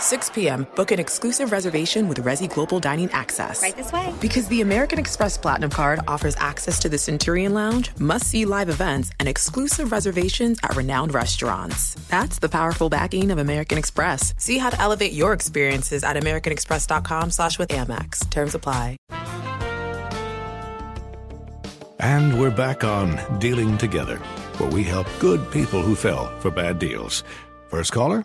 6 0.00 0.30
p.m., 0.30 0.66
book 0.74 0.90
an 0.90 0.98
exclusive 0.98 1.52
reservation 1.52 2.08
with 2.08 2.24
Resy 2.24 2.52
Global 2.52 2.80
Dining 2.80 3.10
Access. 3.12 3.62
Right 3.62 3.76
this 3.76 3.92
way. 3.92 4.12
Because 4.20 4.48
the 4.48 4.62
American 4.62 4.98
Express 4.98 5.38
Platinum 5.38 5.70
Card 5.70 6.00
offers 6.08 6.34
access 6.36 6.80
to 6.80 6.88
the 6.88 6.98
Centurion 6.98 7.54
Lounge, 7.54 7.90
must 7.98 8.26
see 8.26 8.44
live 8.44 8.68
events, 8.68 9.10
and 9.20 9.28
exclusive 9.28 9.92
reservations 9.92 10.58
at 10.62 10.74
renowned 10.74 11.14
restaurants. 11.14 11.94
That's 12.08 12.38
the 12.38 12.48
powerful 12.48 12.88
backing 12.88 13.30
of 13.30 13.38
American 13.38 13.78
Express. 13.78 14.34
See 14.38 14.58
how 14.58 14.70
to 14.70 14.80
elevate 14.80 15.12
your 15.12 15.32
experiences 15.32 16.02
at 16.02 16.16
AmericanExpress.com 16.16 17.30
slash 17.30 17.58
with 17.58 17.68
Amex. 17.68 18.28
Terms 18.30 18.54
apply. 18.54 18.96
And 22.00 22.40
we're 22.40 22.50
back 22.50 22.82
on 22.82 23.38
Dealing 23.38 23.76
Together, 23.76 24.16
where 24.56 24.70
we 24.70 24.82
help 24.82 25.06
good 25.18 25.50
people 25.50 25.82
who 25.82 25.94
fell 25.94 26.34
for 26.40 26.50
bad 26.50 26.78
deals. 26.78 27.24
First 27.68 27.92
caller? 27.92 28.24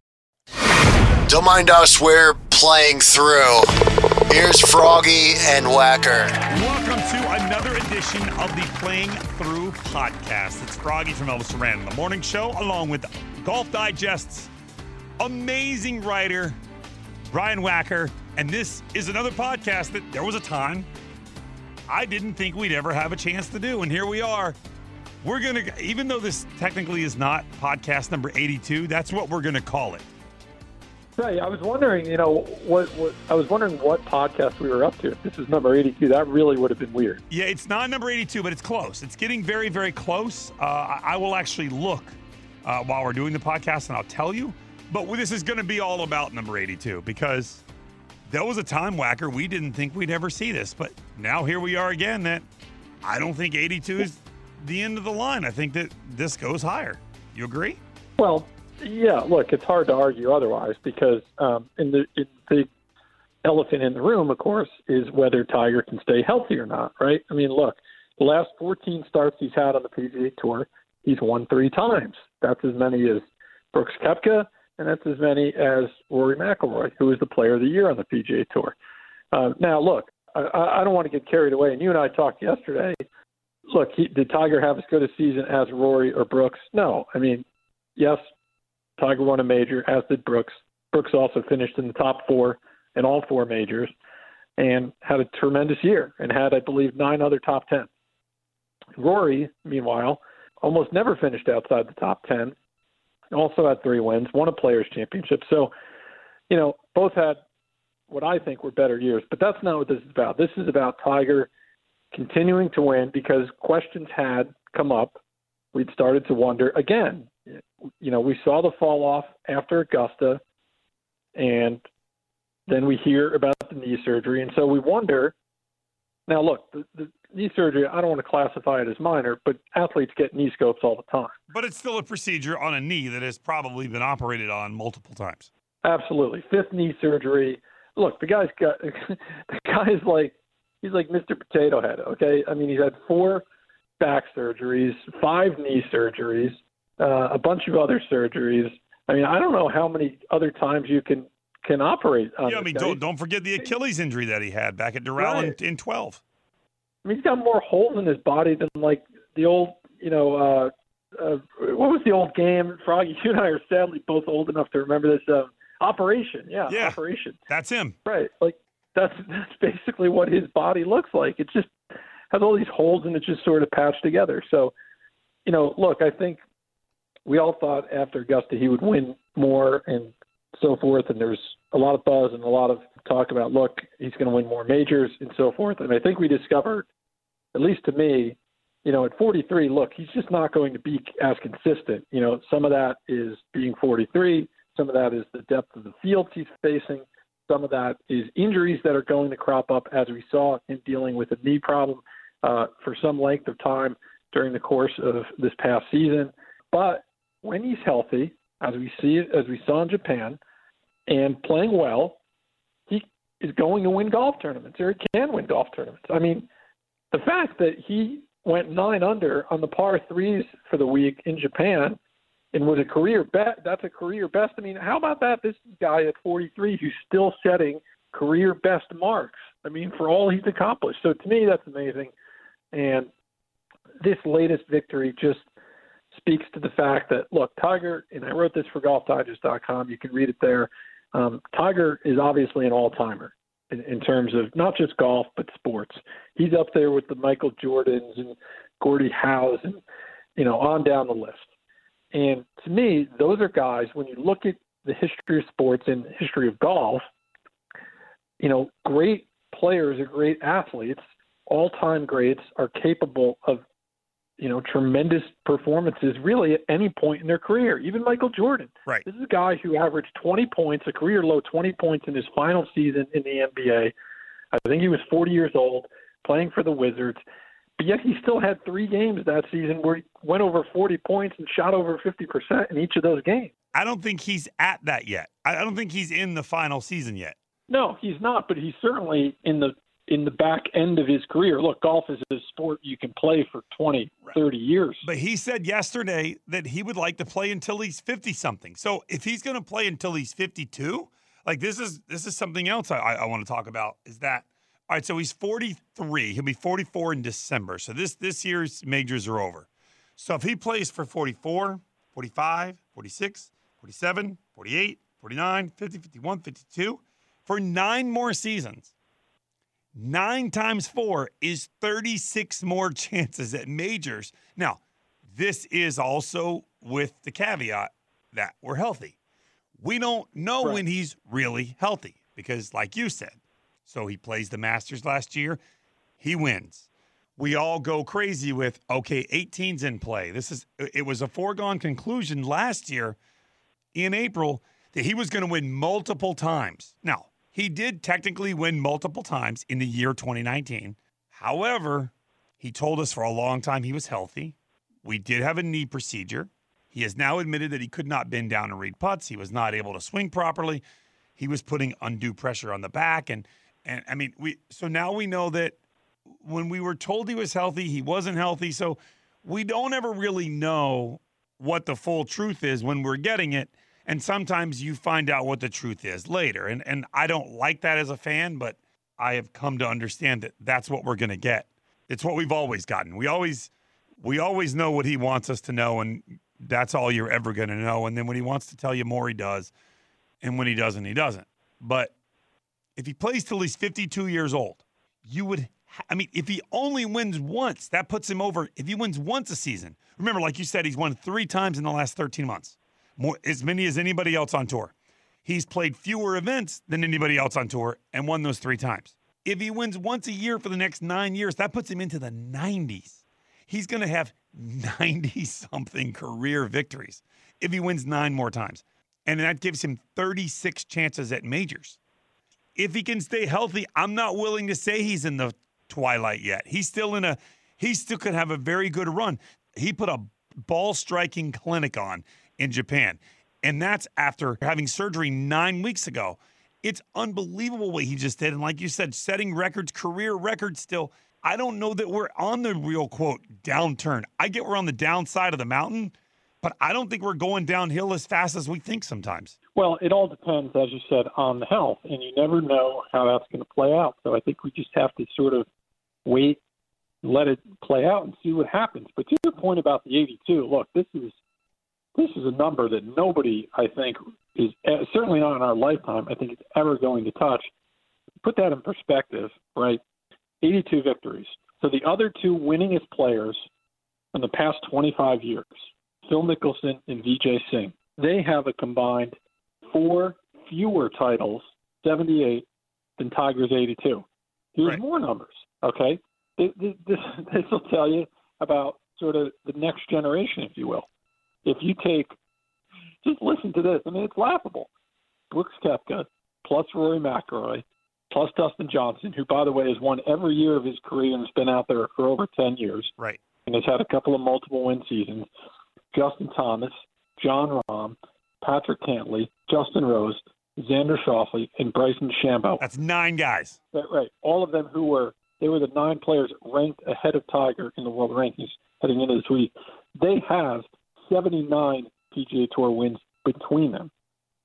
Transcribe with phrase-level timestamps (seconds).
[1.27, 3.61] Don't mind us, we're playing through.
[4.31, 6.29] Here's Froggy and Wacker.
[6.61, 10.61] Welcome to another edition of the Playing Through podcast.
[10.63, 13.05] It's Froggy from Elvis Duran, the morning show, along with
[13.43, 14.49] Golf Digest's
[15.19, 16.53] amazing writer,
[17.31, 18.09] Brian Wacker.
[18.37, 20.85] And this is another podcast that there was a time
[21.89, 23.83] I didn't think we'd ever have a chance to do.
[23.83, 24.55] And here we are.
[25.23, 29.41] We're going to, even though this technically is not podcast number 82, that's what we're
[29.41, 30.01] going to call it.
[31.17, 31.39] Right.
[31.39, 34.97] I was wondering, you know, what, what I was wondering what podcast we were up
[34.99, 35.11] to.
[35.11, 37.21] If this is number 82, that really would have been weird.
[37.29, 39.03] Yeah, it's not number 82, but it's close.
[39.03, 40.51] It's getting very, very close.
[40.59, 42.03] Uh, I, I will actually look
[42.65, 44.53] uh, while we're doing the podcast and I'll tell you.
[44.91, 47.63] But this is going to be all about number 82 because
[48.31, 50.73] there was a time, Wacker, we didn't think we'd ever see this.
[50.73, 52.41] But now here we are again that
[53.03, 54.17] I don't think 82 is
[54.65, 55.45] the end of the line.
[55.45, 56.97] I think that this goes higher.
[57.35, 57.77] You agree?
[58.19, 58.45] Well,
[58.83, 59.19] yeah.
[59.19, 62.65] Look, it's hard to argue otherwise because um, in the in the
[63.45, 66.93] elephant in the room, of course, is whether Tiger can stay healthy or not.
[66.99, 67.21] Right?
[67.29, 67.75] I mean, look,
[68.19, 70.67] the last 14 starts he's had on the PGA Tour,
[71.03, 72.15] he's won three times.
[72.41, 73.21] That's as many as
[73.73, 74.45] Brooks Koepka,
[74.77, 77.97] and that's as many as Rory McIlroy, who is the Player of the Year on
[77.97, 78.75] the PGA Tour.
[79.31, 81.73] Uh, now, look, I, I don't want to get carried away.
[81.73, 82.93] And you and I talked yesterday
[83.73, 86.59] look, he, did Tiger have as good a season as Rory or Brooks?
[86.73, 87.05] No.
[87.13, 87.43] I mean,
[87.95, 88.17] yes,
[89.01, 90.53] Tiger won a major, as did Brooks.
[90.93, 92.59] Brooks also finished in the top four
[92.95, 93.89] in all four majors
[94.57, 97.85] and had a tremendous year and had, I believe, nine other top 10.
[98.97, 100.21] Rory, meanwhile,
[100.61, 102.53] almost never finished outside the top 10,
[103.33, 105.41] also had three wins, won a Players' Championship.
[105.49, 105.71] So,
[106.49, 107.37] you know, both had
[108.07, 110.37] what I think were better years, but that's not what this is about.
[110.37, 111.49] This is about Tiger–
[112.13, 115.21] continuing to win because questions had come up.
[115.73, 117.27] We'd started to wonder again.
[117.99, 120.39] You know, we saw the fall off after Augusta,
[121.35, 121.79] and
[122.67, 125.35] then we hear about the knee surgery, and so we wonder.
[126.27, 129.57] Now, look, the, the knee surgery, I don't want to classify it as minor, but
[129.75, 131.29] athletes get knee scopes all the time.
[131.53, 135.15] But it's still a procedure on a knee that has probably been operated on multiple
[135.15, 135.51] times.
[135.83, 136.43] Absolutely.
[136.51, 137.61] Fifth knee surgery.
[137.97, 140.33] Look, the guy's got the guy's like
[140.81, 141.37] he's like Mr.
[141.37, 141.99] Potato Head.
[141.99, 143.43] Okay, I mean he's had four
[143.99, 146.51] back surgeries, five knee surgeries,
[146.99, 148.71] uh, a bunch of other surgeries.
[149.07, 151.25] I mean, I don't know how many other times you can
[151.63, 152.31] can operate.
[152.39, 155.33] yeah, I mean, don't, don't forget the Achilles injury that he had back at Doral
[155.33, 155.61] right.
[155.61, 156.21] in, in twelve.
[157.03, 159.03] I mean, he's got more holes in his body than like
[159.35, 160.69] the old, you know, uh,
[161.21, 162.77] uh, what was the old game?
[162.85, 165.27] Froggy, you and I are sadly both old enough to remember this.
[165.27, 165.43] Uh,
[165.81, 167.37] operation, yeah, yeah, operation.
[167.49, 168.29] That's him, right?
[168.39, 168.55] Like
[168.95, 171.39] that's that's basically what his body looks like.
[171.39, 171.67] It just
[172.31, 174.41] has all these holes and it's just sort of patched together.
[174.49, 174.73] So,
[175.45, 176.39] you know, look, I think
[177.25, 180.11] we all thought after Augusta he would win more and
[180.61, 181.05] so forth.
[181.09, 181.39] And there's
[181.73, 184.47] a lot of buzz and a lot of talk about, look, he's going to win
[184.47, 185.79] more majors and so forth.
[185.79, 186.85] And I think we discovered,
[187.55, 188.35] at least to me,
[188.83, 192.05] you know, at 43, look, he's just not going to be as consistent.
[192.11, 194.47] You know, some of that is being 43.
[194.75, 197.01] Some of that is the depth of the fields he's facing.
[197.49, 200.81] Some of that is injuries that are going to crop up, as we saw him
[200.85, 201.99] dealing with a knee problem
[202.43, 203.95] uh, for some length of time
[204.31, 206.31] during the course of this past season.
[206.71, 207.03] But
[207.41, 210.37] when he's healthy, as we see as we saw in Japan,
[211.07, 212.17] and playing well,
[212.87, 213.03] he
[213.41, 216.03] is going to win golf tournaments, or he can win golf tournaments.
[216.09, 216.47] I mean,
[217.11, 221.39] the fact that he went nine under on the par threes for the week in
[221.39, 221.97] Japan
[222.53, 224.53] and was a career bet, that's a career best.
[224.57, 225.39] I mean, how about that?
[225.41, 227.79] This guy at 43 who's still setting
[228.11, 229.39] career best marks.
[229.65, 230.99] I mean, for all he's accomplished.
[231.03, 232.09] So to me, that's amazing.
[232.73, 233.05] And
[234.03, 235.39] this latest victory just
[236.17, 239.89] speaks to the fact that look, Tiger, and I wrote this for GolfDigest.com.
[239.89, 240.69] You can read it there.
[241.13, 243.33] Um, Tiger is obviously an all-timer
[243.71, 245.95] in, in terms of not just golf but sports.
[246.35, 248.35] He's up there with the Michael Jordans and
[248.81, 249.75] Gordie Howes and
[250.35, 251.37] you know on down the list.
[252.13, 253.87] And to me, those are guys.
[253.93, 254.55] When you look at
[254.85, 257.01] the history of sports and history of golf,
[258.39, 261.01] you know, great players or great athletes,
[261.45, 263.59] all-time greats, are capable of
[264.41, 267.77] you know, tremendous performances really at any point in their career.
[267.77, 268.69] Even Michael Jordan.
[268.87, 269.03] Right.
[269.05, 272.25] This is a guy who averaged 20 points, a career low 20 points in his
[272.35, 273.91] final season in the NBA.
[274.51, 275.85] I think he was 40 years old,
[276.25, 277.19] playing for the Wizards.
[277.77, 281.35] But yet he still had three games that season where he went over 40 points
[281.37, 283.51] and shot over 50% in each of those games.
[283.75, 285.29] I don't think he's at that yet.
[285.45, 287.37] I don't think he's in the final season yet.
[287.69, 289.69] No, he's not, but he's certainly in the
[290.11, 291.61] in the back end of his career.
[291.61, 294.97] Look, golf is a sport you can play for 20, 30 years.
[295.05, 298.75] But he said yesterday that he would like to play until he's 50 something.
[298.75, 301.07] So if he's going to play until he's 52,
[301.47, 304.43] like this is this is something else I, I want to talk about is that
[304.89, 306.33] all right, so he's 43.
[306.33, 307.79] He'll be 44 in December.
[307.79, 309.69] So this this year's majors are over.
[310.17, 311.79] So if he plays for 44,
[312.13, 316.99] 45, 46, 47, 48, 49, 50, 51, 52
[317.43, 318.93] for 9 more seasons,
[319.93, 324.31] Nine times four is 36 more chances at majors.
[324.55, 324.79] Now,
[325.35, 327.91] this is also with the caveat
[328.33, 329.17] that we're healthy.
[329.81, 330.73] We don't know right.
[330.73, 333.33] when he's really healthy because, like you said,
[333.83, 335.59] so he plays the Masters last year,
[336.17, 336.89] he wins.
[337.37, 340.31] We all go crazy with, okay, 18's in play.
[340.31, 343.17] This is, it was a foregone conclusion last year
[343.95, 344.61] in April
[344.93, 346.93] that he was going to win multiple times.
[347.03, 350.95] Now, he did technically win multiple times in the year 2019.
[351.29, 352.11] However,
[352.57, 354.55] he told us for a long time he was healthy.
[355.03, 356.49] We did have a knee procedure.
[356.87, 359.27] He has now admitted that he could not bend down and read putts.
[359.27, 360.81] He was not able to swing properly.
[361.33, 363.29] He was putting undue pressure on the back.
[363.29, 363.47] And
[363.83, 365.73] and I mean, we so now we know that
[366.41, 368.71] when we were told he was healthy, he wasn't healthy.
[368.71, 368.97] So
[369.43, 371.21] we don't ever really know
[371.57, 373.69] what the full truth is when we're getting it.
[374.11, 376.67] And sometimes you find out what the truth is later.
[376.67, 378.75] And and I don't like that as a fan, but
[379.17, 381.67] I have come to understand that that's what we're going to get.
[382.09, 383.15] It's what we've always gotten.
[383.15, 383.71] We always
[384.21, 386.23] we always know what he wants us to know and
[386.59, 388.05] that's all you're ever going to know.
[388.05, 389.71] And then when he wants to tell you more, he does.
[390.41, 391.47] And when he doesn't, he doesn't.
[391.79, 392.13] But
[392.97, 394.83] if he plays till he's 52 years old,
[395.23, 395.69] you would
[396.09, 398.67] I mean, if he only wins once, that puts him over.
[398.75, 401.85] If he wins once a season, remember, like you said, he's won three times in
[401.85, 402.77] the last 13 months
[403.17, 404.93] more as many as anybody else on tour.
[405.43, 409.15] He's played fewer events than anybody else on tour and won those three times.
[409.43, 412.19] If he wins once a year for the next nine years, that puts him into
[412.19, 413.23] the 90s.
[413.65, 417.23] He's going to have 90 something career victories
[417.59, 418.83] if he wins nine more times.
[419.25, 421.97] And that gives him 36 chances at majors.
[422.75, 425.53] If he can stay healthy, I'm not willing to say he's in the
[425.89, 426.63] twilight yet.
[426.65, 427.37] He's still in a,
[427.77, 429.39] he still could have a very good run.
[429.75, 430.19] He put a
[430.55, 432.23] ball striking clinic on
[432.61, 433.19] in Japan.
[433.63, 436.37] And that's after having surgery nine weeks ago.
[436.83, 438.53] It's unbelievable what he just did.
[438.53, 441.11] And like you said, setting records, career records still.
[441.43, 444.23] I don't know that we're on the real quote downturn.
[444.39, 446.11] I get we're on the downside of the mountain,
[446.61, 449.57] but I don't think we're going downhill as fast as we think sometimes.
[449.75, 453.25] Well, it all depends, as you said, on the health, and you never know how
[453.25, 454.17] that's going to play out.
[454.23, 455.65] So I think we just have to sort of
[456.25, 456.59] wait,
[457.23, 459.07] let it play out, and see what happens.
[459.15, 461.31] But to your point about the 82, look, this is
[462.15, 464.17] this is a number that nobody, I think,
[464.55, 466.27] is uh, certainly not in our lifetime.
[466.29, 467.63] I think it's ever going to touch.
[468.43, 469.99] Put that in perspective, right?
[470.63, 471.45] 82 victories.
[471.81, 473.57] So the other two winningest players
[474.33, 475.65] in the past 25 years,
[476.29, 477.93] Phil Mickelson, and Vijay Singh.
[478.17, 479.33] They have a combined
[479.91, 480.35] four
[480.69, 481.61] fewer titles,
[482.05, 482.65] 78,
[483.17, 484.23] than Tiger's 82.
[484.73, 484.99] Here's Right.
[484.99, 485.53] more numbers,
[485.83, 486.19] okay?
[486.57, 486.93] This, this,
[487.53, 488.25] this will tell you
[488.59, 491.03] about sort of the next generation, if you will.
[491.65, 492.27] If you take,
[493.25, 494.01] just listen to this.
[494.05, 494.89] I mean, it's laughable.
[495.51, 496.25] Brooks Koepka
[496.65, 497.83] plus Rory McIlroy
[498.31, 501.41] plus Dustin Johnson, who, by the way, has won every year of his career and
[501.41, 503.39] has been out there for over 10 years Right.
[503.65, 505.45] and has had a couple of multiple win seasons.
[506.15, 506.91] Justin Thomas,
[507.43, 508.15] Jon Rahm,
[508.63, 510.39] Patrick Cantlay, Justin Rose,
[510.79, 512.79] Xander Schauffele, and Bryson DeChambeau.
[512.79, 513.81] That's nine guys.
[513.93, 514.29] Right, right.
[514.41, 518.03] All of them who were they were the nine players ranked ahead of Tiger in
[518.03, 518.69] the world rankings
[519.01, 519.71] heading into this week.
[520.19, 520.81] They have
[521.29, 524.11] 79 PGA Tour wins between them.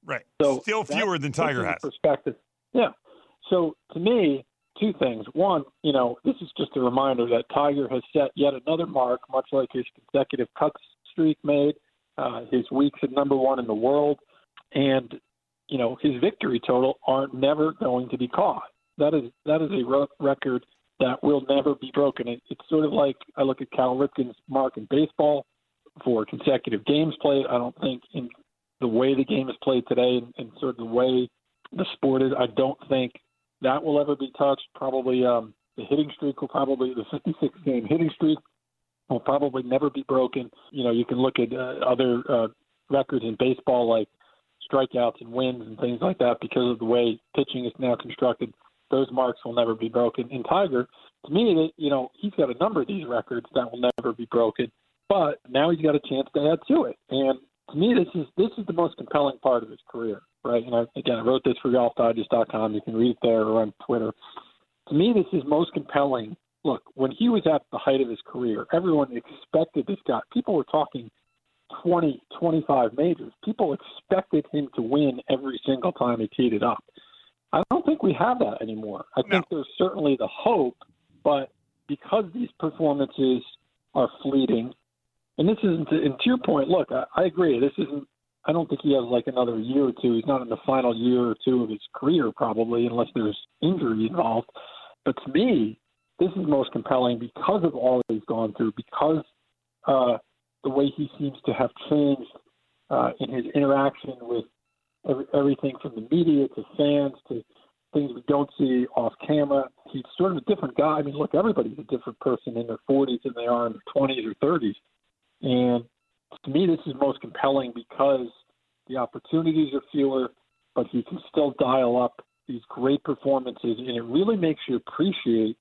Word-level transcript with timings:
Right. 0.04 0.22
So 0.40 0.60
Still 0.60 0.84
fewer 0.84 1.18
than 1.18 1.32
Tiger 1.32 1.64
has. 1.64 1.78
Perspective. 1.80 2.36
Yeah. 2.72 2.90
So 3.50 3.76
to 3.92 4.00
me, 4.00 4.44
two 4.80 4.92
things. 4.98 5.24
One, 5.32 5.64
you 5.82 5.92
know, 5.92 6.16
this 6.24 6.34
is 6.40 6.48
just 6.56 6.76
a 6.76 6.80
reminder 6.80 7.26
that 7.26 7.44
Tiger 7.52 7.88
has 7.88 8.02
set 8.12 8.30
yet 8.34 8.52
another 8.54 8.86
mark, 8.86 9.20
much 9.30 9.46
like 9.52 9.68
his 9.72 9.84
consecutive 9.94 10.48
cut 10.58 10.72
streak 11.10 11.38
made, 11.42 11.74
uh, 12.18 12.42
his 12.50 12.70
weeks 12.70 12.98
at 13.02 13.10
number 13.12 13.36
one 13.36 13.58
in 13.58 13.66
the 13.66 13.74
world, 13.74 14.18
and 14.74 15.14
you 15.68 15.78
know 15.78 15.96
his 16.00 16.12
victory 16.20 16.60
total 16.66 16.98
are 17.06 17.26
never 17.32 17.72
going 17.72 18.08
to 18.10 18.18
be 18.18 18.28
caught. 18.28 18.62
That 18.98 19.14
is 19.14 19.30
that 19.44 19.62
is 19.62 19.70
a 19.70 20.06
record 20.22 20.64
that 21.00 21.22
will 21.22 21.42
never 21.48 21.74
be 21.74 21.90
broken. 21.92 22.28
It, 22.28 22.42
it's 22.48 22.68
sort 22.68 22.84
of 22.84 22.92
like 22.92 23.16
I 23.36 23.42
look 23.42 23.60
at 23.60 23.70
Cal 23.72 23.96
Ripken's 23.96 24.36
mark 24.48 24.76
in 24.76 24.86
baseball 24.90 25.46
for 26.04 26.24
consecutive 26.24 26.84
games 26.84 27.14
played. 27.20 27.46
I 27.48 27.58
don't 27.58 27.78
think 27.80 28.02
in 28.14 28.28
the 28.80 28.88
way 28.88 29.14
the 29.14 29.24
game 29.24 29.48
is 29.48 29.56
played 29.62 29.84
today 29.88 30.18
and, 30.18 30.32
and 30.36 30.50
sort 30.60 30.70
of 30.70 30.76
the 30.76 30.84
way 30.84 31.28
the 31.72 31.86
sport 31.94 32.22
is, 32.22 32.32
I 32.38 32.46
don't 32.56 32.78
think 32.88 33.12
that 33.62 33.82
will 33.82 34.00
ever 34.00 34.16
be 34.16 34.30
touched. 34.38 34.62
Probably 34.74 35.24
um, 35.24 35.54
the 35.76 35.84
hitting 35.84 36.10
streak 36.16 36.40
will 36.40 36.48
probably 36.48 36.94
the 36.94 37.04
56 37.10 37.54
game 37.64 37.86
hitting 37.88 38.10
streak 38.14 38.38
will 39.08 39.20
probably 39.20 39.62
never 39.62 39.90
be 39.90 40.04
broken. 40.08 40.50
You 40.72 40.84
know, 40.84 40.90
you 40.90 41.04
can 41.04 41.18
look 41.18 41.38
at 41.38 41.52
uh, 41.52 41.84
other 41.86 42.22
uh, 42.28 42.48
records 42.90 43.24
in 43.24 43.36
baseball 43.38 43.88
like 43.88 44.08
strikeouts 44.70 45.20
and 45.20 45.30
wins 45.30 45.62
and 45.62 45.78
things 45.78 45.98
like 46.00 46.18
that 46.18 46.36
because 46.40 46.72
of 46.72 46.78
the 46.78 46.84
way 46.84 47.20
pitching 47.34 47.64
is 47.66 47.72
now 47.78 47.96
constructed. 47.96 48.52
Those 48.90 49.08
marks 49.12 49.40
will 49.44 49.54
never 49.54 49.74
be 49.74 49.88
broken. 49.88 50.28
And 50.30 50.44
Tiger, 50.48 50.88
to 51.26 51.32
me, 51.32 51.72
you 51.76 51.90
know, 51.90 52.10
he's 52.14 52.32
got 52.36 52.54
a 52.54 52.58
number 52.58 52.82
of 52.82 52.88
these 52.88 53.06
records 53.06 53.46
that 53.54 53.70
will 53.70 53.90
never 53.98 54.12
be 54.12 54.28
broken. 54.30 54.70
But 55.08 55.38
now 55.48 55.70
he's 55.70 55.80
got 55.80 55.94
a 55.94 56.00
chance 56.00 56.28
to 56.34 56.52
add 56.52 56.58
to 56.68 56.84
it. 56.84 56.96
And 57.10 57.38
to 57.70 57.76
me, 57.76 57.94
this 57.94 58.08
is 58.14 58.26
this 58.36 58.50
is 58.58 58.66
the 58.66 58.72
most 58.72 58.96
compelling 58.96 59.38
part 59.38 59.62
of 59.62 59.70
his 59.70 59.78
career, 59.88 60.22
right? 60.44 60.64
And 60.64 60.74
I, 60.74 60.84
again, 60.96 61.16
I 61.16 61.20
wrote 61.20 61.42
this 61.44 61.56
for 61.62 61.70
GolfDigest.com. 61.70 62.74
You 62.74 62.80
can 62.82 62.94
read 62.94 63.12
it 63.12 63.18
there 63.22 63.42
or 63.42 63.62
on 63.62 63.72
Twitter. 63.84 64.12
To 64.88 64.94
me, 64.94 65.12
this 65.14 65.26
is 65.32 65.46
most 65.46 65.72
compelling. 65.72 66.36
Look, 66.64 66.82
when 66.94 67.12
he 67.12 67.28
was 67.28 67.42
at 67.46 67.62
the 67.70 67.78
height 67.78 68.00
of 68.00 68.08
his 68.08 68.18
career, 68.26 68.66
everyone 68.72 69.16
expected 69.16 69.86
this 69.86 69.98
guy. 70.06 70.20
People 70.32 70.54
were 70.54 70.64
talking 70.64 71.10
20, 71.82 72.22
25 72.38 72.90
majors. 72.96 73.32
People 73.44 73.74
expected 73.74 74.44
him 74.52 74.68
to 74.74 74.82
win 74.82 75.20
every 75.30 75.60
single 75.64 75.92
time 75.92 76.20
he 76.20 76.28
teed 76.28 76.52
it 76.52 76.62
up. 76.62 76.82
I 77.52 77.62
don't 77.70 77.86
think 77.86 78.02
we 78.02 78.12
have 78.18 78.40
that 78.40 78.58
anymore. 78.60 79.04
I 79.16 79.22
think 79.22 79.44
there's 79.50 79.68
certainly 79.78 80.16
the 80.18 80.28
hope, 80.28 80.76
but 81.22 81.50
because 81.88 82.24
these 82.34 82.48
performances 82.58 83.42
are 83.94 84.10
fleeting, 84.22 84.72
and 85.38 85.48
this 85.48 85.58
isn't, 85.62 85.90
and 85.90 86.18
to 86.18 86.24
your 86.24 86.38
point, 86.38 86.68
look, 86.68 86.88
I, 86.90 87.04
I 87.16 87.24
agree. 87.24 87.60
This 87.60 87.72
isn't, 87.78 88.06
I 88.46 88.52
don't 88.52 88.68
think 88.68 88.80
he 88.82 88.94
has 88.94 89.04
like 89.04 89.24
another 89.26 89.58
year 89.58 89.84
or 89.84 89.92
two. 90.00 90.14
He's 90.14 90.26
not 90.26 90.42
in 90.42 90.48
the 90.48 90.56
final 90.64 90.96
year 90.96 91.20
or 91.20 91.36
two 91.44 91.64
of 91.64 91.70
his 91.70 91.80
career, 91.94 92.30
probably, 92.34 92.86
unless 92.86 93.08
there's 93.14 93.38
injury 93.60 94.06
involved. 94.08 94.48
But 95.04 95.16
to 95.24 95.32
me, 95.32 95.78
this 96.18 96.30
is 96.30 96.46
most 96.46 96.72
compelling 96.72 97.18
because 97.18 97.64
of 97.64 97.74
all 97.74 98.02
that 98.08 98.14
he's 98.14 98.24
gone 98.28 98.54
through, 98.56 98.72
because 98.76 99.24
uh, 99.86 100.18
the 100.64 100.70
way 100.70 100.92
he 100.96 101.10
seems 101.18 101.36
to 101.44 101.52
have 101.52 101.70
changed 101.90 102.30
uh, 102.90 103.10
in 103.20 103.32
his 103.32 103.44
interaction 103.54 104.14
with 104.22 104.44
every, 105.08 105.24
everything 105.34 105.74
from 105.82 105.94
the 105.94 106.08
media 106.14 106.48
to 106.48 106.62
fans 106.76 107.14
to 107.28 107.42
things 107.92 108.10
we 108.14 108.22
don't 108.28 108.50
see 108.58 108.86
off 108.96 109.12
camera. 109.26 109.64
He's 109.92 110.02
sort 110.18 110.32
of 110.32 110.38
a 110.38 110.40
different 110.42 110.76
guy. 110.76 110.98
I 110.98 111.02
mean, 111.02 111.14
look, 111.14 111.34
everybody's 111.34 111.78
a 111.78 111.84
different 111.84 112.18
person 112.20 112.56
in 112.56 112.66
their 112.66 112.78
40s 112.88 113.22
than 113.24 113.32
they 113.34 113.46
are 113.46 113.66
in 113.66 113.72
their 113.72 114.02
20s 114.02 114.34
or 114.42 114.58
30s. 114.58 114.74
And 115.42 115.84
to 116.44 116.50
me, 116.50 116.66
this 116.66 116.80
is 116.86 116.94
most 117.00 117.20
compelling 117.20 117.72
because 117.74 118.28
the 118.88 118.96
opportunities 118.96 119.74
are 119.74 119.82
fewer, 119.92 120.28
but 120.74 120.86
he 120.90 121.02
can 121.02 121.18
still 121.30 121.54
dial 121.58 122.00
up 122.00 122.24
these 122.48 122.62
great 122.68 123.02
performances, 123.02 123.76
and 123.78 123.96
it 123.96 124.02
really 124.02 124.36
makes 124.36 124.60
you 124.68 124.76
appreciate 124.76 125.56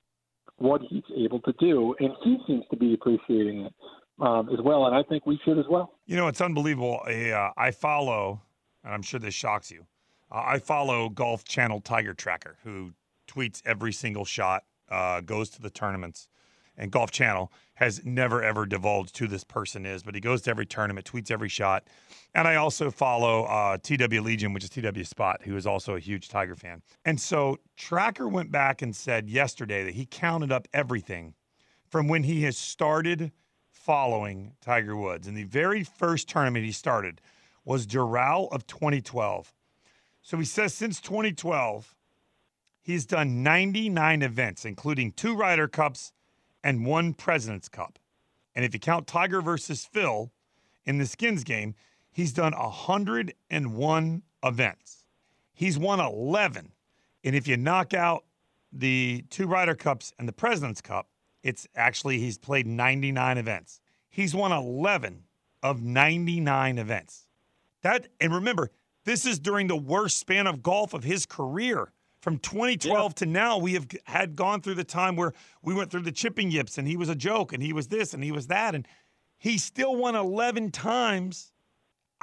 what 0.58 0.82
he's 0.88 1.03
able 1.17 1.39
to 1.41 1.53
do. 1.60 1.96
And 2.00 2.12
he 2.24 2.38
seems 2.46 2.63
to 2.70 2.77
be 2.77 2.94
appreciating 2.94 3.62
it 3.62 3.74
um, 4.20 4.50
as 4.50 4.60
well, 4.63 4.86
and 4.86 4.96
I 4.96 5.03
think 5.03 5.25
we 5.25 5.39
should 5.44 5.58
as 5.58 5.65
well. 5.70 5.94
You 6.05 6.15
know, 6.15 6.27
it's 6.27 6.41
unbelievable. 6.41 7.01
A, 7.08 7.32
uh, 7.32 7.51
I 7.58 7.72
follow, 7.72 8.41
and 8.84 8.94
I'm 8.94 9.01
sure 9.01 9.20
this 9.20 9.34
shocks 9.34 9.72
you. 9.72 9.86
Uh, 10.32 10.44
I 10.46 10.60
follow 10.60 11.10
Golf 11.10 11.44
Channel 11.44 11.82
Tiger 11.82 12.13
Tracker, 12.13 12.58
who 12.63 12.94
tweets 13.27 13.62
every 13.65 13.91
single 13.91 14.25
shot, 14.25 14.63
uh, 14.89 15.22
goes 15.22 15.50
to 15.51 15.62
the 15.62 15.70
tournaments, 15.70 16.29
and 16.77 16.91
Golf 16.91 17.12
Channel 17.12 17.51
has 17.75 18.05
never 18.05 18.41
ever 18.44 18.65
divulged 18.65 19.17
who 19.17 19.27
this 19.27 19.44
person 19.44 19.86
is, 19.86 20.03
but 20.03 20.15
he 20.15 20.22
goes 20.22 20.41
to 20.44 20.50
every 20.50 20.65
tournament, 20.65 21.05
tweets 21.05 21.32
every 21.32 21.50
shot. 21.50 21.88
And 22.34 22.48
I 22.48 22.55
also 22.55 22.89
follow 22.89 23.44
uh, 23.44 23.77
TW 23.77 24.22
Legion, 24.22 24.53
which 24.53 24.63
is 24.63 24.70
TW 24.70 25.03
Spot, 25.03 25.41
who 25.44 25.55
is 25.55 25.67
also 25.67 25.96
a 25.96 26.00
huge 26.00 26.29
Tiger 26.29 26.55
fan. 26.55 26.82
And 27.03 27.20
so 27.20 27.58
Tracker 27.75 28.27
went 28.27 28.51
back 28.51 28.82
and 28.82 28.96
said 28.96 29.29
yesterday 29.29 29.84
that 29.84 29.94
he 29.94 30.05
counted 30.05 30.51
up 30.51 30.67
everything 30.74 31.34
from 31.88 32.08
when 32.08 32.24
he 32.24 32.44
has 32.44 32.58
started 32.58 33.32
following 33.70 34.53
Tiger 34.62 34.96
Woods. 34.96 35.27
And 35.27 35.38
the 35.38 35.44
very 35.44 35.84
first 35.84 36.27
tournament 36.27 36.65
he 36.65 36.72
started 36.72 37.22
was 37.63 37.86
Doral 37.86 38.51
of 38.51 38.65
2012. 38.67 39.53
So 40.22 40.38
he 40.38 40.46
says 40.46 40.74
since 40.74 41.00
2012, 41.01 41.96
he's 42.82 43.05
done 43.05 43.44
99 43.44 44.22
events, 44.22 44.65
including 44.65 45.12
two 45.12 45.36
Ryder 45.36 45.67
Cups 45.67 46.13
and 46.66 46.84
one 46.84 47.14
President's 47.14 47.70
Cup. 47.70 48.00
And 48.56 48.66
if 48.66 48.74
you 48.74 48.80
count 48.80 49.06
Tiger 49.06 49.40
versus 49.40 49.86
Phil 49.86 50.32
in 50.84 50.98
the 50.98 51.06
skins 51.06 51.44
game, 51.44 51.76
he's 52.12 52.34
done 52.34 52.54
101 52.54 54.24
events. 54.44 55.06
He's 55.54 55.78
won 55.78 56.00
11. 56.00 56.72
And 57.24 57.36
if 57.36 57.48
you 57.48 57.56
knock 57.56 57.94
out 57.94 58.26
the 58.74 59.24
two 59.30 59.46
Ryder 59.46 59.76
Cups 59.76 60.12
and 60.18 60.28
the 60.28 60.34
President's 60.34 60.82
Cup, 60.82 61.08
it's 61.44 61.68
actually 61.76 62.18
he's 62.18 62.40
played 62.40 62.66
99 62.66 63.38
events. 63.38 63.80
He's 64.10 64.34
won 64.34 64.52
11 64.52 65.24
of 65.62 65.84
99 65.84 66.80
events. 66.80 67.28
That 67.84 68.08
and 68.20 68.34
remember, 68.34 68.72
this 69.04 69.28
is 69.28 69.38
during 69.38 69.68
the 69.68 69.76
worst 69.76 70.18
span 70.18 70.48
of 70.48 70.64
golf 70.64 70.96
of 70.96 71.04
his 71.04 71.28
career. 71.28 71.92
From 72.25 72.39
2012 72.39 73.13
to 73.15 73.27
now, 73.27 73.60
we 73.60 73.74
have 73.74 73.86
had 74.05 74.36
gone 74.36 74.60
through 74.60 74.74
the 74.74 74.84
time 74.84 75.15
where 75.15 75.32
we 75.62 75.75
went 75.75 75.91
through 75.91 76.01
the 76.01 76.12
chipping 76.12 76.50
yips 76.50 76.79
and 76.79 76.88
he 76.88 76.98
was 76.98 77.08
a 77.08 77.13
joke 77.13 77.53
and 77.53 77.62
he 77.62 77.72
was 77.72 77.89
this 77.89 78.15
and 78.15 78.24
he 78.24 78.32
was 78.32 78.48
that. 78.48 78.74
And 78.74 78.88
he 79.38 79.60
still 79.60 79.96
won 79.96 80.15
11 80.15 80.72
times 80.72 81.51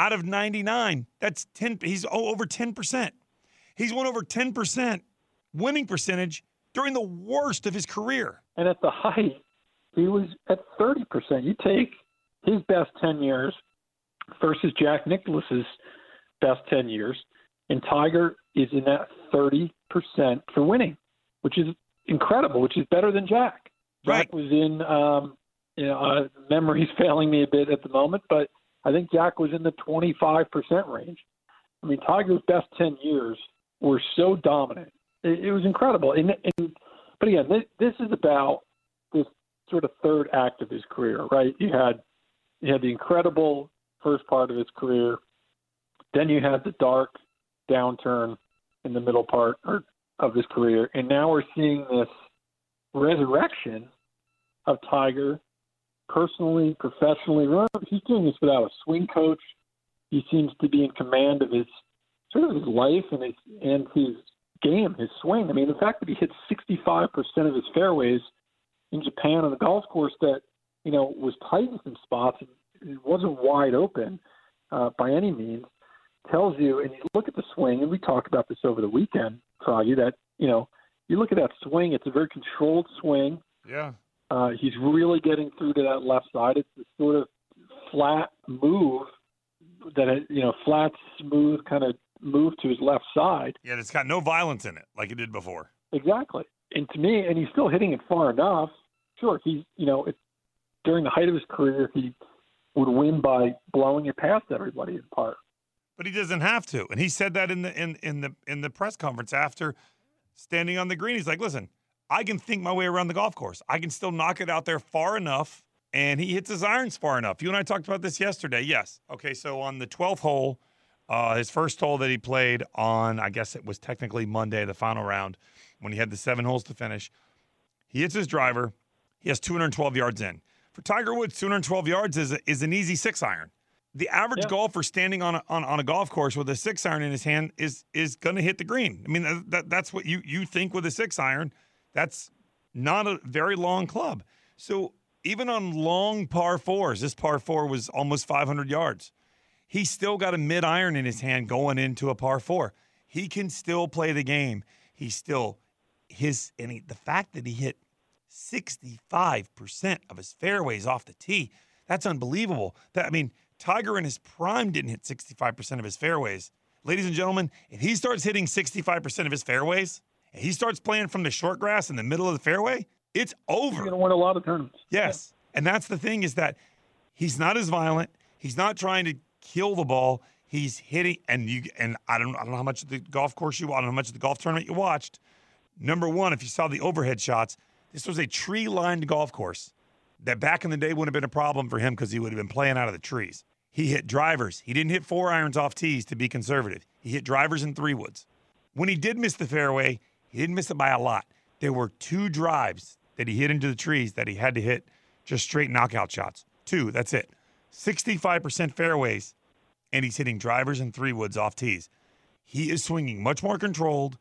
out 0.01 0.13
of 0.13 0.25
99. 0.25 1.07
That's 1.21 1.47
10, 1.55 1.79
he's 1.85 2.05
oh, 2.05 2.27
over 2.33 2.47
10%. 2.47 3.13
He's 3.77 3.95
won 3.95 4.09
over 4.09 4.23
10% 4.23 5.03
winning 5.55 5.87
percentage 5.87 6.43
during 6.75 6.95
the 6.95 7.01
worst 7.01 7.67
of 7.67 7.73
his 7.73 7.87
career. 7.87 8.43
And 8.57 8.67
at 8.67 8.81
the 8.81 8.91
height, 8.91 9.41
he 9.95 10.09
was 10.09 10.27
at 10.49 10.59
30%. 10.81 11.45
You 11.45 11.55
take 11.65 11.93
his 12.45 12.61
best 12.67 12.91
10 13.01 13.23
years 13.23 13.55
versus 14.41 14.73
Jack 14.81 15.07
Nicklaus's 15.07 15.65
best 16.41 16.59
10 16.71 16.89
years, 16.89 17.17
and 17.69 17.81
Tiger 17.89 18.35
is 18.57 18.69
in 18.73 18.83
that 18.83 19.07
30% 19.33 19.71
for 20.55 20.65
winning, 20.65 20.97
which 21.43 21.59
is 21.59 21.67
incredible, 22.07 22.61
which 22.61 22.77
is 22.77 22.87
better 22.91 23.13
than 23.13 23.27
Jack. 23.27 23.71
Jack 24.05 24.33
was 24.33 24.51
in, 24.51 24.83
um, 24.83 25.37
you 25.77 25.87
know, 25.87 25.99
uh, 25.99 26.29
memory's 26.51 26.89
failing 26.99 27.31
me 27.31 27.43
a 27.43 27.47
bit 27.47 27.71
at 27.71 27.83
the 27.83 27.89
moment, 27.89 28.23
but 28.29 28.49
I 28.85 28.93
think 28.93 29.13
Jack 29.13 29.39
was 29.39 29.51
in 29.55 29.63
the 29.63 29.73
25% 29.87 30.89
range. 30.89 31.19
I 31.83 31.87
mean, 31.87 31.99
Tiger's 32.01 32.41
best 32.47 32.67
10 32.79 32.99
years 33.03 33.39
were 33.81 34.01
so 34.17 34.37
dominant. 34.37 34.93
It, 35.23 35.45
it 35.45 35.53
was 35.53 35.65
incredible. 35.65 36.13
And, 36.13 36.31
and 36.59 36.73
but 37.21 37.29
again, 37.29 37.47
this, 37.49 37.63
this 37.79 37.95
is 38.07 38.13
about 38.13 38.61
this 39.13 39.27
sort 39.71 39.85
of 39.85 39.91
third 40.03 40.29
act 40.33 40.63
of 40.63 40.71
his 40.71 40.83
career, 40.91 41.27
right? 41.31 41.55
You 41.59 41.73
had 41.73 42.01
you 42.61 42.73
had 42.73 42.83
the 42.83 42.91
incredible 42.91 43.71
first 44.03 44.27
part 44.27 44.51
of 44.51 44.57
his 44.57 44.67
career. 44.77 45.19
Then 46.15 46.29
you 46.29 46.41
had 46.41 46.63
the 46.65 46.75
dark 46.79 47.11
downturn 47.71 48.37
in 48.85 48.93
the 48.93 49.01
middle 49.01 49.25
part 49.25 49.57
of 50.19 50.35
his 50.35 50.45
career, 50.51 50.91
and 50.95 51.09
now 51.09 51.31
we're 51.31 51.43
seeing 51.55 51.87
this 51.91 52.09
resurrection 52.95 53.89
of 54.67 54.79
Tiger, 54.89 55.41
personally, 56.09 56.77
professionally. 56.79 57.47
Remember, 57.47 57.69
he's 57.89 58.03
doing 58.07 58.25
this 58.25 58.35
without 58.41 58.65
a 58.65 58.69
swing 58.85 59.07
coach. 59.13 59.41
He 60.11 60.25
seems 60.31 60.51
to 60.61 60.69
be 60.69 60.85
in 60.85 60.91
command 60.91 61.43
of 61.43 61.51
his 61.51 61.67
sort 62.33 62.45
of 62.51 62.57
his 62.57 62.67
life 62.67 63.05
and 63.11 63.23
his 63.23 63.35
and 63.63 63.87
his 63.95 64.17
game, 64.63 64.95
his 64.99 65.09
swing. 65.21 65.49
I 65.49 65.53
mean, 65.53 65.69
the 65.69 65.75
fact 65.75 66.01
that 66.01 66.09
he 66.09 66.15
hit 66.15 66.31
65% 66.51 67.09
of 67.37 67.55
his 67.55 67.65
fairways 67.75 68.21
in 68.93 69.03
Japan 69.03 69.45
on 69.45 69.53
a 69.53 69.57
golf 69.57 69.85
course 69.91 70.13
that 70.21 70.41
you 70.85 70.93
know 70.93 71.15
was 71.17 71.35
tight 71.51 71.71
in 71.71 71.79
some 71.85 71.97
spots, 72.05 72.39
it 72.41 72.99
wasn't 73.05 73.43
wide 73.43 73.75
open 73.75 74.21
uh, 74.71 74.91
by 74.99 75.11
any 75.11 75.31
means, 75.31 75.65
tells 76.31 76.59
you. 76.59 76.81
And 76.81 76.91
you 76.93 77.03
look 77.15 77.29
at 77.29 77.37
the 77.37 77.43
swing, 77.55 77.83
and 77.83 77.91
we 77.91 77.99
talked 77.99 78.27
about 78.27 78.49
this 78.49 78.59
over 78.65 78.81
the 78.81 78.89
weekend, 78.89 79.39
Froggy. 79.65 79.95
That 79.95 80.15
you 80.39 80.49
know, 80.49 80.69
you 81.09 81.19
look 81.19 81.33
at 81.33 81.39
that 81.39 81.51
swing; 81.63 81.93
it's 81.93 82.07
a 82.07 82.11
very 82.11 82.29
controlled 82.29 82.87
swing. 83.01 83.41
Yeah. 83.69 83.93
Uh, 84.31 84.51
he's 84.59 84.73
really 84.81 85.21
getting 85.21 85.51
through 85.59 85.75
to 85.75 85.83
that 85.83 86.03
left 86.03 86.27
side. 86.33 86.57
It's 86.57 86.69
a 86.79 86.83
sort 86.99 87.17
of 87.17 87.29
flat 87.91 88.31
move 88.47 89.03
that 89.97 90.25
you 90.31 90.41
know, 90.43 90.55
flat, 90.65 90.93
smooth 91.21 91.61
kind 91.69 91.85
of 91.85 91.95
move 92.21 92.55
to 92.63 92.69
his 92.69 92.79
left 92.81 93.05
side. 93.15 93.57
Yeah, 93.63 93.75
it's 93.79 93.91
got 93.91 94.07
no 94.07 94.21
violence 94.21 94.65
in 94.65 94.77
it 94.77 94.85
like 94.97 95.11
it 95.11 95.17
did 95.17 95.33
before. 95.33 95.73
Exactly. 95.93 96.45
And 96.75 96.89
to 96.91 96.99
me, 96.99 97.27
and 97.27 97.37
he's 97.37 97.49
still 97.53 97.69
hitting 97.69 97.93
it 97.93 98.01
far 98.09 98.31
enough. 98.31 98.71
Sure, 99.21 99.41
he's 99.45 99.63
you 99.77 99.87
know, 99.87 100.05
it, 100.05 100.17
during 100.85 101.05
the 101.05 101.11
height 101.11 101.29
of 101.29 101.35
his 101.35 101.45
career, 101.51 101.91
he 101.95 102.15
would 102.75 102.89
win 102.89 103.21
by 103.21 103.55
blowing 103.73 104.07
it 104.07 104.17
past 104.17 104.47
everybody 104.51 104.95
in 104.95 105.03
par. 105.15 105.37
But 105.97 106.07
he 106.07 106.13
doesn't 106.13 106.41
have 106.41 106.67
to, 106.67 106.87
and 106.91 106.99
he 106.99 107.09
said 107.09 107.35
that 107.35 107.51
in 107.51 107.63
the 107.63 107.81
in 107.81 107.97
in 108.03 108.21
the 108.23 108.35
in 108.47 108.61
the 108.61 108.71
press 108.71 108.97
conference 108.97 109.33
after 109.33 109.75
standing 110.35 110.79
on 110.79 110.89
the 110.89 110.97
green. 110.97 111.17
He's 111.17 111.27
like, 111.27 111.41
"Listen, 111.41 111.69
I 112.09 112.25
can 112.25 112.39
think 112.39 112.63
my 112.63 112.73
way 112.73 112.87
around 112.87 113.09
the 113.09 113.15
golf 113.15 113.35
course. 113.35 113.63
I 113.69 113.79
can 113.79 113.91
still 113.91 114.11
knock 114.11 114.41
it 114.41 114.49
out 114.49 114.65
there 114.65 114.79
far 114.79 115.17
enough." 115.17 115.63
And 115.95 116.19
he 116.19 116.33
hits 116.33 116.49
his 116.49 116.63
irons 116.63 116.97
far 116.97 117.19
enough. 117.19 117.43
You 117.43 117.49
and 117.49 117.57
I 117.57 117.63
talked 117.63 117.87
about 117.87 118.01
this 118.01 118.19
yesterday. 118.19 118.63
Yes. 118.63 119.01
Okay. 119.13 119.35
So 119.35 119.61
on 119.61 119.79
the 119.79 119.87
12th 119.87 120.21
hole, 120.21 120.59
uh, 121.09 121.37
his 121.37 121.51
first 121.51 121.79
hole 121.81 121.99
that 121.99 122.09
he 122.09 122.17
played 122.17 122.63
on, 122.75 123.21
I 123.21 123.29
guess 123.29 123.55
it 123.55 123.67
was 123.67 123.79
technically 123.79 124.25
Monday, 124.25 124.65
the 124.65 124.73
final 124.73 125.05
round, 125.05 125.37
when 125.81 125.93
he 125.93 125.99
had 125.99 126.09
the 126.09 126.17
seven 126.17 126.47
holes 126.47 126.65
to 126.65 126.75
finish. 126.75 127.11
He 127.89 128.01
hits 128.01 128.15
his 128.15 128.27
driver. 128.27 128.73
He 129.21 129.29
has 129.29 129.39
212 129.39 129.97
yards 129.97 130.23
in. 130.23 130.41
For 130.73 130.81
Tiger 130.81 131.15
Woods, 131.15 131.39
212 131.39 131.87
yards 131.87 132.17
is, 132.17 132.33
a, 132.33 132.39
is 132.47 132.63
an 132.63 132.73
easy 132.73 132.97
six 132.97 133.23
iron. 133.23 133.51
The 133.95 134.09
average 134.09 134.45
yeah. 134.45 134.51
golfer 134.51 134.83
standing 134.83 135.23
on 135.23 135.35
a, 135.35 135.43
on, 135.49 135.65
on 135.65 135.79
a 135.79 135.85
golf 135.85 136.09
course 136.09 136.35
with 136.35 136.49
a 136.49 136.57
six 136.57 136.87
iron 136.87 137.03
in 137.03 137.11
his 137.11 137.25
hand 137.25 137.53
is 137.59 137.85
is 137.93 138.17
going 138.17 138.37
to 138.37 138.43
hit 138.43 138.59
the 138.59 138.65
green. 138.65 139.05
I 139.07 139.11
mean, 139.11 139.45
that, 139.49 139.69
that's 139.69 139.93
what 139.93 140.07
you, 140.07 140.23
you 140.25 140.47
think 140.47 140.73
with 140.73 140.87
a 140.87 140.91
six 140.91 141.19
iron. 141.19 141.53
That's 141.93 142.31
not 142.73 143.07
a 143.07 143.19
very 143.23 143.55
long 143.55 143.87
club. 143.87 144.23
So 144.57 144.95
even 145.25 145.49
on 145.49 145.73
long 145.73 146.27
par 146.27 146.59
fours, 146.59 147.01
this 147.01 147.15
par 147.15 147.39
four 147.39 147.67
was 147.67 147.89
almost 147.89 148.27
500 148.27 148.71
yards 148.71 149.13
He 149.67 149.85
still 149.85 150.17
got 150.17 150.35
a 150.35 150.39
mid 150.39 150.65
iron 150.65 150.97
in 150.97 151.05
his 151.05 151.21
hand 151.21 151.49
going 151.49 151.79
into 151.79 152.11
a 152.11 152.15
par 152.15 152.41
four. 152.41 152.73
He 153.07 153.29
can 153.29 153.51
still 153.51 153.89
play 153.89 154.13
the 154.13 154.25
game. 154.25 154.65
He's 154.95 155.15
still 155.15 155.59
his 156.09 156.53
and 156.59 156.71
he, 156.71 156.81
the 156.81 156.95
fact 156.95 157.35
that 157.35 157.47
he 157.47 157.53
hit 157.53 157.77
65% 158.31 159.99
of 160.09 160.17
his 160.17 160.33
fairways 160.33 160.87
off 160.87 161.05
the 161.05 161.13
tee, 161.15 161.51
that's 161.87 162.07
unbelievable. 162.07 162.75
That 162.95 163.07
I 163.07 163.11
mean, 163.11 163.33
Tiger 163.63 163.97
in 163.97 164.03
his 164.03 164.19
prime 164.19 164.73
didn't 164.73 164.91
hit 164.91 165.05
65% 165.05 165.79
of 165.79 165.85
his 165.85 165.97
fairways. 165.97 166.51
Ladies 166.83 167.07
and 167.07 167.15
gentlemen, 167.15 167.49
if 167.71 167.81
he 167.81 167.95
starts 167.95 168.25
hitting 168.25 168.47
65% 168.47 169.25
of 169.25 169.31
his 169.31 169.45
fairways, 169.45 170.01
and 170.33 170.43
he 170.43 170.51
starts 170.51 170.81
playing 170.81 171.07
from 171.07 171.23
the 171.23 171.31
short 171.31 171.61
grass 171.61 171.89
in 171.89 171.95
the 171.95 172.03
middle 172.03 172.27
of 172.27 172.35
the 172.35 172.41
fairway, 172.41 172.89
it's 173.15 173.33
over. 173.47 173.71
He's 173.71 173.79
going 173.79 173.93
to 173.93 173.97
win 173.99 174.11
a 174.11 174.17
lot 174.17 174.37
of 174.37 174.45
tournaments. 174.45 174.79
Yes. 174.91 175.33
Yeah. 175.33 175.59
And 175.59 175.67
that's 175.67 175.87
the 175.87 175.97
thing 175.97 176.25
is 176.25 176.35
that 176.35 176.57
he's 177.15 177.39
not 177.39 177.57
as 177.57 177.69
violent. 177.69 178.11
He's 178.37 178.57
not 178.57 178.77
trying 178.77 179.05
to 179.05 179.15
kill 179.41 179.77
the 179.77 179.85
ball. 179.85 180.23
He's 180.45 180.79
hitting, 180.79 181.19
and 181.29 181.49
you 181.49 181.63
and 181.79 181.97
I 182.09 182.19
don't 182.19 182.35
I 182.35 182.41
don't 182.41 182.51
know 182.51 182.57
how 182.57 182.65
much 182.65 182.83
of 182.83 182.89
the 182.89 182.99
golf 182.99 183.37
course 183.37 183.61
you 183.61 183.69
I 183.69 183.77
don't 183.77 183.85
know 183.85 183.91
how 183.91 183.95
much 183.95 184.09
of 184.09 184.15
the 184.15 184.19
golf 184.19 184.39
tournament 184.39 184.67
you 184.67 184.75
watched. 184.75 185.21
Number 185.79 186.09
one, 186.09 186.33
if 186.33 186.43
you 186.43 186.49
saw 186.49 186.67
the 186.67 186.81
overhead 186.81 187.21
shots, 187.21 187.57
this 187.93 188.09
was 188.09 188.19
a 188.19 188.27
tree-lined 188.27 189.07
golf 189.07 189.31
course 189.31 189.73
that 190.25 190.41
back 190.41 190.65
in 190.65 190.71
the 190.71 190.77
day 190.77 190.89
wouldn't 190.89 191.07
have 191.07 191.21
been 191.21 191.25
a 191.25 191.29
problem 191.29 191.69
for 191.69 191.79
him 191.79 191.95
because 191.95 192.11
he 192.11 192.19
would 192.19 192.33
have 192.33 192.37
been 192.37 192.49
playing 192.49 192.77
out 192.77 192.89
of 192.89 192.93
the 192.93 192.99
trees. 192.99 193.45
He 193.73 193.87
hit 193.87 194.07
drivers. 194.07 194.61
He 194.65 194.75
didn't 194.75 194.91
hit 194.91 195.05
four 195.05 195.33
irons 195.33 195.57
off 195.57 195.75
tees 195.75 196.05
to 196.07 196.17
be 196.17 196.29
conservative. 196.29 196.87
He 197.01 197.11
hit 197.11 197.25
drivers 197.25 197.63
and 197.63 197.75
three 197.75 197.95
woods. 197.95 198.27
When 198.75 198.89
he 198.89 198.97
did 198.97 199.19
miss 199.19 199.35
the 199.35 199.47
fairway, 199.47 199.99
he 200.29 200.39
didn't 200.39 200.55
miss 200.55 200.71
it 200.71 200.77
by 200.77 200.91
a 200.91 200.99
lot. 200.99 201.25
There 201.61 201.73
were 201.73 201.89
two 201.99 202.29
drives 202.29 202.99
that 203.17 203.29
he 203.29 203.37
hit 203.37 203.51
into 203.51 203.69
the 203.69 203.75
trees 203.75 204.13
that 204.13 204.29
he 204.29 204.35
had 204.35 204.55
to 204.55 204.61
hit 204.61 204.87
just 205.25 205.45
straight 205.45 205.71
knockout 205.71 206.11
shots. 206.11 206.45
Two, 206.67 206.91
that's 206.91 207.15
it. 207.15 207.31
65% 207.73 208.75
fairways, 208.75 209.35
and 209.93 210.05
he's 210.05 210.19
hitting 210.19 210.39
drivers 210.39 210.81
and 210.81 210.93
three 210.93 211.13
woods 211.13 211.37
off 211.37 211.55
tees. 211.55 211.89
He 212.45 212.71
is 212.71 212.85
swinging 212.85 213.23
much 213.23 213.43
more 213.43 213.57
controlled. 213.57 214.19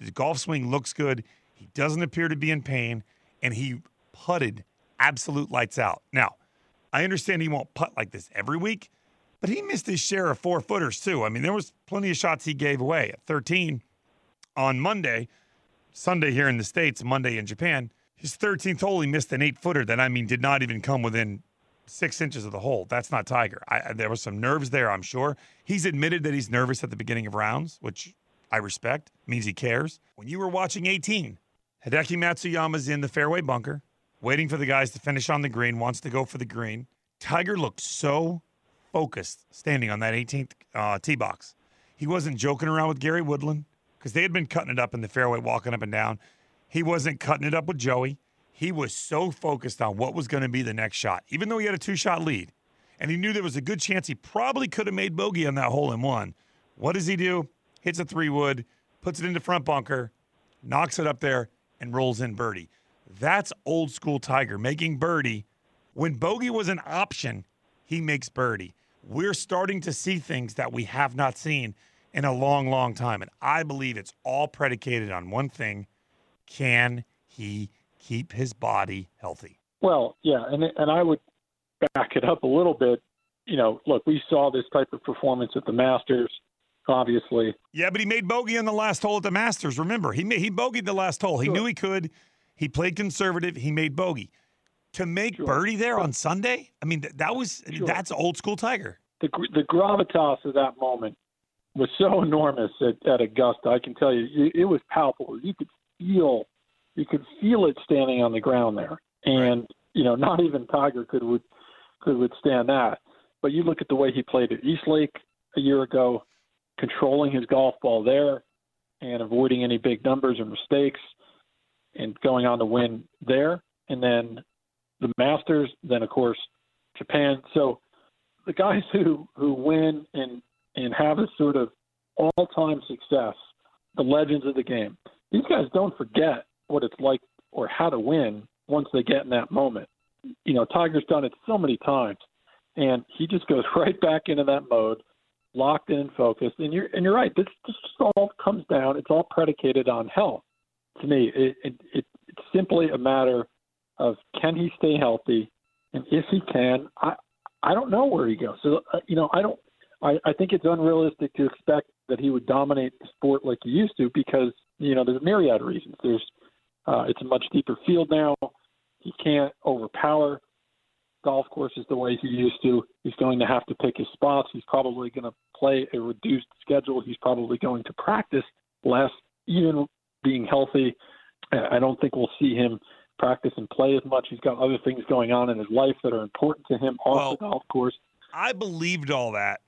The 0.00 0.10
golf 0.10 0.38
swing 0.38 0.70
looks 0.70 0.92
good. 0.92 1.24
He 1.52 1.68
doesn't 1.74 2.02
appear 2.02 2.28
to 2.28 2.36
be 2.36 2.50
in 2.50 2.62
pain, 2.62 3.04
and 3.42 3.52
he 3.52 3.82
putted 4.12 4.64
absolute 4.98 5.50
lights 5.50 5.78
out. 5.78 6.02
Now, 6.12 6.36
I 6.92 7.04
understand 7.04 7.42
he 7.42 7.48
won't 7.48 7.74
putt 7.74 7.92
like 7.96 8.10
this 8.10 8.30
every 8.34 8.56
week, 8.56 8.90
but 9.40 9.50
he 9.50 9.62
missed 9.62 9.86
his 9.86 10.00
share 10.00 10.30
of 10.30 10.38
four 10.38 10.60
footers 10.60 11.00
too. 11.00 11.24
I 11.24 11.28
mean, 11.28 11.42
there 11.42 11.52
was 11.52 11.72
plenty 11.86 12.10
of 12.10 12.16
shots 12.16 12.44
he 12.44 12.54
gave 12.54 12.80
away 12.80 13.10
at 13.10 13.22
13 13.26 13.82
on 14.56 14.80
Monday, 14.80 15.28
Sunday 15.92 16.32
here 16.32 16.48
in 16.48 16.56
the 16.56 16.64
States, 16.64 17.04
Monday 17.04 17.38
in 17.38 17.46
Japan. 17.46 17.90
His 18.16 18.36
13th 18.36 18.80
hole, 18.80 19.00
he 19.00 19.06
missed 19.06 19.32
an 19.32 19.42
eight 19.42 19.58
footer 19.58 19.84
that, 19.84 20.00
I 20.00 20.08
mean, 20.08 20.26
did 20.26 20.42
not 20.42 20.62
even 20.62 20.80
come 20.80 21.02
within 21.02 21.42
six 21.86 22.20
inches 22.20 22.44
of 22.44 22.52
the 22.52 22.58
hole. 22.58 22.86
That's 22.88 23.10
not 23.10 23.26
Tiger. 23.26 23.62
I, 23.68 23.92
there 23.92 24.10
was 24.10 24.20
some 24.20 24.40
nerves 24.40 24.70
there, 24.70 24.90
I'm 24.90 25.02
sure. 25.02 25.36
He's 25.64 25.86
admitted 25.86 26.22
that 26.24 26.34
he's 26.34 26.50
nervous 26.50 26.82
at 26.82 26.90
the 26.90 26.96
beginning 26.96 27.26
of 27.26 27.34
rounds, 27.34 27.78
which 27.80 28.14
I 28.50 28.56
respect. 28.58 29.10
Means 29.26 29.44
he 29.44 29.52
cares. 29.52 30.00
When 30.16 30.26
you 30.26 30.38
were 30.38 30.48
watching 30.48 30.86
18, 30.86 31.38
Hideki 31.86 32.16
Matsuyama's 32.16 32.88
in 32.88 33.00
the 33.00 33.08
fairway 33.08 33.40
bunker, 33.40 33.82
waiting 34.20 34.48
for 34.48 34.56
the 34.56 34.66
guys 34.66 34.90
to 34.90 34.98
finish 34.98 35.30
on 35.30 35.42
the 35.42 35.48
green, 35.48 35.78
wants 35.78 36.00
to 36.00 36.10
go 36.10 36.24
for 36.24 36.38
the 36.38 36.44
green. 36.44 36.86
Tiger 37.20 37.56
looked 37.56 37.80
so 37.80 38.42
focused 38.92 39.44
standing 39.50 39.90
on 39.90 40.00
that 40.00 40.14
18th 40.14 40.52
uh, 40.74 40.98
tee 40.98 41.16
box. 41.16 41.54
He 41.96 42.06
wasn't 42.06 42.36
joking 42.36 42.68
around 42.68 42.88
with 42.88 43.00
Gary 43.00 43.22
Woodland 43.22 43.64
because 43.98 44.12
they 44.12 44.22
had 44.22 44.32
been 44.32 44.46
cutting 44.46 44.70
it 44.70 44.78
up 44.78 44.94
in 44.94 45.00
the 45.00 45.08
fairway, 45.08 45.40
walking 45.40 45.74
up 45.74 45.82
and 45.82 45.92
down. 45.92 46.18
He 46.68 46.82
wasn't 46.82 47.20
cutting 47.20 47.46
it 47.46 47.54
up 47.54 47.66
with 47.66 47.78
Joey 47.78 48.18
he 48.58 48.72
was 48.72 48.92
so 48.92 49.30
focused 49.30 49.80
on 49.80 49.96
what 49.96 50.14
was 50.14 50.26
going 50.26 50.42
to 50.42 50.48
be 50.48 50.62
the 50.62 50.74
next 50.74 50.96
shot, 50.96 51.22
even 51.28 51.48
though 51.48 51.58
he 51.58 51.66
had 51.66 51.76
a 51.76 51.78
two 51.78 51.94
shot 51.94 52.24
lead. 52.24 52.50
And 52.98 53.08
he 53.08 53.16
knew 53.16 53.32
there 53.32 53.40
was 53.40 53.54
a 53.54 53.60
good 53.60 53.80
chance 53.80 54.08
he 54.08 54.16
probably 54.16 54.66
could 54.66 54.88
have 54.88 54.94
made 54.94 55.14
bogey 55.14 55.46
on 55.46 55.54
that 55.54 55.70
hole 55.70 55.92
in 55.92 56.02
one. 56.02 56.34
What 56.74 56.94
does 56.94 57.06
he 57.06 57.14
do? 57.14 57.48
Hits 57.82 58.00
a 58.00 58.04
three 58.04 58.28
wood, 58.28 58.64
puts 59.00 59.20
it 59.20 59.26
into 59.26 59.38
front 59.38 59.64
bunker, 59.64 60.10
knocks 60.60 60.98
it 60.98 61.06
up 61.06 61.20
there, 61.20 61.50
and 61.78 61.94
rolls 61.94 62.20
in 62.20 62.34
birdie. 62.34 62.68
That's 63.08 63.52
old 63.64 63.90
school 63.90 64.18
Tiger 64.18 64.58
making 64.58 64.98
birdie. 64.98 65.46
When 65.94 66.14
bogey 66.14 66.50
was 66.50 66.68
an 66.68 66.80
option, 66.86 67.44
he 67.84 68.00
makes 68.00 68.28
birdie. 68.28 68.74
We're 69.02 69.34
starting 69.34 69.80
to 69.82 69.92
see 69.92 70.18
things 70.18 70.54
that 70.54 70.72
we 70.72 70.84
have 70.84 71.16
not 71.16 71.38
seen 71.38 71.74
in 72.12 72.24
a 72.24 72.32
long, 72.32 72.68
long 72.68 72.94
time. 72.94 73.22
And 73.22 73.30
I 73.40 73.62
believe 73.62 73.96
it's 73.96 74.12
all 74.24 74.48
predicated 74.48 75.10
on 75.10 75.30
one 75.30 75.48
thing 75.48 75.86
can 76.46 77.04
he 77.26 77.70
keep 77.98 78.32
his 78.32 78.52
body 78.52 79.08
healthy. 79.16 79.60
Well, 79.80 80.16
yeah, 80.22 80.44
and 80.50 80.64
and 80.64 80.90
I 80.90 81.02
would 81.02 81.20
back 81.94 82.16
it 82.16 82.24
up 82.24 82.42
a 82.42 82.46
little 82.46 82.74
bit. 82.74 83.02
You 83.46 83.56
know, 83.56 83.80
look, 83.86 84.06
we 84.06 84.20
saw 84.28 84.50
this 84.50 84.64
type 84.72 84.88
of 84.92 85.02
performance 85.02 85.52
at 85.56 85.64
the 85.64 85.72
Masters, 85.72 86.30
obviously. 86.88 87.54
Yeah, 87.72 87.90
but 87.90 88.00
he 88.00 88.06
made 88.06 88.26
bogey 88.26 88.58
on 88.58 88.64
the 88.64 88.72
last 88.72 89.02
hole 89.02 89.18
at 89.18 89.22
the 89.22 89.30
Masters. 89.30 89.78
Remember, 89.78 90.12
he 90.12 90.24
made, 90.24 90.40
he 90.40 90.50
bogeyed 90.50 90.84
the 90.84 90.94
last 90.94 91.22
hole. 91.22 91.38
He 91.38 91.46
sure. 91.46 91.54
knew 91.54 91.64
he 91.64 91.74
could. 91.74 92.10
He 92.58 92.68
played 92.68 92.96
conservative. 92.96 93.56
He 93.56 93.70
made 93.70 93.96
bogey. 93.96 94.30
To 94.94 95.06
make 95.06 95.36
sure. 95.36 95.46
birdie 95.46 95.76
there 95.76 95.98
on 96.00 96.12
Sunday, 96.12 96.72
I 96.82 96.86
mean, 96.86 97.04
that 97.14 97.36
was 97.36 97.62
sure. 97.72 97.86
that's 97.86 98.10
old 98.10 98.36
school 98.36 98.56
Tiger. 98.56 98.98
The 99.20 99.28
the 99.54 99.62
gravitas 99.62 100.44
of 100.44 100.54
that 100.54 100.78
moment 100.80 101.16
was 101.74 101.88
so 101.98 102.22
enormous 102.22 102.70
at, 102.80 103.06
at 103.06 103.20
Augusta. 103.20 103.68
I 103.68 103.78
can 103.78 103.94
tell 103.94 104.12
you, 104.12 104.50
it 104.54 104.64
was 104.64 104.80
palpable. 104.90 105.38
You 105.40 105.54
could 105.54 105.68
feel 105.98 106.44
you 106.96 107.04
could 107.04 107.24
feel 107.40 107.66
it 107.66 107.76
standing 107.84 108.22
on 108.22 108.32
the 108.32 108.40
ground 108.40 108.76
there, 108.76 108.98
and 109.24 109.66
you 109.92 110.02
know 110.04 110.16
not 110.16 110.40
even 110.40 110.66
Tiger 110.66 111.04
could 111.04 111.22
would 111.22 111.42
could 112.00 112.16
withstand 112.16 112.68
that. 112.70 112.98
But 113.40 113.52
you 113.52 113.62
look 113.62 113.80
at 113.80 113.88
the 113.88 113.94
way 113.94 114.10
he 114.10 114.22
played 114.22 114.52
at 114.52 114.64
East 114.64 114.88
Lake 114.88 115.14
a 115.56 115.60
year 115.60 115.82
ago, 115.82 116.24
controlling 116.78 117.30
his 117.30 117.46
golf 117.46 117.76
ball 117.82 118.02
there, 118.02 118.42
and 119.00 119.22
avoiding 119.22 119.62
any 119.62 119.78
big 119.78 120.02
numbers 120.02 120.40
or 120.40 120.44
mistakes, 120.44 121.00
and 121.94 122.18
going 122.20 122.46
on 122.46 122.58
to 122.58 122.64
win 122.64 123.04
there, 123.26 123.62
and 123.88 124.02
then 124.02 124.42
the 125.00 125.12
Masters. 125.18 125.70
Then 125.82 126.02
of 126.02 126.10
course 126.10 126.38
Japan. 126.96 127.42
So 127.54 127.80
the 128.46 128.52
guys 128.52 128.82
who 128.92 129.28
who 129.36 129.54
win 129.54 130.06
and 130.14 130.42
and 130.76 130.94
have 130.94 131.18
a 131.18 131.26
sort 131.36 131.56
of 131.56 131.70
all 132.16 132.46
time 132.54 132.80
success, 132.88 133.34
the 133.96 134.02
legends 134.02 134.46
of 134.46 134.54
the 134.54 134.62
game. 134.62 134.96
These 135.30 135.44
guys 135.48 135.66
don't 135.74 135.96
forget 135.96 136.46
what 136.68 136.82
it's 136.82 136.98
like 136.98 137.20
or 137.52 137.68
how 137.68 137.90
to 137.90 137.98
win 137.98 138.46
once 138.66 138.88
they 138.92 139.02
get 139.02 139.24
in 139.24 139.30
that 139.30 139.50
moment. 139.50 139.88
You 140.44 140.54
know, 140.54 140.64
Tiger's 140.64 141.04
done 141.08 141.24
it 141.24 141.32
so 141.46 141.56
many 141.56 141.78
times, 141.84 142.18
and 142.76 143.04
he 143.16 143.26
just 143.26 143.46
goes 143.46 143.64
right 143.76 143.98
back 144.00 144.22
into 144.26 144.44
that 144.44 144.62
mode, 144.70 145.02
locked 145.54 145.90
in 145.90 145.98
and 146.00 146.12
focused. 146.16 146.58
And 146.58 146.72
you're 146.72 146.88
and 146.92 147.04
you're 147.04 147.14
right. 147.14 147.32
This 147.36 147.46
this 147.66 147.76
just 147.82 148.12
all 148.16 148.30
comes 148.42 148.64
down. 148.70 148.96
It's 148.96 149.10
all 149.10 149.26
predicated 149.30 149.88
on 149.88 150.08
health. 150.08 150.42
To 151.00 151.06
me, 151.06 151.32
it, 151.34 151.56
it, 151.64 151.80
it 151.94 152.04
it's 152.26 152.46
simply 152.54 152.88
a 152.90 152.98
matter 152.98 153.46
of 153.98 154.16
can 154.40 154.56
he 154.56 154.70
stay 154.78 154.96
healthy, 154.98 155.50
and 155.92 156.04
if 156.10 156.24
he 156.30 156.40
can, 156.52 156.88
I 157.00 157.14
I 157.62 157.74
don't 157.74 157.90
know 157.90 158.06
where 158.06 158.28
he 158.28 158.36
goes. 158.36 158.56
So 158.62 158.80
uh, 158.92 159.00
you 159.06 159.16
know, 159.16 159.28
I 159.32 159.42
don't. 159.42 159.58
I, 160.00 160.18
I 160.24 160.32
think 160.32 160.52
it's 160.52 160.64
unrealistic 160.64 161.32
to 161.34 161.46
expect 161.46 161.90
that 162.08 162.20
he 162.20 162.30
would 162.30 162.46
dominate 162.46 162.92
the 163.00 163.08
sport 163.16 163.44
like 163.44 163.58
he 163.64 163.70
used 163.70 163.94
to 163.96 164.10
because 164.14 164.52
you 164.78 164.94
know 164.94 165.04
there's 165.04 165.20
a 165.20 165.24
myriad 165.24 165.60
of 165.60 165.66
reasons. 165.66 165.94
There's 166.02 166.24
uh, 166.86 167.04
it's 167.08 167.20
a 167.20 167.24
much 167.24 167.44
deeper 167.52 167.76
field 167.86 168.08
now. 168.10 168.34
He 169.00 169.12
can't 169.22 169.52
overpower 169.64 170.40
golf 171.24 171.46
courses 171.50 171.84
the 171.88 171.96
way 171.96 172.18
he 172.20 172.28
used 172.28 172.56
to. 172.62 172.82
He's 173.02 173.14
going 173.14 173.38
to 173.38 173.46
have 173.46 173.64
to 173.66 173.74
pick 173.76 173.94
his 173.96 174.06
spots. 174.12 174.48
He's 174.52 174.62
probably 174.66 175.10
going 175.10 175.24
to 175.24 175.34
play 175.56 175.86
a 175.92 176.00
reduced 176.00 176.46
schedule. 176.60 177.00
He's 177.00 177.16
probably 177.20 177.58
going 177.58 177.84
to 177.84 177.92
practice 177.94 178.44
less, 178.84 179.10
even 179.46 179.86
being 180.28 180.44
healthy. 180.46 180.94
Uh, 181.52 181.62
I 181.70 181.78
don't 181.78 181.98
think 182.00 182.14
we'll 182.14 182.30
see 182.38 182.54
him 182.54 182.78
practice 183.18 183.52
and 183.56 183.68
play 183.70 183.96
as 183.96 184.04
much. 184.04 184.26
He's 184.30 184.40
got 184.40 184.58
other 184.58 184.78
things 184.84 185.00
going 185.08 185.32
on 185.32 185.48
in 185.50 185.58
his 185.58 185.66
life 185.70 185.96
that 186.04 186.12
are 186.12 186.22
important 186.22 186.66
to 186.70 186.78
him 186.78 186.98
off 187.04 187.16
Well, 187.16 187.30
the 187.32 187.36
golf 187.38 187.62
course. 187.72 187.94
I 188.32 188.52
believed 188.52 189.10
all 189.10 189.32
that 189.32 189.60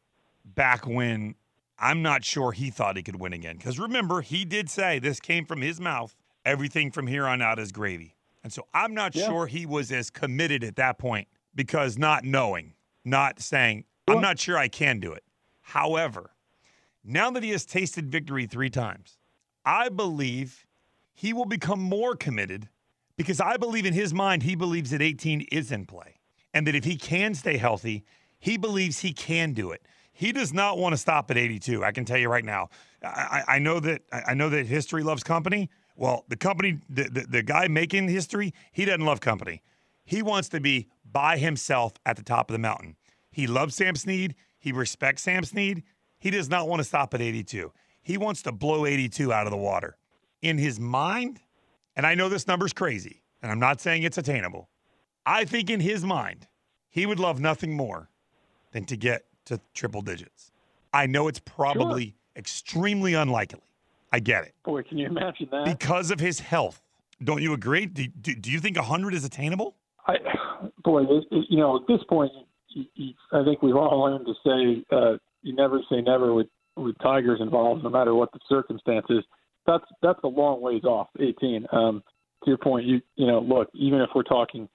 back 0.45 0.87
when 0.87 1.35
I'm 1.79 2.03
not 2.03 2.25
sure 2.25 2.53
he 2.53 2.71
thought 2.71 2.97
he 2.97 3.03
could 3.03 3.19
win 3.19 3.33
again. 3.33 3.57
Because 3.57 3.79
remember, 3.79 4.21
he 4.21 4.45
did 4.45 4.69
say 4.69 4.99
this 4.99 5.19
came 5.19 5.47
from 5.47 5.63
his 5.63 5.81
mouth 5.81 6.15
everything 6.45 6.91
from 6.91 7.07
here 7.07 7.27
on 7.27 7.43
out 7.43 7.59
is 7.59 7.73
gravy. 7.73 8.17
And 8.43 8.53
so 8.53 8.67
I'm 8.73 8.95
not 8.95 9.15
Yeah. 9.15 9.27
sure 9.27 9.47
he 9.47 9.67
was 9.67 9.91
as 9.93 10.11
committed 10.11 10.63
at 10.65 10.77
that 10.77 10.99
point 10.99 11.29
because 11.55 11.99
not 11.99 12.25
knowing, 12.25 12.75
not 13.05 13.41
saying, 13.41 13.85
I'm 14.09 14.21
not 14.21 14.39
sure 14.39 14.57
I 14.57 14.69
can 14.69 15.01
do 15.01 15.13
it. 15.13 15.25
However, 15.61 16.31
now 17.05 17.31
that 17.31 17.43
he 17.43 17.51
has 17.51 17.65
tasted 17.67 18.11
victory 18.11 18.47
three 18.47 18.71
times, 18.71 19.19
I 19.65 19.89
believe 19.89 20.67
he 21.13 21.33
will 21.33 21.45
become 21.45 21.81
more 21.81 22.17
committed 22.17 22.69
because 23.17 23.41
I 23.41 23.57
believe 23.57 23.85
in 23.85 23.93
his 23.93 24.15
mind, 24.15 24.43
he 24.43 24.55
believes 24.55 24.91
that 24.91 25.03
18 25.03 25.43
is 25.53 25.71
in 25.71 25.87
play 25.87 26.21
and 26.55 26.67
that 26.67 26.75
if 26.75 26.85
he 26.85 26.97
can 26.97 27.35
stay 27.35 27.57
healthy, 27.57 28.05
he 28.39 28.57
believes 28.57 29.01
he 29.01 29.13
can 29.13 29.53
do 29.53 29.71
it. 29.71 29.83
He 30.13 30.33
does 30.33 30.53
not 30.53 30.79
want 30.79 30.93
to 30.93 30.97
stop 30.97 31.31
at 31.31 31.37
82. 31.37 31.85
I 31.85 31.93
can 31.93 32.05
tell 32.05 32.19
you 32.19 32.29
right 32.29 32.45
now. 32.45 32.69
I, 33.03 33.45
I 33.47 33.59
know 33.59 33.81
that 33.81 34.03
I 34.13 34.23
I 34.29 34.35
know 34.35 34.49
that 34.51 34.67
history 34.67 35.03
loves 35.03 35.23
company. 35.23 35.71
Well, 35.97 36.25
the 36.29 36.37
company, 36.37 36.79
the, 36.89 37.05
the, 37.05 37.27
the 37.29 37.43
guy 37.43 37.69
making 37.69 38.09
history, 38.09 38.55
he 38.73 38.85
doesn't 38.85 39.05
love 39.05 39.21
company. 39.21 39.63
He 40.05 40.23
wants 40.23 40.49
to 40.51 40.61
be 40.61 40.89
by 41.05 41.37
himself 41.37 41.93
at 42.07 42.17
the 42.17 42.23
top 42.23 42.51
of 42.51 42.55
the 42.55 42.59
mountain. 42.59 42.97
He 43.31 43.47
loves 43.47 43.75
Sam 43.75 43.95
Snead. 43.97 44.35
He 44.59 44.73
respects 44.73 45.23
Sam 45.23 45.45
Snead. 45.45 45.83
He 46.19 46.31
does 46.31 46.49
not 46.49 46.69
want 46.69 46.81
to 46.81 46.85
stop 46.85 47.15
at 47.15 47.21
82. 47.21 47.73
He 48.11 48.19
wants 48.19 48.43
to 48.43 48.51
blow 48.51 48.87
82 48.87 49.33
out 49.33 49.47
of 49.47 49.53
the 49.53 49.57
water. 49.57 49.97
In 50.43 50.59
his 50.59 50.81
mind, 50.81 51.39
and 51.95 52.05
I 52.05 52.17
know 52.17 52.29
this 52.29 52.49
number's 52.49 52.73
crazy, 52.73 53.23
and 53.41 53.53
I'm 53.53 53.61
not 53.61 53.81
saying 53.81 54.03
it's 54.03 54.19
attainable. 54.19 54.69
I 55.25 55.45
think 55.45 55.71
in 55.71 55.79
his 55.79 56.05
mind, 56.05 56.49
he 56.89 57.07
would 57.07 57.21
love 57.21 57.39
nothing 57.39 57.77
more 57.77 58.11
than 58.73 58.85
to 58.87 58.97
get 58.97 59.27
to 59.45 59.61
triple 59.75 60.03
digits. 60.03 60.51
I 60.93 61.07
know 61.07 61.29
it's 61.29 61.39
probably 61.39 62.17
extremely 62.35 63.15
unlikely. 63.15 63.63
I 64.13 64.19
get 64.19 64.43
it. 64.43 64.55
Boy, 64.65 64.83
can 64.83 64.99
you 64.99 65.07
imagine 65.07 65.47
that? 65.53 65.67
Because 65.67 66.11
of 66.11 66.19
his 66.19 66.41
health. 66.41 66.83
Don't 67.23 67.43
you 67.43 67.53
agree? 67.53 67.87
Do, 67.87 68.09
do, 68.09 68.35
do 68.35 68.51
you 68.51 68.59
think 68.59 68.77
100 68.77 69.15
is 69.15 69.25
attainable? 69.25 69.77
I, 70.09 70.17
boy, 70.83 71.03
you 71.31 71.59
know, 71.59 71.77
at 71.77 71.87
this 71.87 72.01
point, 72.09 72.33
I 73.33 73.45
think 73.45 73.63
we've 73.63 73.77
all 73.77 74.01
learned 74.01 74.27
to 74.27 74.35
say 74.45 74.85
uh, 74.91 75.19
you 75.43 75.55
never 75.55 75.81
say 75.89 76.01
never 76.01 76.35
with 76.35 76.49
with 76.85 76.97
Tigers 77.03 77.41
involved, 77.41 77.83
no 77.85 77.91
matter 77.91 78.15
what 78.15 78.33
the 78.33 78.41
circumstances. 78.49 79.25
That's 79.67 79.85
that's 80.03 80.21
a 80.25 80.29
long 80.29 80.61
ways 80.61 80.85
off. 80.85 81.09
18. 81.19 81.67
Um, 81.73 82.03
to 82.45 82.49
your 82.51 82.59
point, 82.59 82.87
you 82.87 83.01
you 83.17 83.27
know, 83.27 83.41
look, 83.41 83.69
even 83.75 84.01
if 84.01 84.09
we're 84.15 84.23
talking, 84.23 84.69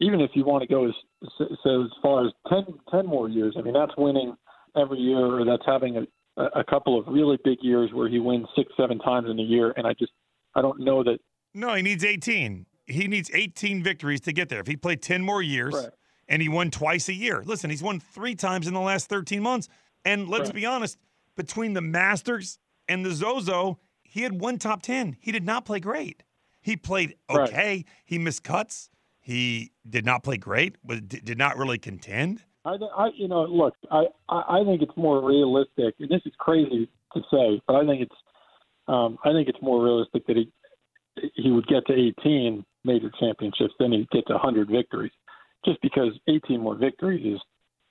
even 0.00 0.20
if 0.20 0.30
you 0.34 0.44
want 0.44 0.62
to 0.62 0.68
go 0.68 0.86
as 0.86 0.94
so 1.38 1.84
as 1.84 1.90
far 2.02 2.26
as 2.26 2.32
10, 2.50 2.64
10 2.90 3.06
more 3.06 3.28
years, 3.28 3.54
I 3.58 3.62
mean, 3.62 3.72
that's 3.74 3.92
winning 3.96 4.36
every 4.76 4.98
year, 4.98 5.18
or 5.18 5.44
that's 5.44 5.64
having 5.64 5.96
a, 6.36 6.42
a 6.54 6.62
couple 6.64 6.98
of 6.98 7.06
really 7.08 7.38
big 7.44 7.58
years 7.62 7.90
where 7.94 8.08
he 8.08 8.18
wins 8.18 8.46
six, 8.54 8.70
seven 8.76 8.98
times 8.98 9.28
in 9.30 9.38
a 9.40 9.42
year. 9.42 9.72
And 9.76 9.86
I 9.86 9.94
just, 9.94 10.12
I 10.54 10.60
don't 10.60 10.80
know 10.80 11.02
that 11.02 11.18
No, 11.54 11.72
he 11.74 11.80
needs 11.82 12.04
18. 12.04 12.66
He 12.86 13.08
needs 13.08 13.30
18 13.32 13.82
victories 13.82 14.20
to 14.22 14.32
get 14.32 14.50
there. 14.50 14.60
If 14.60 14.66
he 14.66 14.76
played 14.76 15.00
10 15.00 15.22
more 15.22 15.42
years 15.42 15.74
Right. 15.74 15.90
and 16.28 16.42
he 16.42 16.48
won 16.50 16.70
twice 16.70 17.08
a 17.08 17.14
year, 17.14 17.42
listen, 17.46 17.70
he's 17.70 17.82
won 17.82 17.98
three 17.98 18.34
times 18.34 18.68
in 18.68 18.74
the 18.74 18.80
last 18.80 19.08
13 19.08 19.42
months. 19.42 19.68
And 20.04 20.28
let's 20.28 20.50
Right. 20.50 20.54
be 20.54 20.66
honest, 20.66 20.98
between 21.36 21.74
the 21.74 21.80
Masters 21.80 22.58
and 22.88 23.04
the 23.04 23.12
Zozo, 23.12 23.78
he 24.02 24.22
had 24.22 24.40
one 24.40 24.58
top 24.58 24.82
10. 24.82 25.16
He 25.20 25.32
did 25.32 25.44
not 25.44 25.64
play 25.64 25.80
great. 25.80 26.22
He 26.60 26.76
played 26.76 27.16
Right. 27.30 27.48
okay. 27.48 27.84
He 28.04 28.18
missed 28.18 28.42
cuts. 28.42 28.90
He 29.20 29.72
did 29.88 30.04
not 30.04 30.22
play 30.22 30.36
great, 30.36 30.76
but 30.84 31.08
did 31.08 31.38
not 31.38 31.56
really 31.56 31.78
contend. 31.78 32.42
I, 32.64 32.76
I, 32.96 33.08
you 33.16 33.28
know, 33.28 33.42
look, 33.42 33.74
I, 33.90 34.06
I 34.28 34.64
think 34.64 34.82
it's 34.82 34.96
more 34.96 35.24
realistic, 35.24 35.94
and 36.00 36.08
this 36.08 36.22
is 36.26 36.32
crazy 36.38 36.88
to 37.12 37.20
say, 37.30 37.60
but 37.66 37.76
I 37.76 37.86
think 37.86 38.02
it's, 38.02 38.14
um, 38.88 39.18
I 39.24 39.32
think 39.32 39.48
it's 39.48 39.60
more 39.62 39.82
realistic 39.82 40.26
that 40.26 40.36
he, 40.36 40.52
he 41.34 41.50
would 41.50 41.66
get 41.68 41.86
to 41.86 41.92
18 41.92 42.64
major 42.84 43.10
championships 43.20 43.74
than 43.78 43.92
he'd 43.92 44.10
get 44.10 44.26
to 44.28 44.32
100 44.34 44.68
victories, 44.68 45.12
just 45.64 45.80
because 45.82 46.10
18 46.28 46.60
more 46.60 46.76
victories 46.76 47.34
is, 47.34 47.40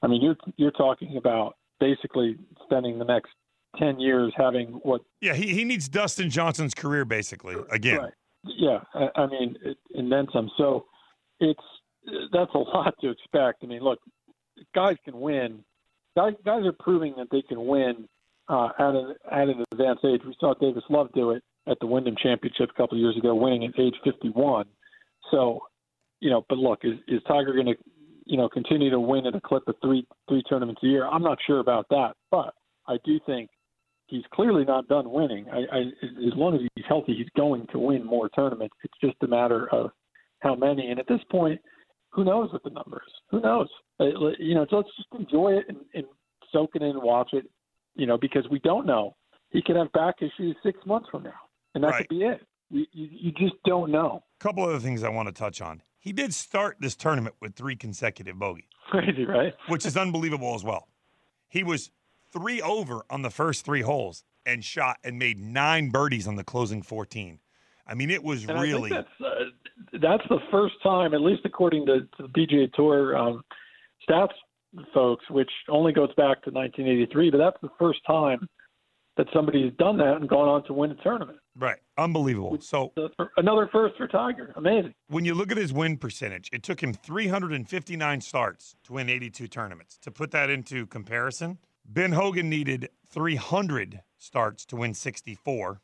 I 0.01 0.07
mean, 0.07 0.21
you're 0.21 0.37
you're 0.57 0.71
talking 0.71 1.17
about 1.17 1.55
basically 1.79 2.37
spending 2.63 2.99
the 2.99 3.05
next 3.05 3.31
10 3.79 3.99
years 3.99 4.33
having 4.37 4.79
what 4.83 5.01
Yeah, 5.21 5.33
he, 5.33 5.53
he 5.53 5.63
needs 5.63 5.89
Dustin 5.89 6.29
Johnson's 6.29 6.73
career 6.73 7.05
basically 7.05 7.55
again. 7.71 7.97
Right. 7.97 8.13
Yeah, 8.43 8.79
I, 8.93 9.21
I 9.21 9.27
mean, 9.27 9.57
it, 9.63 9.77
and 9.95 10.11
then 10.11 10.27
some. 10.31 10.51
So 10.57 10.85
it's 11.39 11.59
that's 12.31 12.53
a 12.53 12.59
lot 12.59 12.93
to 13.01 13.09
expect. 13.09 13.63
I 13.63 13.67
mean, 13.67 13.81
look, 13.81 13.99
guys 14.73 14.97
can 15.03 15.19
win. 15.19 15.63
Guys, 16.15 16.33
guys 16.45 16.63
are 16.65 16.75
proving 16.79 17.15
that 17.17 17.27
they 17.31 17.41
can 17.41 17.65
win 17.65 18.07
uh, 18.47 18.69
at 18.77 18.95
an 18.95 19.15
at 19.31 19.47
an 19.49 19.63
advanced 19.71 20.05
age. 20.05 20.21
We 20.25 20.35
saw 20.39 20.53
Davis 20.53 20.83
Love 20.89 21.09
do 21.13 21.31
it 21.31 21.43
at 21.67 21.79
the 21.79 21.87
Wyndham 21.87 22.15
Championship 22.21 22.69
a 22.69 22.73
couple 22.73 22.97
of 22.97 23.01
years 23.01 23.17
ago, 23.17 23.33
winning 23.33 23.65
at 23.65 23.79
age 23.79 23.95
51. 24.03 24.65
So, 25.31 25.61
you 26.19 26.29
know, 26.29 26.45
but 26.47 26.57
look, 26.57 26.79
is 26.83 26.99
is 27.07 27.21
Tiger 27.27 27.53
going 27.53 27.65
to, 27.65 27.75
you 28.25 28.37
know, 28.37 28.49
continue 28.49 28.89
to 28.89 28.99
win 28.99 29.25
at 29.27 29.35
a 29.35 29.41
clip 29.41 29.63
of 29.67 29.75
three 29.81 30.05
three 30.27 30.43
tournaments 30.43 30.81
a 30.83 30.87
year? 30.87 31.07
I'm 31.07 31.23
not 31.23 31.37
sure 31.45 31.59
about 31.59 31.87
that, 31.89 32.13
but 32.31 32.53
I 32.87 32.97
do 33.05 33.19
think 33.25 33.49
he's 34.07 34.23
clearly 34.33 34.65
not 34.65 34.87
done 34.87 35.09
winning. 35.11 35.45
I, 35.51 35.59
I, 35.75 35.79
as 36.03 36.33
long 36.35 36.55
as 36.55 36.61
he's 36.75 36.85
healthy, 36.87 37.15
he's 37.15 37.29
going 37.35 37.65
to 37.71 37.79
win 37.79 38.03
more 38.05 38.29
tournaments. 38.29 38.75
It's 38.83 38.93
just 39.01 39.15
a 39.21 39.27
matter 39.27 39.67
of 39.71 39.91
how 40.39 40.55
many. 40.55 40.89
And 40.91 40.99
at 40.99 41.07
this 41.07 41.21
point, 41.31 41.59
who 42.09 42.23
knows 42.23 42.51
what 42.53 42.63
the 42.63 42.69
number 42.69 43.01
is? 43.05 43.13
Who 43.31 43.41
knows? 43.41 43.67
Uh, 43.99 44.05
You 44.39 44.55
know, 44.55 44.65
so 44.69 44.77
let's 44.77 44.89
just 44.95 45.09
enjoy 45.19 45.53
it 45.53 45.65
and, 45.67 45.77
and 45.93 46.05
soak 46.51 46.71
it 46.75 46.81
in 46.81 46.89
and 46.89 47.01
watch 47.01 47.29
it. 47.33 47.45
You 47.95 48.05
know, 48.05 48.17
because 48.17 48.45
we 48.51 48.59
don't 48.59 48.85
know. 48.85 49.15
He 49.51 49.61
could 49.61 49.75
have 49.77 49.91
back 49.93 50.15
issues 50.19 50.55
six 50.63 50.77
months 50.85 51.07
from 51.09 51.23
now, 51.23 51.39
and 51.73 51.83
that 51.83 51.91
Right. 51.91 52.07
could 52.07 52.09
be 52.09 52.23
it. 52.25 52.41
You, 52.69 52.85
you, 52.91 53.07
you 53.11 53.31
just 53.31 53.55
don't 53.63 53.91
know. 53.91 54.23
A 54.41 54.43
couple 54.43 54.63
other 54.63 54.79
things 54.79 55.03
I 55.03 55.09
want 55.09 55.27
to 55.29 55.33
touch 55.33 55.61
on. 55.61 55.81
He 56.05 56.13
did 56.13 56.35
start 56.35 56.77
this 56.79 56.95
tournament 56.95 57.35
with 57.41 57.55
three 57.55 57.75
consecutive 57.75 58.37
bogeys. 58.37 58.65
Crazy, 58.91 59.25
right? 59.25 59.55
which 59.69 59.87
is 59.87 59.97
unbelievable 59.97 60.53
as 60.53 60.63
well. 60.63 60.87
He 61.47 61.63
was 61.63 61.89
three 62.31 62.61
over 62.61 63.03
on 63.09 63.23
the 63.23 63.31
first 63.31 63.65
three 63.65 63.81
holes 63.81 64.23
and 64.45 64.63
shot 64.63 64.97
and 65.03 65.17
made 65.17 65.39
nine 65.39 65.89
birdies 65.89 66.27
on 66.27 66.35
the 66.35 66.43
closing 66.43 66.83
14. 66.83 67.39
I 67.87 67.95
mean, 67.95 68.11
it 68.11 68.23
was 68.23 68.45
And 68.45 68.61
really. 68.61 68.91
That's 68.91 69.07
uh, 69.19 69.97
that's 69.99 70.23
the 70.29 70.37
first 70.51 70.75
time, 70.83 71.15
at 71.15 71.21
least 71.21 71.41
according 71.43 71.87
to, 71.87 72.01
to 72.01 72.07
the 72.19 72.29
PGA 72.29 72.71
Tour 72.73 73.17
um, 73.17 73.43
stats 74.07 74.33
folks, 74.93 75.25
which 75.31 75.49
only 75.69 75.91
goes 75.91 76.09
back 76.09 76.43
to 76.43 76.51
1983. 76.51 77.31
But 77.31 77.37
that's 77.39 77.57
the 77.63 77.69
first 77.79 77.99
time 78.05 78.47
that 79.17 79.27
somebody's 79.33 79.73
done 79.77 79.97
that 79.97 80.17
and 80.17 80.27
gone 80.27 80.47
on 80.47 80.63
to 80.65 80.73
win 80.73 80.91
a 80.91 80.95
tournament. 80.95 81.37
Right. 81.57 81.79
Unbelievable. 81.97 82.57
So 82.59 82.91
another 83.37 83.69
first 83.71 83.95
for 83.95 84.07
Tiger. 84.07 84.53
Amazing. 84.55 84.93
when 85.07 85.23
you 85.23 85.33
look 85.33 85.51
at 85.51 85.57
his 85.57 85.71
win 85.71 85.97
percentage, 85.97 86.49
it 86.51 86.63
took 86.63 86.81
him 86.81 86.93
359 86.93 88.21
starts 88.21 88.75
to 88.83 88.93
win 88.93 89.09
82 89.09 89.47
tournaments. 89.47 89.97
To 89.99 90.11
put 90.11 90.31
that 90.31 90.49
into 90.49 90.85
comparison, 90.87 91.59
Ben 91.85 92.11
Hogan 92.11 92.49
needed 92.49 92.89
300 93.09 94.01
starts 94.17 94.65
to 94.65 94.75
win 94.75 94.93
64. 94.93 95.81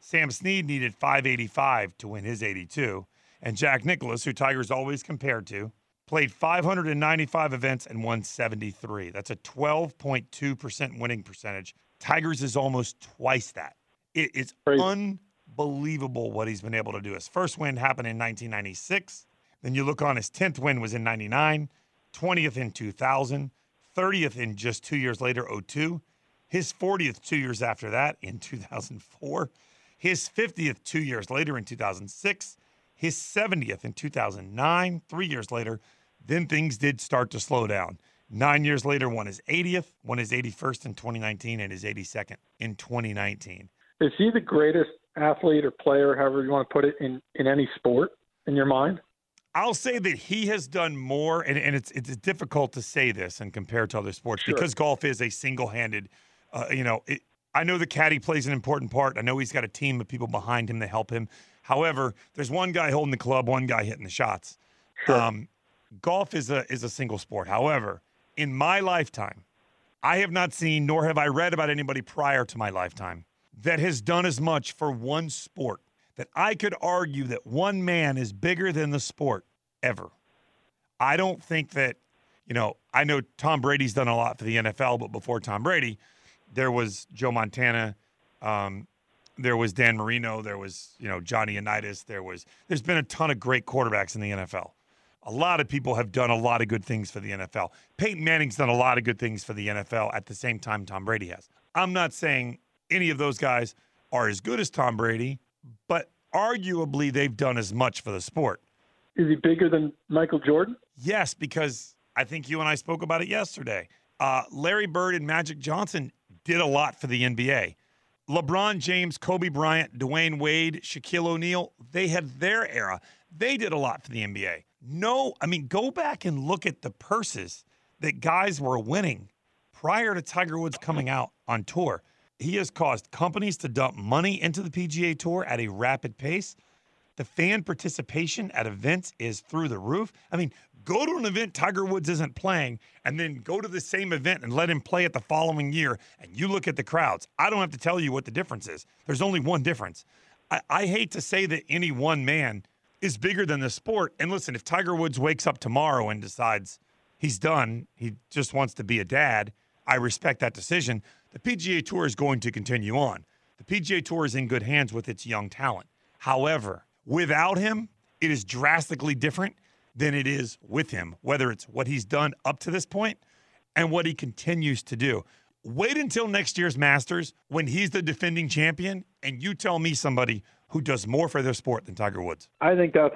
Sam 0.00 0.30
Snead 0.30 0.66
needed 0.66 0.94
585 0.94 1.96
to 1.98 2.08
win 2.08 2.24
his 2.24 2.42
82. 2.42 3.06
And 3.40 3.56
Jack 3.56 3.84
Nicklaus, 3.84 4.24
who 4.24 4.32
Tiger's 4.32 4.70
always 4.70 5.02
compared 5.02 5.46
to, 5.46 5.72
played 6.06 6.32
595 6.32 7.52
events 7.52 7.86
and 7.86 8.04
won 8.04 8.22
73. 8.22 9.10
That's 9.10 9.30
a 9.30 9.36
12.2% 9.36 10.98
winning 10.98 11.22
percentage. 11.22 11.74
Tigers 12.04 12.42
is 12.42 12.54
almost 12.54 13.00
twice 13.16 13.50
that. 13.52 13.76
It 14.12 14.36
is 14.36 14.52
unbelievable 14.68 16.32
what 16.32 16.48
he's 16.48 16.60
been 16.60 16.74
able 16.74 16.92
to 16.92 17.00
do. 17.00 17.14
His 17.14 17.26
first 17.26 17.56
win 17.56 17.78
happened 17.78 18.06
in 18.06 18.18
1996. 18.18 19.24
Then 19.62 19.74
you 19.74 19.84
look 19.84 20.02
on 20.02 20.16
his 20.16 20.28
10th 20.28 20.58
win 20.58 20.82
was 20.82 20.92
in 20.92 21.02
99, 21.02 21.70
20th 22.12 22.56
in 22.58 22.72
2000, 22.72 23.50
30th 23.96 24.36
in 24.36 24.54
just 24.54 24.84
two 24.84 24.98
years 24.98 25.22
later, 25.22 25.48
02. 25.66 26.02
His 26.46 26.74
40th 26.74 27.22
two 27.22 27.38
years 27.38 27.62
after 27.62 27.88
that 27.88 28.18
in 28.20 28.38
2004. 28.38 29.50
His 29.96 30.28
50th 30.28 30.82
two 30.84 31.02
years 31.02 31.30
later 31.30 31.56
in 31.56 31.64
2006. 31.64 32.58
His 32.92 33.16
70th 33.16 33.82
in 33.82 33.94
2009, 33.94 35.00
three 35.08 35.26
years 35.26 35.50
later. 35.50 35.80
Then 36.22 36.48
things 36.48 36.76
did 36.76 37.00
start 37.00 37.30
to 37.30 37.40
slow 37.40 37.66
down. 37.66 37.98
Nine 38.30 38.64
years 38.64 38.84
later, 38.84 39.08
won 39.08 39.26
his 39.26 39.40
80th, 39.48 39.86
won 40.02 40.18
his 40.18 40.30
81st 40.32 40.86
in 40.86 40.94
2019, 40.94 41.60
and 41.60 41.70
his 41.70 41.84
82nd 41.84 42.36
in 42.58 42.74
2019. 42.74 43.68
Is 44.00 44.12
he 44.18 44.30
the 44.30 44.40
greatest 44.40 44.90
athlete 45.16 45.64
or 45.64 45.70
player, 45.70 46.16
however 46.16 46.42
you 46.42 46.50
want 46.50 46.68
to 46.68 46.72
put 46.72 46.84
it, 46.84 46.96
in, 47.00 47.20
in 47.34 47.46
any 47.46 47.68
sport 47.76 48.10
in 48.46 48.56
your 48.56 48.66
mind? 48.66 49.00
I'll 49.54 49.74
say 49.74 49.98
that 50.00 50.16
he 50.16 50.46
has 50.46 50.66
done 50.66 50.96
more, 50.96 51.42
and, 51.42 51.56
and 51.56 51.76
it's 51.76 51.92
it's 51.92 52.16
difficult 52.16 52.72
to 52.72 52.82
say 52.82 53.12
this 53.12 53.40
and 53.40 53.52
compare 53.52 53.86
to 53.86 53.98
other 53.98 54.10
sports 54.10 54.42
Sure. 54.42 54.54
because 54.54 54.74
golf 54.74 55.04
is 55.04 55.22
a 55.22 55.30
single-handed. 55.30 56.08
Uh, 56.52 56.66
you 56.72 56.82
know, 56.82 57.04
it, 57.06 57.22
I 57.54 57.62
know 57.62 57.78
the 57.78 57.86
caddy 57.86 58.18
plays 58.18 58.48
an 58.48 58.52
important 58.52 58.90
part. 58.90 59.16
I 59.16 59.20
know 59.20 59.38
he's 59.38 59.52
got 59.52 59.62
a 59.62 59.68
team 59.68 60.00
of 60.00 60.08
people 60.08 60.26
behind 60.26 60.68
him 60.68 60.80
to 60.80 60.88
help 60.88 61.10
him. 61.10 61.28
However, 61.62 62.14
there's 62.34 62.50
one 62.50 62.72
guy 62.72 62.90
holding 62.90 63.12
the 63.12 63.16
club, 63.16 63.48
one 63.48 63.66
guy 63.66 63.84
hitting 63.84 64.02
the 64.02 64.10
shots. 64.10 64.58
Um, 65.06 65.48
golf 66.02 66.34
is 66.34 66.50
a 66.50 66.70
is 66.72 66.82
a 66.82 66.90
single 66.90 67.18
sport. 67.18 67.46
However, 67.46 68.02
in 68.36 68.54
my 68.54 68.80
lifetime, 68.80 69.44
I 70.02 70.18
have 70.18 70.30
not 70.30 70.52
seen 70.52 70.86
nor 70.86 71.06
have 71.06 71.18
I 71.18 71.26
read 71.26 71.54
about 71.54 71.70
anybody 71.70 72.02
prior 72.02 72.44
to 72.44 72.58
my 72.58 72.70
lifetime 72.70 73.24
that 73.62 73.80
has 73.80 74.00
done 74.00 74.26
as 74.26 74.40
much 74.40 74.72
for 74.72 74.90
one 74.90 75.30
sport 75.30 75.80
that 76.16 76.28
I 76.34 76.54
could 76.54 76.74
argue 76.80 77.24
that 77.24 77.46
one 77.46 77.84
man 77.84 78.16
is 78.16 78.32
bigger 78.32 78.72
than 78.72 78.90
the 78.90 79.00
sport 79.00 79.44
ever. 79.82 80.10
I 81.00 81.16
don't 81.16 81.42
think 81.42 81.70
that, 81.70 81.96
you 82.46 82.54
know, 82.54 82.76
I 82.92 83.04
know 83.04 83.20
Tom 83.36 83.60
Brady's 83.60 83.94
done 83.94 84.08
a 84.08 84.16
lot 84.16 84.38
for 84.38 84.44
the 84.44 84.56
NFL, 84.56 85.00
but 85.00 85.08
before 85.08 85.40
Tom 85.40 85.62
Brady, 85.62 85.98
there 86.52 86.70
was 86.70 87.06
Joe 87.12 87.32
Montana, 87.32 87.96
um, 88.42 88.86
there 89.36 89.56
was 89.56 89.72
Dan 89.72 89.96
Marino, 89.96 90.42
there 90.42 90.58
was, 90.58 90.94
you 90.98 91.08
know, 91.08 91.20
Johnny 91.20 91.54
Unitas, 91.54 92.04
there 92.04 92.22
was 92.22 92.46
there's 92.68 92.82
been 92.82 92.98
a 92.98 93.02
ton 93.02 93.30
of 93.30 93.40
great 93.40 93.66
quarterbacks 93.66 94.14
in 94.14 94.20
the 94.20 94.30
NFL. 94.30 94.70
A 95.24 95.30
lot 95.30 95.60
of 95.60 95.68
people 95.68 95.94
have 95.94 96.12
done 96.12 96.30
a 96.30 96.36
lot 96.36 96.60
of 96.60 96.68
good 96.68 96.84
things 96.84 97.10
for 97.10 97.20
the 97.20 97.30
NFL. 97.30 97.70
Peyton 97.96 98.22
Manning's 98.22 98.56
done 98.56 98.68
a 98.68 98.76
lot 98.76 98.98
of 98.98 99.04
good 99.04 99.18
things 99.18 99.42
for 99.42 99.54
the 99.54 99.68
NFL 99.68 100.14
at 100.14 100.26
the 100.26 100.34
same 100.34 100.58
time 100.58 100.84
Tom 100.84 101.04
Brady 101.04 101.28
has. 101.28 101.48
I'm 101.74 101.92
not 101.92 102.12
saying 102.12 102.58
any 102.90 103.10
of 103.10 103.18
those 103.18 103.38
guys 103.38 103.74
are 104.12 104.28
as 104.28 104.40
good 104.40 104.60
as 104.60 104.70
Tom 104.70 104.96
Brady, 104.96 105.38
but 105.88 106.10
arguably 106.34 107.12
they've 107.12 107.36
done 107.36 107.56
as 107.56 107.72
much 107.72 108.02
for 108.02 108.10
the 108.10 108.20
sport. 108.20 108.60
Is 109.16 109.28
he 109.28 109.36
bigger 109.36 109.68
than 109.68 109.92
Michael 110.08 110.40
Jordan? 110.40 110.76
Yes, 110.96 111.34
because 111.34 111.96
I 112.16 112.24
think 112.24 112.48
you 112.48 112.60
and 112.60 112.68
I 112.68 112.74
spoke 112.74 113.02
about 113.02 113.22
it 113.22 113.28
yesterday. 113.28 113.88
Uh, 114.20 114.42
Larry 114.52 114.86
Bird 114.86 115.14
and 115.14 115.26
Magic 115.26 115.58
Johnson 115.58 116.12
did 116.44 116.60
a 116.60 116.66
lot 116.66 117.00
for 117.00 117.06
the 117.06 117.22
NBA. 117.22 117.74
LeBron 118.28 118.78
James, 118.78 119.18
Kobe 119.18 119.48
Bryant, 119.48 119.98
Dwyane 119.98 120.38
Wade, 120.38 120.80
Shaquille 120.82 121.26
O'Neal, 121.26 121.72
they 121.92 122.08
had 122.08 122.40
their 122.40 122.70
era. 122.70 123.00
They 123.36 123.56
did 123.56 123.72
a 123.72 123.76
lot 123.76 124.02
for 124.02 124.10
the 124.10 124.24
NBA. 124.24 124.64
No, 124.86 125.34
I 125.40 125.46
mean, 125.46 125.66
go 125.66 125.90
back 125.90 126.24
and 126.24 126.44
look 126.44 126.66
at 126.66 126.82
the 126.82 126.90
purses 126.90 127.64
that 128.00 128.20
guys 128.20 128.60
were 128.60 128.78
winning 128.78 129.30
prior 129.72 130.14
to 130.14 130.20
Tiger 130.20 130.58
Woods 130.58 130.76
coming 130.78 131.08
out 131.08 131.30
on 131.48 131.64
tour. 131.64 132.02
He 132.38 132.56
has 132.56 132.70
caused 132.70 133.10
companies 133.10 133.56
to 133.58 133.68
dump 133.68 133.96
money 133.96 134.40
into 134.42 134.60
the 134.62 134.70
PGA 134.70 135.18
Tour 135.18 135.44
at 135.44 135.60
a 135.60 135.68
rapid 135.68 136.18
pace. 136.18 136.56
The 137.16 137.24
fan 137.24 137.62
participation 137.62 138.50
at 138.50 138.66
events 138.66 139.12
is 139.18 139.40
through 139.40 139.68
the 139.68 139.78
roof. 139.78 140.12
I 140.32 140.36
mean, 140.36 140.52
go 140.84 141.06
to 141.06 141.16
an 141.16 141.24
event 141.24 141.54
Tiger 141.54 141.84
Woods 141.84 142.08
isn't 142.08 142.34
playing 142.34 142.80
and 143.04 143.18
then 143.18 143.36
go 143.36 143.60
to 143.60 143.68
the 143.68 143.80
same 143.80 144.12
event 144.12 144.42
and 144.42 144.52
let 144.52 144.68
him 144.68 144.80
play 144.80 145.04
it 145.04 145.12
the 145.12 145.20
following 145.20 145.72
year 145.72 145.98
and 146.18 146.36
you 146.36 146.48
look 146.48 146.68
at 146.68 146.76
the 146.76 146.82
crowds. 146.82 147.28
I 147.38 147.48
don't 147.48 147.60
have 147.60 147.70
to 147.70 147.78
tell 147.78 148.00
you 148.00 148.12
what 148.12 148.24
the 148.24 148.30
difference 148.32 148.68
is. 148.68 148.84
There's 149.06 149.22
only 149.22 149.40
one 149.40 149.62
difference. 149.62 150.04
I, 150.50 150.60
I 150.68 150.86
hate 150.86 151.12
to 151.12 151.20
say 151.20 151.46
that 151.46 151.62
any 151.68 151.92
one 151.92 152.24
man 152.24 152.64
is 153.04 153.18
bigger 153.18 153.44
than 153.44 153.60
the 153.60 153.68
sport. 153.68 154.14
And 154.18 154.30
listen, 154.30 154.54
if 154.54 154.64
Tiger 154.64 154.96
Woods 154.96 155.20
wakes 155.20 155.46
up 155.46 155.58
tomorrow 155.58 156.08
and 156.08 156.22
decides 156.22 156.78
he's 157.18 157.38
done, 157.38 157.86
he 157.94 158.14
just 158.30 158.54
wants 158.54 158.72
to 158.74 158.84
be 158.84 158.98
a 158.98 159.04
dad, 159.04 159.52
I 159.86 159.96
respect 159.96 160.40
that 160.40 160.54
decision. 160.54 161.02
The 161.30 161.38
PGA 161.38 161.84
Tour 161.84 162.06
is 162.06 162.14
going 162.14 162.40
to 162.40 162.50
continue 162.50 162.96
on. 162.96 163.26
The 163.58 163.64
PGA 163.64 164.02
Tour 164.02 164.24
is 164.24 164.34
in 164.34 164.48
good 164.48 164.62
hands 164.62 164.90
with 164.90 165.06
its 165.06 165.26
young 165.26 165.50
talent. 165.50 165.86
However, 166.20 166.86
without 167.04 167.58
him, 167.58 167.90
it 168.22 168.30
is 168.30 168.42
drastically 168.42 169.14
different 169.14 169.56
than 169.94 170.14
it 170.14 170.26
is 170.26 170.56
with 170.66 170.90
him, 170.90 171.16
whether 171.20 171.50
it's 171.50 171.64
what 171.64 171.86
he's 171.86 172.06
done 172.06 172.32
up 172.46 172.58
to 172.60 172.70
this 172.70 172.86
point 172.86 173.18
and 173.76 173.90
what 173.90 174.06
he 174.06 174.14
continues 174.14 174.82
to 174.84 174.96
do. 174.96 175.24
Wait 175.64 175.96
until 175.96 176.28
next 176.28 176.58
year's 176.58 176.76
Masters 176.76 177.32
when 177.48 177.66
he's 177.66 177.88
the 177.90 178.02
defending 178.02 178.48
champion, 178.48 179.04
and 179.22 179.42
you 179.42 179.54
tell 179.54 179.78
me 179.78 179.94
somebody 179.94 180.42
who 180.68 180.82
does 180.82 181.06
more 181.06 181.26
for 181.26 181.40
their 181.40 181.54
sport 181.54 181.86
than 181.86 181.94
Tiger 181.94 182.22
Woods. 182.22 182.48
I 182.60 182.76
think 182.76 182.92
that's 182.92 183.14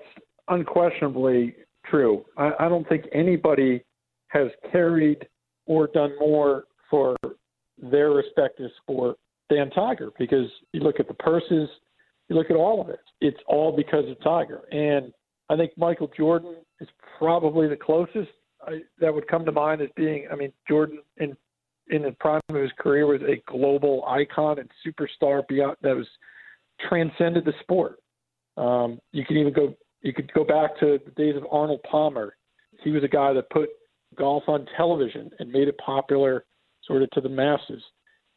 unquestionably 0.48 1.54
true. 1.84 2.24
I, 2.38 2.52
I 2.58 2.68
don't 2.70 2.88
think 2.88 3.04
anybody 3.12 3.84
has 4.28 4.48
carried 4.72 5.28
or 5.66 5.88
done 5.88 6.12
more 6.18 6.64
for 6.90 7.16
their 7.76 8.12
respective 8.12 8.70
sport 8.80 9.18
than 9.50 9.68
Tiger 9.70 10.10
because 10.18 10.46
you 10.72 10.80
look 10.80 11.00
at 11.00 11.08
the 11.08 11.14
purses, 11.14 11.68
you 12.28 12.36
look 12.36 12.50
at 12.50 12.56
all 12.56 12.80
of 12.80 12.88
it. 12.88 13.00
It's 13.20 13.38
all 13.46 13.76
because 13.76 14.08
of 14.08 14.18
Tiger. 14.22 14.62
And 14.72 15.12
I 15.50 15.56
think 15.56 15.72
Michael 15.76 16.10
Jordan 16.16 16.56
is 16.80 16.88
probably 17.18 17.68
the 17.68 17.76
closest 17.76 18.30
I, 18.66 18.80
that 19.00 19.12
would 19.12 19.28
come 19.28 19.44
to 19.44 19.52
mind 19.52 19.82
as 19.82 19.88
being. 19.96 20.26
I 20.32 20.34
mean, 20.34 20.52
Jordan 20.66 21.00
in 21.18 21.36
in 21.90 22.02
the 22.02 22.12
prime 22.20 22.40
of 22.48 22.56
his 22.56 22.70
career 22.78 23.06
was 23.06 23.20
a 23.22 23.42
global 23.50 24.04
icon 24.06 24.58
and 24.58 24.70
superstar 24.86 25.46
beyond 25.48 25.76
that 25.82 25.96
was 25.96 26.06
transcended 26.88 27.44
the 27.44 27.52
sport. 27.60 27.98
Um, 28.56 29.00
you 29.12 29.24
can 29.24 29.36
even 29.36 29.52
go 29.52 29.74
you 30.02 30.12
could 30.12 30.32
go 30.32 30.44
back 30.44 30.78
to 30.80 30.98
the 31.04 31.10
days 31.12 31.36
of 31.36 31.44
Arnold 31.50 31.80
Palmer. 31.90 32.36
He 32.82 32.90
was 32.90 33.02
a 33.02 33.08
guy 33.08 33.32
that 33.32 33.50
put 33.50 33.68
golf 34.16 34.44
on 34.46 34.66
television 34.76 35.30
and 35.38 35.50
made 35.50 35.68
it 35.68 35.76
popular 35.78 36.44
sort 36.84 37.02
of 37.02 37.10
to 37.10 37.20
the 37.20 37.28
masses. 37.28 37.82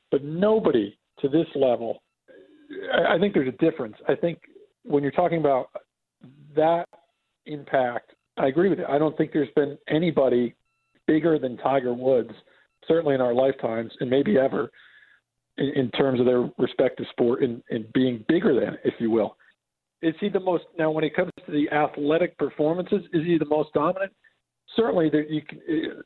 But 0.09 0.23
nobody 0.23 0.97
to 1.19 1.29
this 1.29 1.47
level 1.55 2.01
I, 2.93 3.15
I 3.15 3.19
think 3.19 3.33
there's 3.33 3.47
a 3.47 3.63
difference. 3.63 3.95
I 4.07 4.15
think 4.15 4.39
when 4.83 5.03
you're 5.03 5.11
talking 5.11 5.39
about 5.39 5.69
that 6.55 6.87
impact, 7.45 8.11
I 8.37 8.47
agree 8.47 8.69
with 8.69 8.79
you. 8.79 8.85
I 8.87 8.97
don't 8.97 9.15
think 9.17 9.31
there's 9.33 9.49
been 9.55 9.77
anybody 9.87 10.55
bigger 11.07 11.39
than 11.39 11.57
Tiger 11.57 11.93
Woods, 11.93 12.31
certainly 12.87 13.15
in 13.15 13.21
our 13.21 13.33
lifetimes, 13.33 13.91
and 13.99 14.09
maybe 14.09 14.37
ever, 14.37 14.71
in, 15.57 15.71
in 15.75 15.91
terms 15.91 16.19
of 16.19 16.25
their 16.25 16.49
respective 16.57 17.05
sport 17.11 17.43
and, 17.43 17.61
and 17.69 17.91
being 17.93 18.23
bigger 18.27 18.53
than, 18.59 18.77
if 18.83 18.93
you 18.99 19.11
will. 19.11 19.37
Is 20.01 20.15
he 20.19 20.29
the 20.29 20.39
most 20.39 20.63
now? 20.77 20.89
When 20.89 21.03
it 21.03 21.15
comes 21.15 21.31
to 21.45 21.51
the 21.51 21.69
athletic 21.69 22.37
performances, 22.37 23.01
is 23.13 23.23
he 23.25 23.37
the 23.37 23.45
most 23.45 23.71
dominant? 23.73 24.11
Certainly, 24.75 25.09
there, 25.09 25.23
you 25.23 25.41
can, 25.41 25.59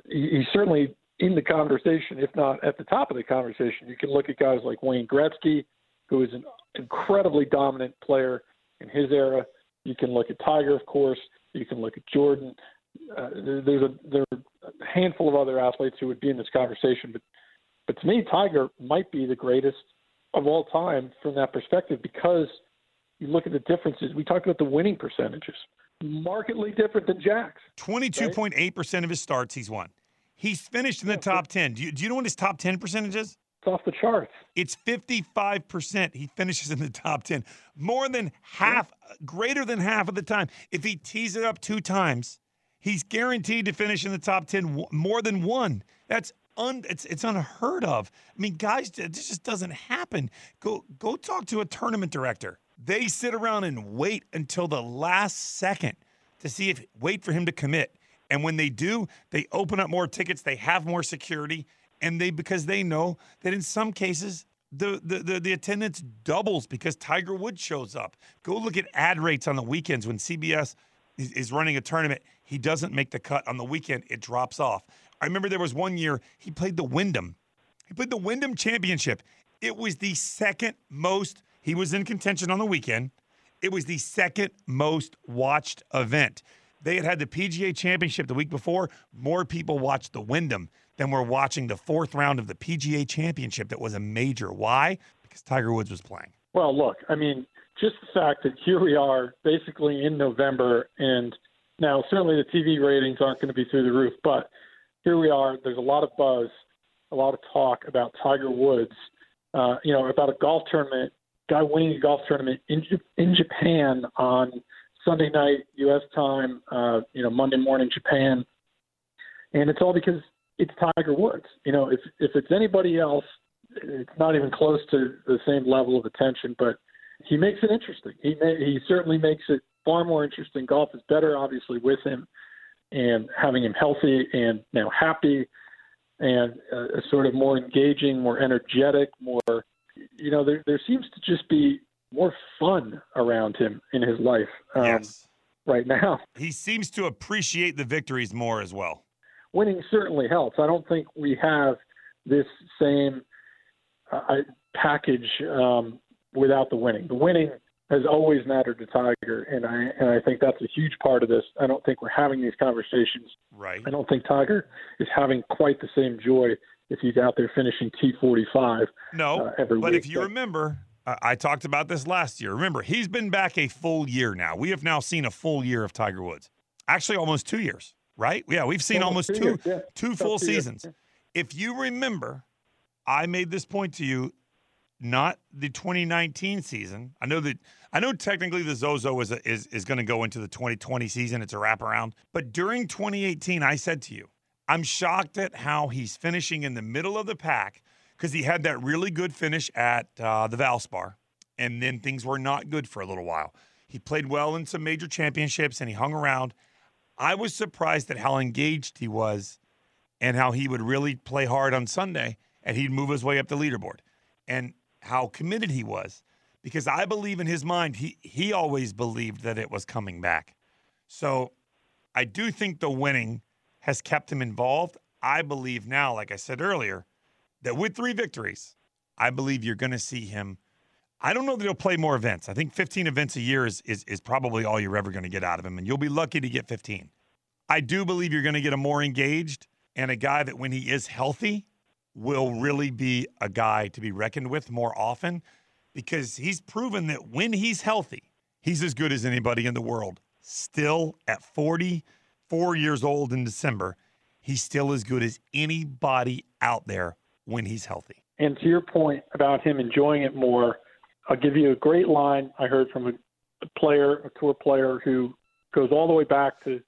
he's 0.09 0.47
certainly 0.51 0.93
in 1.19 1.33
the 1.33 1.41
conversation, 1.41 2.19
if 2.19 2.29
not 2.35 2.61
at 2.63 2.77
the 2.77 2.83
top 2.85 3.09
of 3.09 3.15
the 3.15 3.23
conversation. 3.23 3.87
You 3.87 3.95
can 3.97 4.11
look 4.11 4.27
at 4.29 4.37
guys 4.37 4.59
like 4.65 4.83
Wayne 4.83 5.07
Gretzky, 5.07 5.65
who 6.09 6.23
is 6.23 6.29
an 6.33 6.43
incredibly 6.75 7.45
dominant 7.45 7.93
player 8.03 8.43
in 8.81 8.89
his 8.89 9.11
era. 9.11 9.45
You 9.85 9.95
can 9.95 10.13
look 10.13 10.29
at 10.29 10.37
Tiger, 10.43 10.75
of 10.75 10.85
course. 10.85 11.19
You 11.53 11.65
can 11.65 11.79
look 11.79 11.95
at 11.95 12.03
Jordan. 12.07 12.53
Uh, 13.17 13.29
there, 13.45 13.61
there's 13.61 13.83
a 13.83 14.09
there 14.09 14.25
are 14.31 14.39
a 14.65 14.85
handful 14.85 15.29
of 15.29 15.35
other 15.35 15.59
athletes 15.59 15.97
who 15.99 16.07
would 16.07 16.19
be 16.19 16.29
in 16.29 16.37
this 16.37 16.47
conversation, 16.53 17.11
but 17.11 17.21
but 17.87 17.99
to 18.01 18.07
me, 18.07 18.25
Tiger 18.31 18.69
might 18.79 19.11
be 19.11 19.25
the 19.25 19.35
greatest 19.35 19.77
of 20.33 20.47
all 20.47 20.65
time 20.65 21.11
from 21.21 21.35
that 21.35 21.53
perspective 21.53 21.99
because 22.01 22.47
you 23.19 23.27
look 23.27 23.45
at 23.45 23.53
the 23.53 23.59
differences. 23.59 24.13
We 24.15 24.23
talked 24.23 24.45
about 24.45 24.57
the 24.57 24.65
winning 24.65 24.95
percentages, 24.95 25.55
markedly 26.03 26.71
different 26.71 27.07
than 27.07 27.21
Jack's. 27.21 27.61
22.8% 27.77 29.03
of 29.03 29.09
his 29.09 29.21
starts 29.21 29.55
he's 29.55 29.69
won. 29.69 29.89
He's 30.35 30.61
finished 30.61 31.01
in 31.01 31.07
the 31.07 31.17
top 31.17 31.47
10. 31.47 31.73
Do 31.73 31.83
you, 31.83 31.91
do 31.91 32.03
you 32.03 32.09
know 32.09 32.15
what 32.15 32.25
his 32.25 32.35
top 32.35 32.57
10 32.57 32.77
percentage 32.77 33.15
is? 33.15 33.37
It's 33.61 33.71
off 33.71 33.81
the 33.85 33.93
charts. 33.99 34.33
It's 34.55 34.75
55%. 34.85 36.13
He 36.13 36.27
finishes 36.35 36.71
in 36.71 36.79
the 36.79 36.89
top 36.89 37.23
10. 37.23 37.45
More 37.75 38.09
than 38.09 38.31
half, 38.41 38.91
greater 39.23 39.63
than 39.63 39.79
half 39.79 40.09
of 40.09 40.15
the 40.15 40.21
time. 40.21 40.49
If 40.71 40.83
he 40.83 40.97
tees 40.97 41.35
it 41.35 41.43
up 41.45 41.61
two 41.61 41.79
times, 41.79 42.39
he's 42.85 43.01
guaranteed 43.01 43.65
to 43.65 43.73
finish 43.73 44.05
in 44.05 44.11
the 44.11 44.19
top 44.19 44.45
10 44.45 44.85
more 44.91 45.23
than 45.23 45.41
one. 45.41 45.83
That's 46.07 46.31
un, 46.55 46.83
it's, 46.87 47.03
it's 47.05 47.23
unheard 47.23 47.83
of. 47.83 48.11
I 48.29 48.39
mean, 48.39 48.57
guys, 48.57 48.91
this 48.91 49.27
just 49.27 49.43
doesn't 49.43 49.71
happen. 49.71 50.29
Go, 50.59 50.85
go 50.99 51.15
talk 51.15 51.47
to 51.47 51.61
a 51.61 51.65
tournament 51.65 52.11
director. 52.11 52.59
They 52.81 53.07
sit 53.07 53.33
around 53.33 53.63
and 53.63 53.95
wait 53.95 54.23
until 54.33 54.67
the 54.67 54.83
last 54.83 55.57
second 55.57 55.95
to 56.41 56.47
see 56.47 56.69
if, 56.69 56.85
wait 56.99 57.25
for 57.25 57.31
him 57.31 57.47
to 57.47 57.51
commit. 57.51 57.95
And 58.29 58.43
when 58.43 58.55
they 58.55 58.69
do, 58.69 59.07
they 59.31 59.47
open 59.51 59.79
up 59.79 59.89
more 59.89 60.07
tickets, 60.07 60.43
they 60.43 60.55
have 60.57 60.85
more 60.85 61.01
security, 61.01 61.65
and 62.01 62.21
they 62.21 62.29
because 62.29 62.67
they 62.67 62.83
know 62.83 63.17
that 63.41 63.53
in 63.53 63.63
some 63.63 63.93
cases 63.93 64.45
the, 64.71 65.01
the, 65.03 65.19
the, 65.19 65.39
the, 65.39 65.53
attendance 65.53 66.03
doubles 66.23 66.67
because 66.67 66.95
Tiger 66.97 67.33
Woods 67.33 67.61
shows 67.61 67.95
up. 67.95 68.17
Go 68.43 68.57
look 68.57 68.75
at 68.75 68.87
ad 68.93 69.19
rates 69.19 69.47
on 69.47 69.55
the 69.55 69.61
weekends 69.63 70.05
when 70.05 70.17
CBS 70.17 70.75
is, 71.17 71.31
is, 71.31 71.51
running 71.51 71.77
a 71.77 71.81
tournament. 71.81 72.21
He 72.45 72.57
doesn't 72.57 72.93
make 72.93 73.11
the 73.11 73.19
cut 73.19 73.45
on 73.47 73.57
the 73.57 73.63
weekend, 73.63 74.05
it 74.09 74.21
drops 74.21 74.59
off. 74.59 74.83
I 75.19 75.25
remember 75.25 75.49
there 75.49 75.59
was 75.59 75.73
one 75.73 75.97
year 75.97 76.21
he 76.37 76.51
played 76.51 76.77
the 76.77 76.83
Wyndham. 76.83 77.35
He 77.87 77.93
played 77.93 78.11
the 78.11 78.17
Wyndham 78.17 78.55
Championship. 78.55 79.21
It 79.61 79.75
was 79.75 79.97
the 79.97 80.13
second 80.13 80.75
most, 80.89 81.43
he 81.61 81.75
was 81.75 81.93
in 81.93 82.05
contention 82.05 82.51
on 82.51 82.59
the 82.59 82.65
weekend. 82.65 83.11
It 83.61 83.71
was 83.71 83.85
the 83.85 83.97
second 83.97 84.51
most 84.67 85.17
watched 85.25 85.83
event. 85.93 86.43
They 86.81 86.95
had 86.97 87.05
had 87.05 87.19
the 87.19 87.25
PGA 87.25 87.75
Championship 87.75 88.27
the 88.27 88.35
week 88.35 88.49
before. 88.49 88.89
More 89.11 89.43
people 89.43 89.79
watched 89.79 90.13
the 90.13 90.21
Wyndham 90.21 90.69
than 90.97 91.09
were 91.09 91.23
watching 91.23 91.67
the 91.67 91.77
fourth 91.77 92.13
round 92.13 92.37
of 92.37 92.47
the 92.47 92.53
PGA 92.53 93.09
Championship 93.09 93.69
that 93.69 93.81
was 93.81 93.95
a 93.95 93.99
major. 93.99 94.53
Why? 94.53 94.99
Because 95.23 95.41
Tiger 95.41 95.73
Woods 95.73 95.89
was 95.89 96.01
playing. 96.01 96.33
Well, 96.53 96.77
look, 96.77 96.97
I 97.09 97.15
mean, 97.15 97.47
just 97.79 97.95
the 98.01 98.19
fact 98.19 98.43
that 98.43 98.53
here 98.63 98.79
we 98.79 98.95
are 98.95 99.33
basically 99.43 100.05
in 100.05 100.17
November, 100.17 100.89
and 100.97 101.35
now 101.79 102.03
certainly 102.09 102.35
the 102.35 102.57
TV 102.57 102.83
ratings 102.85 103.17
aren't 103.19 103.39
going 103.39 103.49
to 103.49 103.53
be 103.53 103.65
through 103.69 103.83
the 103.83 103.91
roof, 103.91 104.13
but 104.23 104.49
here 105.03 105.17
we 105.17 105.29
are. 105.29 105.57
There's 105.63 105.77
a 105.77 105.81
lot 105.81 106.03
of 106.03 106.09
buzz, 106.17 106.47
a 107.11 107.15
lot 107.15 107.33
of 107.33 107.39
talk 107.53 107.83
about 107.87 108.13
Tiger 108.21 108.49
Woods, 108.49 108.91
uh, 109.53 109.75
you 109.83 109.93
know, 109.93 110.05
about 110.07 110.29
a 110.29 110.35
golf 110.41 110.63
tournament, 110.69 111.13
guy 111.49 111.61
winning 111.61 111.93
a 111.93 111.99
golf 111.99 112.21
tournament 112.27 112.59
in, 112.69 112.83
in 113.17 113.35
Japan 113.35 114.03
on 114.17 114.51
Sunday 115.05 115.29
night, 115.29 115.59
U.S. 115.75 116.01
time, 116.13 116.61
uh, 116.71 117.01
you 117.13 117.21
know, 117.21 117.29
Monday 117.29 117.57
morning, 117.57 117.89
Japan. 117.93 118.43
And 119.53 119.69
it's 119.69 119.79
all 119.81 119.93
because 119.93 120.21
it's 120.57 120.71
Tiger 120.79 121.13
Woods. 121.13 121.45
You 121.65 121.71
know, 121.71 121.91
if 121.91 121.99
if 122.19 122.31
it's 122.33 122.51
anybody 122.51 122.99
else, 122.99 123.23
it's 123.75 124.09
not 124.17 124.35
even 124.35 124.51
close 124.51 124.79
to 124.91 125.15
the 125.27 125.37
same 125.45 125.69
level 125.69 125.97
of 125.97 126.05
attention. 126.05 126.55
But 126.57 126.77
he 127.25 127.37
makes 127.37 127.59
it 127.61 127.71
interesting. 127.71 128.13
He 128.21 128.35
may, 128.41 128.57
he 128.57 128.79
certainly 128.87 129.17
makes 129.17 129.43
it 129.47 129.61
far 129.85 130.03
more 130.03 130.23
interesting. 130.23 130.65
Golf 130.65 130.89
is 130.93 131.01
better, 131.07 131.37
obviously, 131.37 131.77
with 131.77 131.99
him 132.03 132.27
and 132.91 133.29
having 133.39 133.63
him 133.63 133.73
healthy 133.73 134.27
and 134.33 134.61
now 134.73 134.89
happy 134.97 135.47
and 136.19 136.53
uh, 136.73 136.87
sort 137.09 137.25
of 137.25 137.33
more 137.33 137.57
engaging, 137.57 138.19
more 138.19 138.39
energetic, 138.39 139.09
more. 139.21 139.65
You 140.17 140.31
know, 140.31 140.43
there 140.43 140.63
there 140.65 140.81
seems 140.85 141.05
to 141.13 141.31
just 141.31 141.47
be 141.49 141.79
more 142.11 142.33
fun 142.59 143.01
around 143.15 143.55
him 143.57 143.81
in 143.93 144.01
his 144.01 144.19
life. 144.19 144.49
Um, 144.75 144.85
yes. 144.85 145.27
Right 145.67 145.87
now, 145.87 146.19
he 146.35 146.51
seems 146.51 146.91
to 146.91 147.05
appreciate 147.05 147.75
the 147.75 147.85
victories 147.85 148.35
more 148.35 148.61
as 148.61 148.71
well 148.71 149.05
winning 149.55 149.81
certainly 149.89 150.27
helps. 150.27 150.59
I 150.59 150.67
don't 150.67 150.87
think 150.87 151.07
we 151.15 151.37
have 151.41 151.77
this 152.25 152.45
same 152.79 153.21
uh, 154.11 154.37
package 154.75 155.27
um, 155.49 155.99
without 156.35 156.69
the 156.69 156.75
winning. 156.75 157.07
The 157.07 157.15
winning 157.15 157.51
has 157.89 158.01
always 158.09 158.41
mattered 158.45 158.79
to 158.79 158.85
Tiger, 158.87 159.43
and 159.43 159.65
I 159.65 159.89
and 159.99 160.09
I 160.09 160.19
think 160.21 160.39
that's 160.41 160.61
a 160.61 160.67
huge 160.75 160.93
part 161.03 161.23
of 161.23 161.29
this. 161.29 161.43
I 161.59 161.67
don't 161.67 161.83
think 161.85 162.01
we're 162.01 162.09
having 162.09 162.41
these 162.41 162.53
conversations. 162.59 163.29
Right. 163.51 163.81
I 163.85 163.89
don't 163.89 164.07
think 164.09 164.27
Tiger 164.27 164.67
is 164.99 165.07
having 165.15 165.43
quite 165.51 165.79
the 165.79 165.89
same 165.95 166.17
joy 166.23 166.49
if 166.89 166.99
he's 166.99 167.17
out 167.17 167.33
there 167.37 167.51
finishing 167.55 167.91
T45. 168.01 168.87
No, 169.13 169.47
uh, 169.47 169.51
every 169.57 169.79
but 169.79 169.93
week. 169.93 169.99
if 169.99 170.09
you 170.09 170.19
but, 170.19 170.23
remember, 170.23 170.77
I 171.21 171.35
talked 171.35 171.65
about 171.65 171.87
this 171.87 172.07
last 172.07 172.41
year. 172.41 172.53
Remember, 172.53 172.81
he's 172.81 173.07
been 173.07 173.29
back 173.29 173.57
a 173.57 173.67
full 173.67 174.09
year 174.09 174.35
now. 174.35 174.55
We 174.55 174.71
have 174.71 174.83
now 174.83 174.99
seen 174.99 175.25
a 175.25 175.31
full 175.31 175.63
year 175.63 175.83
of 175.83 175.93
Tiger 175.93 176.23
Woods. 176.23 176.49
Actually, 176.87 177.17
almost 177.17 177.47
two 177.47 177.59
years 177.59 177.95
right? 178.17 178.43
Yeah, 178.47 178.65
we've 178.65 178.83
seen 178.83 179.03
almost, 179.03 179.29
almost 179.31 179.43
two 179.43 179.57
two, 179.57 179.69
yeah. 179.69 179.79
two 179.95 180.15
full 180.15 180.39
two 180.39 180.45
seasons. 180.45 180.85
If 181.33 181.55
you 181.55 181.79
remember, 181.81 182.43
I 183.05 183.25
made 183.27 183.51
this 183.51 183.65
point 183.65 183.95
to 183.95 184.05
you, 184.05 184.33
not 184.99 185.39
the 185.53 185.69
2019 185.69 186.61
season. 186.61 187.13
I 187.21 187.25
know 187.25 187.39
that 187.41 187.59
I 187.91 187.99
know 187.99 188.13
technically 188.13 188.63
the 188.63 188.75
Zozo 188.75 189.19
is 189.21 189.31
a, 189.31 189.47
is 189.47 189.67
is 189.67 189.85
going 189.85 189.97
to 189.97 190.03
go 190.03 190.23
into 190.23 190.39
the 190.39 190.47
2020 190.47 191.07
season. 191.07 191.41
It's 191.41 191.53
a 191.53 191.57
wraparound, 191.57 192.13
but 192.33 192.51
during 192.51 192.87
2018, 192.87 193.63
I 193.63 193.75
said 193.75 194.01
to 194.03 194.15
you, 194.15 194.29
I'm 194.67 194.83
shocked 194.83 195.37
at 195.37 195.55
how 195.55 195.89
he's 195.89 196.17
finishing 196.17 196.63
in 196.63 196.73
the 196.73 196.81
middle 196.81 197.17
of 197.17 197.25
the 197.27 197.35
pack 197.35 197.81
because 198.17 198.33
he 198.33 198.43
had 198.43 198.63
that 198.63 198.81
really 198.81 199.11
good 199.11 199.33
finish 199.33 199.69
at 199.75 200.07
uh, 200.19 200.47
the 200.47 200.57
Valspar, 200.57 201.15
and 201.57 201.81
then 201.81 201.99
things 201.99 202.25
were 202.25 202.39
not 202.39 202.69
good 202.69 202.87
for 202.87 203.01
a 203.01 203.05
little 203.05 203.25
while. 203.25 203.53
He 203.87 203.99
played 203.99 204.27
well 204.27 204.55
in 204.55 204.65
some 204.65 204.83
major 204.83 205.07
championships 205.07 205.79
and 205.79 205.89
he 205.89 205.95
hung 205.95 206.13
around. 206.13 206.53
I 207.17 207.35
was 207.35 207.53
surprised 207.53 208.09
at 208.11 208.17
how 208.17 208.39
engaged 208.39 208.97
he 208.97 209.07
was 209.07 209.59
and 210.19 210.35
how 210.35 210.51
he 210.51 210.67
would 210.67 210.81
really 210.81 211.15
play 211.15 211.45
hard 211.45 211.73
on 211.73 211.87
Sunday 211.87 212.37
and 212.63 212.75
he'd 212.75 212.91
move 212.91 213.09
his 213.09 213.23
way 213.23 213.37
up 213.37 213.47
the 213.47 213.55
leaderboard 213.55 213.99
and 214.47 214.73
how 215.05 215.27
committed 215.27 215.71
he 215.71 215.83
was 215.83 216.23
because 216.61 216.87
I 216.87 217.05
believe 217.05 217.39
in 217.39 217.47
his 217.47 217.63
mind 217.63 217.97
he 217.97 218.17
he 218.21 218.51
always 218.53 218.93
believed 218.93 219.41
that 219.43 219.57
it 219.57 219.71
was 219.71 219.85
coming 219.85 220.21
back. 220.21 220.55
So 221.07 221.51
I 222.13 222.25
do 222.25 222.51
think 222.51 222.79
the 222.79 222.89
winning 222.89 223.41
has 223.79 224.01
kept 224.01 224.31
him 224.31 224.41
involved. 224.41 224.97
I 225.21 225.41
believe 225.41 225.87
now, 225.87 226.13
like 226.13 226.31
I 226.31 226.35
said 226.35 226.61
earlier, 226.61 227.05
that 227.61 227.77
with 227.77 227.95
three 227.95 228.13
victories, 228.13 228.75
I 229.17 229.29
believe 229.29 229.63
you're 229.63 229.75
going 229.75 229.91
to 229.91 229.99
see 229.99 230.25
him 230.25 230.57
I 231.21 231.33
don't 231.33 231.47
know 231.47 231.55
that 231.55 231.63
he'll 231.63 231.73
play 231.73 231.97
more 231.97 232.15
events. 232.15 232.49
I 232.49 232.53
think 232.53 232.73
15 232.73 233.07
events 233.07 233.35
a 233.35 233.41
year 233.41 233.65
is, 233.65 233.81
is, 233.81 234.03
is 234.03 234.19
probably 234.19 234.63
all 234.63 234.79
you're 234.79 234.95
ever 234.95 235.11
going 235.11 235.23
to 235.23 235.29
get 235.29 235.43
out 235.43 235.57
of 235.57 235.65
him, 235.65 235.77
and 235.77 235.87
you'll 235.87 235.97
be 235.97 236.09
lucky 236.09 236.39
to 236.39 236.49
get 236.49 236.67
15. 236.67 237.09
I 237.67 237.79
do 237.79 238.05
believe 238.05 238.31
you're 238.31 238.43
going 238.43 238.53
to 238.53 238.61
get 238.61 238.73
a 238.73 238.77
more 238.77 239.01
engaged 239.01 239.65
and 239.95 240.11
a 240.11 240.15
guy 240.15 240.43
that, 240.43 240.59
when 240.59 240.71
he 240.71 240.91
is 240.91 241.07
healthy, 241.07 241.65
will 242.15 242.53
really 242.53 242.89
be 242.89 243.27
a 243.41 243.49
guy 243.49 243.87
to 243.89 244.01
be 244.01 244.11
reckoned 244.11 244.49
with 244.49 244.71
more 244.71 244.97
often 244.97 245.41
because 245.93 246.37
he's 246.37 246.61
proven 246.61 247.07
that 247.07 247.27
when 247.27 247.53
he's 247.53 247.81
healthy, 247.81 248.23
he's 248.61 248.81
as 248.81 248.93
good 248.93 249.11
as 249.11 249.25
anybody 249.25 249.65
in 249.65 249.73
the 249.73 249.81
world. 249.81 250.21
Still 250.41 251.17
at 251.27 251.43
44 251.43 252.75
years 252.75 253.03
old 253.03 253.33
in 253.33 253.43
December, 253.43 253.97
he's 254.39 254.63
still 254.63 254.93
as 254.93 255.03
good 255.03 255.23
as 255.23 255.39
anybody 255.53 256.45
out 256.61 256.87
there 256.87 257.17
when 257.45 257.65
he's 257.65 257.85
healthy. 257.85 258.23
And 258.39 258.57
to 258.59 258.67
your 258.67 258.81
point 258.81 259.23
about 259.33 259.61
him 259.61 259.79
enjoying 259.79 260.23
it 260.23 260.35
more, 260.35 260.77
I'll 261.29 261.37
give 261.37 261.55
you 261.55 261.71
a 261.71 261.75
great 261.75 262.07
line 262.07 262.51
I 262.59 262.67
heard 262.67 262.89
from 262.91 263.07
a, 263.07 263.11
player, 263.79 264.17
a 264.19 264.39
tour 264.39 264.53
player 264.53 265.01
who 265.03 265.33
goes 265.73 265.89
all 265.91 266.07
the 266.07 266.13
way 266.13 266.23
back 266.23 266.63
to 266.65 266.79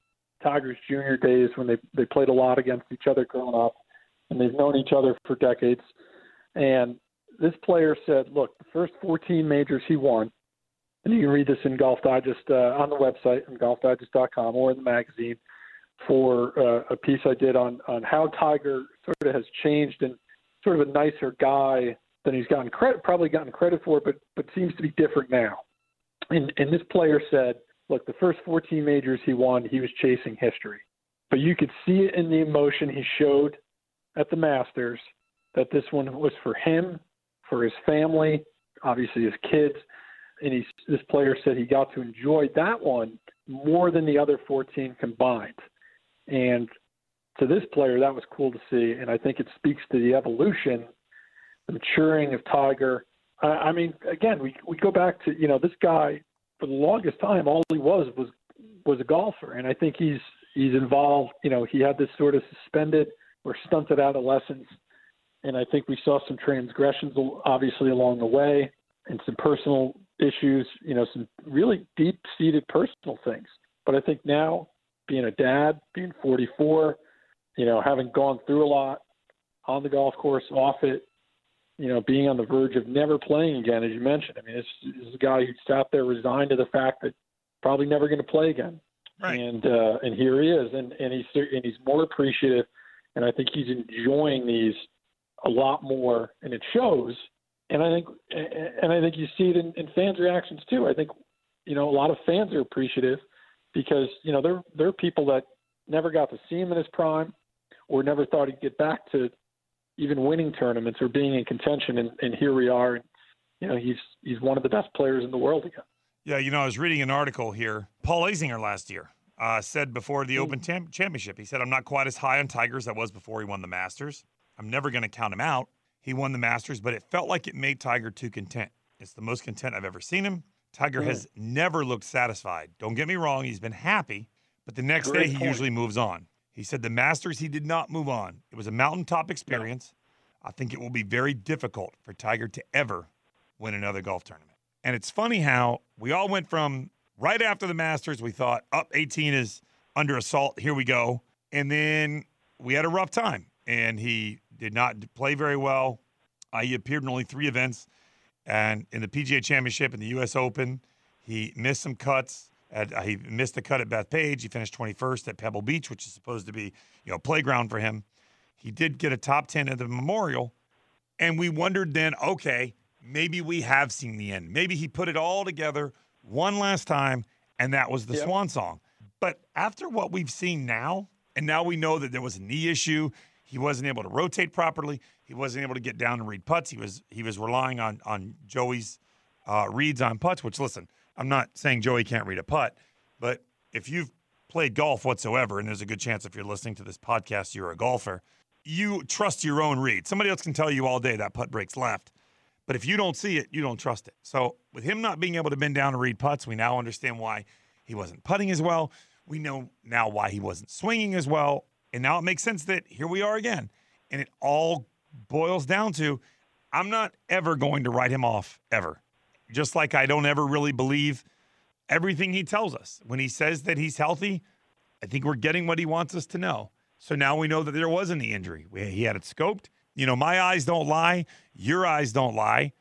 Tigers 0.44 0.78
junior 0.88 1.18
days 1.18 1.50
when 1.56 1.66
they 1.66 1.78
they 1.96 2.06
played 2.06 2.30
a 2.30 2.34
lot 2.34 2.60
against 2.60 2.86
each 2.92 3.08
other 3.10 3.26
growing 3.26 3.56
up, 3.56 3.74
and 4.30 4.40
they've 4.40 4.54
known 4.54 4.76
each 4.76 4.94
other 4.96 5.18
for 5.26 5.36
decades. 5.36 5.82
And 6.56 6.96
this 7.40 7.54
player 7.64 7.96
said, 8.06 8.30
"Look, 8.32 8.58
the 8.58 8.66
first 8.74 8.94
14 9.02 9.48
majors 9.48 9.84
he 9.88 9.96
won, 9.96 10.32
and 11.06 11.14
you 11.14 11.22
can 11.22 11.30
read 11.30 11.48
this 11.48 11.58
in 11.64 11.78
Golf 11.78 12.00
Digest 12.02 12.50
uh, 12.50 12.76
on 12.78 12.90
the 12.90 12.96
website 12.96 13.48
on 13.48 13.58
golfdigest.com 13.58 14.56
or 14.56 14.72
in 14.72 14.78
the 14.78 14.84
magazine 14.84 15.38
for 16.06 16.58
uh, 16.60 16.84
a 16.90 16.98
piece 16.98 17.20
I 17.26 17.34
did 17.34 17.56
on 17.56 17.80
on 17.88 18.04
how 18.04 18.28
Tiger 18.40 18.84
sort 19.06 19.16
of 19.26 19.34
has 19.34 19.46
changed 19.64 20.02
and 20.02 20.16
sort 20.64 20.80
of 20.80 20.88
a 20.88 20.92
nicer 20.92 21.36
guy 21.40 21.96
than 22.26 22.36
he's 22.36 22.48
gotten 22.48 22.70
credit, 22.70 23.04
probably 23.04 23.30
gotten 23.30 23.52
credit 23.52 23.82
for, 23.86 24.02
but 24.04 24.16
but 24.36 24.46
seems 24.54 24.76
to 24.76 24.82
be 24.82 24.94
different 24.98 25.30
now. 25.30 25.60
And 26.30 26.52
and 26.58 26.72
this 26.72 26.82
player 26.92 27.22
said, 27.32 27.56
look, 27.90 28.06
the 28.06 28.14
first 28.20 28.40
14 28.46 28.84
majors 28.84 29.20
he 29.26 29.34
won, 29.34 29.66
he 29.66 29.80
was 29.80 29.90
chasing 30.02 30.36
history, 30.40 30.82
but 31.30 31.40
you 31.40 31.56
could 31.56 31.72
see 31.86 32.00
it 32.00 32.16
in 32.16 32.30
the 32.30 32.42
emotion 32.46 32.90
he 32.90 33.04
showed 33.18 33.56
at 34.18 34.30
the 34.30 34.36
Masters 34.36 35.00
that 35.56 35.68
this 35.72 35.84
one 35.92 36.14
was 36.18 36.32
for 36.44 36.54
him, 36.54 37.00
for 37.50 37.64
his 37.64 37.74
family, 37.86 38.44
obviously 38.84 39.24
his 39.24 39.34
kids, 39.50 39.76
and 40.42 40.54
he's 40.54 40.66
this 40.88 41.02
player 41.10 41.36
said 41.44 41.58
he 41.58 41.66
got 41.66 41.94
to 41.94 42.02
enjoy 42.02 42.48
that 42.56 42.80
one 42.80 43.18
more 43.48 43.92
than 43.92 44.06
the 44.06 44.18
other 44.18 44.40
14 44.48 44.96
combined, 45.00 45.54
and 46.28 46.68
to 47.40 47.48
this 47.48 47.64
player 47.74 48.00
that 48.00 48.14
was 48.14 48.24
cool 48.32 48.52
to 48.52 48.60
see, 48.70 49.00
and 49.00 49.10
I 49.10 49.18
think 49.18 49.40
it 49.40 49.48
speaks 49.56 49.82
to 49.92 50.00
the 50.00 50.14
evolution 50.14 50.86
the 51.68 51.74
maturing 51.74 52.34
of 52.34 52.44
Tiger. 52.46 53.06
I, 53.42 53.48
I 53.48 53.72
mean, 53.72 53.94
again, 54.10 54.40
we 54.40 54.56
we 54.68 54.78
go 54.78 54.92
back 54.92 55.24
to 55.26 55.40
you 55.40 55.48
know 55.48 55.60
this 55.60 55.72
guy 55.82 56.22
for 56.60 56.66
the 56.66 56.74
longest 56.74 57.20
time. 57.20 57.48
All 57.48 57.64
he 57.72 57.78
was 57.78 58.12
was 58.18 58.30
was 58.86 59.00
a 59.00 59.04
golfer, 59.04 59.54
and 59.54 59.68
I 59.68 59.74
think 59.74 59.96
he's 59.98 60.20
he's 60.56 60.74
involved. 60.74 61.34
You 61.44 61.50
know, 61.50 61.66
he 61.70 61.80
had 61.80 61.98
this 61.98 62.10
sort 62.18 62.36
of 62.36 62.42
suspended 62.64 63.08
or 63.48 63.56
stunted 63.66 64.00
adolescence, 64.00 64.68
and 65.44 65.56
I 65.56 65.64
think 65.72 65.88
we 65.88 65.98
saw 66.04 66.20
some 66.28 66.38
transgressions 66.44 67.14
obviously 67.46 67.92
along 67.92 68.20
the 68.20 68.26
way, 68.26 68.70
and 69.08 69.22
some 69.26 69.36
personal 69.38 69.94
issues. 70.20 70.68
You 70.82 70.96
know, 70.96 71.08
some 71.14 71.28
really 71.46 71.88
deep 71.96 72.20
seated 72.38 72.68
personal 72.68 73.18
things. 73.24 73.48
But 73.86 73.96
I 73.96 74.02
think 74.02 74.20
now, 74.26 74.68
being 75.08 75.26
a 75.26 75.32
dad, 75.32 75.80
being 75.94 76.12
44, 76.22 76.98
you 77.58 77.66
know, 77.66 77.82
having 77.82 78.12
gone 78.14 78.40
through 78.46 78.66
a 78.66 78.68
lot 78.68 79.00
on 79.66 79.82
the 79.82 79.90
golf 79.90 80.14
course, 80.16 80.44
off 80.52 80.76
it, 80.82 81.08
you 81.78 81.88
know, 81.88 82.02
being 82.06 82.28
on 82.28 82.36
the 82.36 82.46
verge 82.46 82.76
of 82.76 82.86
never 82.88 83.18
playing 83.18 83.58
again, 83.58 83.84
as 83.84 83.92
you 83.92 84.02
mentioned. 84.02 84.38
I 84.38 84.46
mean, 84.46 84.58
this, 84.58 84.66
this 84.84 85.08
is 85.08 85.16
a 85.16 85.18
guy 85.20 85.46
who 85.46 85.54
sat 85.66 85.88
there 85.92 86.04
resigned 86.04 86.50
to 86.50 86.58
the 86.58 86.66
fact 86.66 87.02
that 87.04 87.14
probably 87.62 87.86
never 87.86 88.10
going 88.10 88.20
to 88.20 88.28
play 88.28 88.50
again. 88.50 88.82
Right. 89.22 89.40
And 89.40 89.66
uh, 89.66 89.98
and 90.04 90.16
here 90.16 90.42
he 90.44 90.50
is, 90.50 90.72
and 90.74 90.92
and 90.94 91.12
he's 91.14 91.26
and 91.34 91.66
he's 91.66 91.74
more 91.86 92.04
appreciative, 92.04 92.66
and 93.18 93.26
I 93.26 93.32
think 93.32 93.50
he's 93.52 93.66
enjoying 93.68 94.46
these 94.46 94.76
a 95.44 95.50
lot 95.50 95.82
more, 95.82 96.34
and 96.44 96.54
it 96.54 96.62
shows. 96.72 97.16
And 97.72 97.84
I 97.84 97.90
think 97.90 98.08
and 98.30 98.94
I 98.94 99.02
think 99.02 99.18
you 99.18 99.26
see 99.38 99.50
it 99.50 99.58
in, 99.58 99.74
in 99.76 99.90
fans' 99.96 100.20
reactions 100.20 100.62
too. 100.70 100.88
I 100.88 100.94
think 100.94 101.10
you 101.66 101.74
know 101.74 101.90
a 101.90 101.92
lot 101.92 102.12
of 102.12 102.18
fans 102.28 102.54
are 102.54 102.62
appreciative 102.62 103.18
because 103.74 104.08
you 104.24 104.32
know 104.32 104.64
there 104.76 104.88
are 104.88 104.94
people 104.94 105.26
that 105.26 105.44
never 105.88 106.12
got 106.12 106.30
to 106.30 106.38
see 106.48 106.60
him 106.60 106.72
in 106.72 106.78
his 106.78 106.88
prime, 106.94 107.34
or 107.88 108.04
never 108.04 108.26
thought 108.28 108.50
he'd 108.50 108.62
get 108.62 108.78
back 108.78 109.00
to 109.12 109.30
even 109.98 110.24
winning 110.24 110.54
tournaments 110.54 111.00
or 111.02 111.10
being 111.10 111.34
in 111.34 111.44
contention, 111.44 111.98
and, 111.98 112.12
and 112.22 112.36
here 112.36 112.54
we 112.54 112.70
are. 112.70 112.96
And, 112.96 113.04
you 113.62 113.68
know, 113.68 113.78
he's 113.78 113.98
he's 114.24 114.40
one 114.42 114.58
of 114.58 114.64
the 114.64 114.70
best 114.70 114.94
players 114.96 115.24
in 115.24 115.32
the 115.32 115.38
world 115.38 115.66
again. 115.66 115.84
Yeah, 116.24 116.38
you 116.38 116.52
know, 116.52 116.62
I 116.62 116.66
was 116.66 116.78
reading 116.78 117.02
an 117.02 117.10
article 117.10 117.52
here. 117.52 117.88
Paul 118.04 118.24
Azinger 118.26 118.62
last 118.62 118.92
year 118.92 119.10
uh, 119.38 119.62
said 119.62 119.94
before 119.94 120.26
the. 120.26 120.40
Open 120.40 120.60
Tam- 120.60 120.88
Championship, 120.90 121.38
he 121.38 121.46
said, 121.46 121.62
I'm 121.62 121.70
not 121.70 121.86
quite 121.86 122.08
as 122.08 122.18
high 122.18 122.40
on 122.40 122.48
Tiger 122.48 122.78
as 122.78 122.88
I 122.88 122.92
was 122.92 123.12
before 123.12 123.40
he 123.40 123.46
won 123.46 123.62
the 123.62 123.68
Masters. 123.68 124.24
I'm 124.58 124.70
never 124.70 124.90
going 124.90 125.04
to 125.04 125.10
count 125.10 125.34
him 125.34 125.42
out. 125.42 125.70
He 126.02 126.14
won 126.14 126.32
the 126.32 126.38
Masters, 126.38 126.80
but 126.80 126.94
it 126.94 127.04
felt 127.04 127.28
like 127.28 127.48
it 127.48 127.56
made 127.56 127.80
Tiger 127.80 128.10
too 128.10 128.30
content. 128.30 128.72
It's 129.00 129.14
the 129.14 129.22
most 129.22 129.44
content 129.44 129.76
I've 129.76 129.86
ever 129.86 130.00
seen 130.00 130.24
him. 130.24 130.44
Tiger 130.74 131.02
has 131.02 131.28
never 131.36 131.84
looked 131.86 132.04
satisfied. 132.04 132.72
Don't 132.80 132.94
get 132.94 133.08
me 133.08 133.16
wrong, 133.16 133.44
he's 133.44 133.60
been 133.60 133.72
happy, 133.72 134.30
but 134.66 134.76
the 134.76 134.82
next 134.82 135.10
Great 135.10 135.24
day 135.24 135.28
he 135.30 135.38
point. 135.38 135.48
usually 135.48 135.70
moves 135.70 135.98
on. 135.98 136.28
He 136.54 136.64
said 136.64 136.82
the 136.82 136.90
Masters, 136.90 137.40
he 137.40 137.48
did 137.48 137.66
not 137.66 137.90
move 137.90 138.10
on. 138.10 138.42
It 138.52 138.56
was 138.56 138.68
a 138.68 138.72
mountaintop 138.72 139.30
experience. 139.30 139.94
I 140.44 140.52
think 140.52 140.74
it 140.74 140.80
will 140.80 140.90
be 140.90 141.04
very 141.04 141.34
difficult 141.34 141.96
for 142.02 142.14
Tiger 142.14 142.48
to 142.48 142.64
ever 142.74 143.10
win 143.60 143.74
another 143.74 144.02
golf 144.02 144.24
tournament. 144.24 144.58
And 144.84 144.96
it's 144.96 145.10
funny 145.12 145.40
how 145.40 145.82
we 146.00 146.12
all 146.12 146.28
went 146.28 146.48
from 146.50 146.90
right 147.18 147.42
after 147.42 147.68
the 147.68 147.74
Masters, 147.74 148.22
we 148.22 148.32
thought, 148.32 148.64
up 148.72 148.90
18 148.94 149.34
is 149.34 149.62
under 149.96 150.18
assault. 150.18 150.60
Here 150.60 150.74
we 150.74 150.84
go. 150.84 151.22
And 151.52 151.72
then 151.72 152.26
we 152.60 152.74
had 152.74 152.86
a 152.86 152.90
rough 152.90 153.10
time, 153.10 153.48
and 153.66 154.00
he 154.00 154.40
did 154.56 154.74
not 154.74 154.96
play 155.16 155.36
very 155.36 155.58
well. 155.58 156.00
Uh, 156.54 156.62
he 156.62 156.74
appeared 156.74 157.04
in 157.04 157.10
only 157.10 157.24
three 157.24 157.48
events, 157.48 157.88
and 158.46 158.86
in 158.92 159.02
the 159.02 159.08
PGA 159.08 159.44
Championship 159.44 159.94
and 159.94 160.02
the 160.02 160.08
U.S. 160.08 160.36
Open, 160.36 160.82
he 161.20 161.54
missed 161.56 161.82
some 161.82 161.96
cuts. 161.96 162.52
At, 162.70 162.94
uh, 162.94 163.02
he 163.02 163.18
missed 163.18 163.56
a 163.58 163.62
cut 163.62 163.82
at 163.82 163.90
Bethpage. 163.90 164.42
He 164.42 164.48
finished 164.48 164.78
21st 164.78 165.30
at 165.30 165.38
Pebble 165.38 165.62
Beach, 165.62 165.90
which 165.90 166.06
is 166.06 166.14
supposed 166.14 166.48
to 166.48 166.54
be, 166.54 166.74
you 167.06 167.12
know, 167.12 167.20
playground 167.20 167.70
for 167.70 167.80
him. 167.80 168.04
He 168.56 168.72
did 168.72 168.98
get 168.98 169.14
a 169.14 169.18
top 169.18 169.48
10 169.48 169.70
at 169.70 169.78
the 169.78 169.88
Memorial, 169.88 170.54
and 171.20 171.38
we 171.38 171.50
wondered 171.50 171.94
then, 171.94 172.14
okay, 172.24 172.74
maybe 173.02 173.40
we 173.40 173.62
have 173.62 173.92
seen 173.92 174.18
the 174.18 174.32
end. 174.32 174.52
Maybe 174.52 174.76
he 174.76 174.88
put 174.88 175.08
it 175.08 175.16
all 175.16 175.46
together 175.46 175.94
one 176.28 176.60
last 176.60 176.88
time, 176.88 177.26
and 177.60 177.74
that 177.74 177.90
was 177.90 178.06
the 178.06 178.16
Yep. 178.16 178.24
swan 178.26 178.50
song. 178.50 178.80
But 179.20 179.42
after 179.56 179.90
what 179.90 180.12
we've 180.12 180.30
seen 180.30 180.66
now, 180.66 181.10
and 181.36 181.46
now 181.46 181.64
we 181.64 181.76
know 181.76 181.98
that 182.00 182.12
there 182.12 182.22
was 182.22 182.38
a 182.38 182.42
knee 182.42 182.68
issue, 182.70 183.10
he 183.44 183.58
wasn't 183.58 183.88
able 183.88 184.04
to 184.04 184.10
rotate 184.10 184.52
properly. 184.54 185.02
He 185.24 185.34
wasn't 185.34 185.64
able 185.64 185.74
to 185.74 185.80
get 185.80 185.98
down 185.98 186.20
and 186.20 186.28
read 186.28 186.46
putts. 186.46 186.70
He 186.70 186.78
was 186.78 187.02
he 187.10 187.24
was 187.24 187.38
relying 187.40 187.80
on 187.80 188.02
on 188.06 188.36
Joey's 188.46 189.00
uh, 189.46 189.68
reads 189.72 190.02
on 190.02 190.18
putts. 190.20 190.44
Which 190.44 190.60
listen, 190.60 190.88
I'm 191.16 191.30
not 191.30 191.50
saying 191.58 191.82
Joey 191.82 192.04
can't 192.04 192.28
read 192.28 192.38
a 192.38 192.44
putt, 192.44 192.78
but 193.20 193.44
if 193.72 193.90
you've 193.90 194.12
played 194.50 194.74
golf 194.76 195.04
whatsoever, 195.06 195.60
and 195.60 195.68
there's 195.68 195.82
a 195.82 195.86
good 195.86 196.00
chance 196.00 196.26
if 196.26 196.36
you're 196.36 196.46
listening 196.46 196.76
to 196.76 196.84
this 196.84 196.98
podcast, 196.98 197.56
you're 197.56 197.72
a 197.72 197.76
golfer, 197.76 198.22
you 198.64 199.04
trust 199.04 199.44
your 199.44 199.62
own 199.62 199.80
read. 199.80 200.08
Somebody 200.08 200.30
else 200.30 200.42
can 200.42 200.54
tell 200.54 200.72
you 200.72 200.86
all 200.86 201.00
day 201.00 201.16
that 201.16 201.34
putt 201.34 201.50
breaks 201.52 201.76
left. 201.78 202.12
But 202.66 202.76
if 202.76 202.86
you 202.86 202.98
don't 202.98 203.16
see 203.16 203.38
it, 203.38 203.48
you 203.52 203.62
don't 203.62 203.78
trust 203.78 204.08
it. 204.10 204.16
So 204.24 204.58
with 204.78 204.84
him 204.84 205.02
not 205.02 205.20
being 205.20 205.34
able 205.34 205.50
to 205.50 205.58
bend 205.58 205.74
down 205.74 205.96
and 205.96 206.00
read 206.00 206.20
putts, 206.20 206.46
we 206.46 206.54
now 206.54 206.78
understand 206.78 207.18
why 207.18 207.46
he 207.84 207.96
wasn't 207.96 208.24
putting 208.24 208.52
as 208.52 208.62
well. 208.62 208.92
We 209.26 209.40
know 209.40 209.72
now 209.84 210.08
why 210.08 210.30
he 210.30 210.40
wasn't 210.40 210.70
swinging 210.70 211.16
as 211.16 211.26
well. 211.26 211.66
And 211.92 212.04
now 212.04 212.20
it 212.20 212.22
makes 212.22 212.44
sense 212.44 212.66
that 212.66 212.84
here 212.86 213.08
we 213.08 213.24
are 213.24 213.38
again. 213.38 213.72
And 214.12 214.22
it 214.22 214.30
all 214.40 214.86
boils 215.30 215.66
down 215.66 215.94
to 215.94 216.22
I'm 216.72 216.92
not 216.92 217.16
ever 217.28 217.56
going 217.56 217.86
to 217.86 217.90
write 217.90 218.12
him 218.12 218.24
off, 218.24 218.60
ever. 218.72 219.02
Just 219.52 219.76
like 219.76 219.96
I 219.96 220.06
don't 220.06 220.28
ever 220.28 220.46
really 220.46 220.74
believe 220.74 221.24
everything 221.90 222.32
he 222.32 222.44
tells 222.44 222.76
us. 222.76 223.02
When 223.04 223.18
he 223.18 223.30
says 223.30 223.64
that 223.64 223.80
he's 223.80 223.98
healthy, 223.98 224.44
I 225.02 225.08
think 225.08 225.26
we're 225.26 225.34
getting 225.34 225.66
what 225.66 225.80
he 225.80 225.88
wants 225.88 226.14
us 226.14 226.28
to 226.28 226.38
know. 226.38 226.70
So 227.00 227.16
now 227.16 227.36
we 227.36 227.48
know 227.48 227.64
that 227.64 227.72
there 227.72 227.90
was 227.90 228.12
a 228.12 228.16
knee 228.16 228.32
injury. 228.32 228.68
He 228.76 229.06
had 229.06 229.16
it 229.16 229.24
scoped. 229.24 229.70
You 229.96 230.06
know, 230.06 230.16
my 230.16 230.40
eyes 230.40 230.66
don't 230.66 230.88
lie. 230.88 231.26
Your 231.56 231.88
eyes 231.88 232.14
don't 232.14 232.36
lie. 232.36 232.74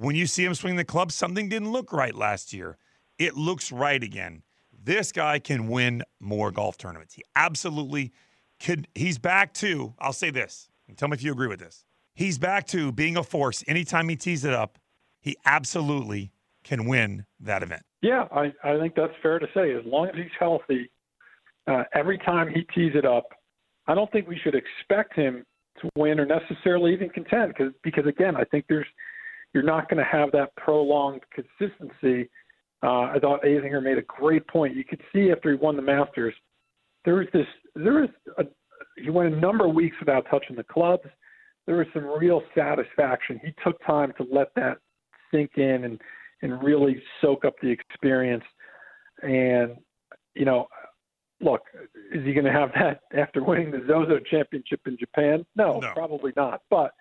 When 0.00 0.16
you 0.16 0.26
see 0.26 0.46
him 0.46 0.54
swing 0.54 0.76
the 0.76 0.84
club, 0.84 1.12
something 1.12 1.50
didn't 1.50 1.72
look 1.72 1.92
right 1.92 2.14
last 2.14 2.54
year. 2.54 2.78
It 3.18 3.36
looks 3.36 3.70
right 3.70 4.02
again. 4.02 4.42
This 4.72 5.12
guy 5.12 5.38
can 5.38 5.68
win 5.68 6.04
more 6.18 6.50
golf 6.50 6.78
tournaments. 6.78 7.12
He 7.12 7.22
absolutely 7.36 8.10
could. 8.58 8.88
He's 8.94 9.18
back 9.18 9.52
to, 9.54 9.92
I'll 9.98 10.14
say 10.14 10.30
this, 10.30 10.70
and 10.88 10.96
tell 10.96 11.08
me 11.08 11.16
if 11.16 11.22
you 11.22 11.32
agree 11.32 11.48
with 11.48 11.60
this. 11.60 11.84
He's 12.14 12.38
back 12.38 12.66
to 12.68 12.92
being 12.92 13.18
a 13.18 13.22
force. 13.22 13.62
Anytime 13.68 14.08
he 14.08 14.16
tees 14.16 14.42
it 14.42 14.54
up, 14.54 14.78
he 15.20 15.36
absolutely 15.44 16.32
can 16.64 16.86
win 16.86 17.26
that 17.38 17.62
event. 17.62 17.82
Yeah, 18.00 18.26
I, 18.32 18.54
I 18.64 18.78
think 18.78 18.94
that's 18.94 19.12
fair 19.22 19.38
to 19.38 19.48
say. 19.52 19.74
As 19.74 19.84
long 19.84 20.08
as 20.08 20.14
he's 20.14 20.32
healthy, 20.38 20.90
uh, 21.66 21.84
every 21.92 22.16
time 22.16 22.48
he 22.48 22.62
tees 22.74 22.92
it 22.94 23.04
up, 23.04 23.26
I 23.86 23.94
don't 23.94 24.10
think 24.12 24.28
we 24.28 24.40
should 24.42 24.54
expect 24.54 25.14
him 25.14 25.44
to 25.82 25.90
win 25.94 26.18
or 26.18 26.24
necessarily 26.24 26.94
even 26.94 27.10
contend 27.10 27.52
because 27.54 27.74
because 27.82 28.06
again, 28.06 28.34
I 28.34 28.44
think 28.44 28.64
there's 28.66 28.86
you're 29.52 29.62
not 29.62 29.88
going 29.88 29.98
to 29.98 30.10
have 30.10 30.30
that 30.32 30.54
prolonged 30.56 31.22
consistency. 31.34 32.28
Uh, 32.82 33.02
I 33.02 33.18
thought 33.20 33.42
Azinger 33.42 33.82
made 33.82 33.98
a 33.98 34.02
great 34.02 34.46
point. 34.46 34.76
You 34.76 34.84
could 34.84 35.00
see 35.12 35.30
after 35.30 35.50
he 35.50 35.56
won 35.56 35.76
the 35.76 35.82
Masters, 35.82 36.34
there 37.04 37.14
was 37.16 37.26
this 37.32 37.46
there 37.74 37.94
was 37.94 38.10
a, 38.38 38.44
he 38.96 39.10
went 39.10 39.34
a 39.34 39.36
number 39.38 39.66
of 39.66 39.74
weeks 39.74 39.96
without 40.00 40.26
touching 40.30 40.56
the 40.56 40.64
clubs. 40.64 41.04
There 41.66 41.76
was 41.76 41.86
some 41.92 42.04
real 42.04 42.42
satisfaction. 42.54 43.40
He 43.44 43.52
took 43.64 43.84
time 43.84 44.12
to 44.16 44.26
let 44.30 44.54
that 44.56 44.78
sink 45.30 45.52
in 45.56 45.84
and 45.84 46.00
and 46.42 46.62
really 46.62 47.02
soak 47.20 47.44
up 47.44 47.54
the 47.62 47.68
experience. 47.68 48.44
And 49.22 49.76
you 50.34 50.44
know, 50.44 50.66
look, 51.40 51.62
is 52.12 52.24
he 52.24 52.32
going 52.32 52.46
to 52.46 52.52
have 52.52 52.70
that 52.74 53.00
after 53.18 53.42
winning 53.42 53.70
the 53.70 53.84
Zozo 53.86 54.18
Championship 54.30 54.80
in 54.86 54.96
Japan? 54.98 55.44
No, 55.56 55.80
No. 55.80 55.92
probably 55.92 56.32
not. 56.36 56.62
But 56.70 56.92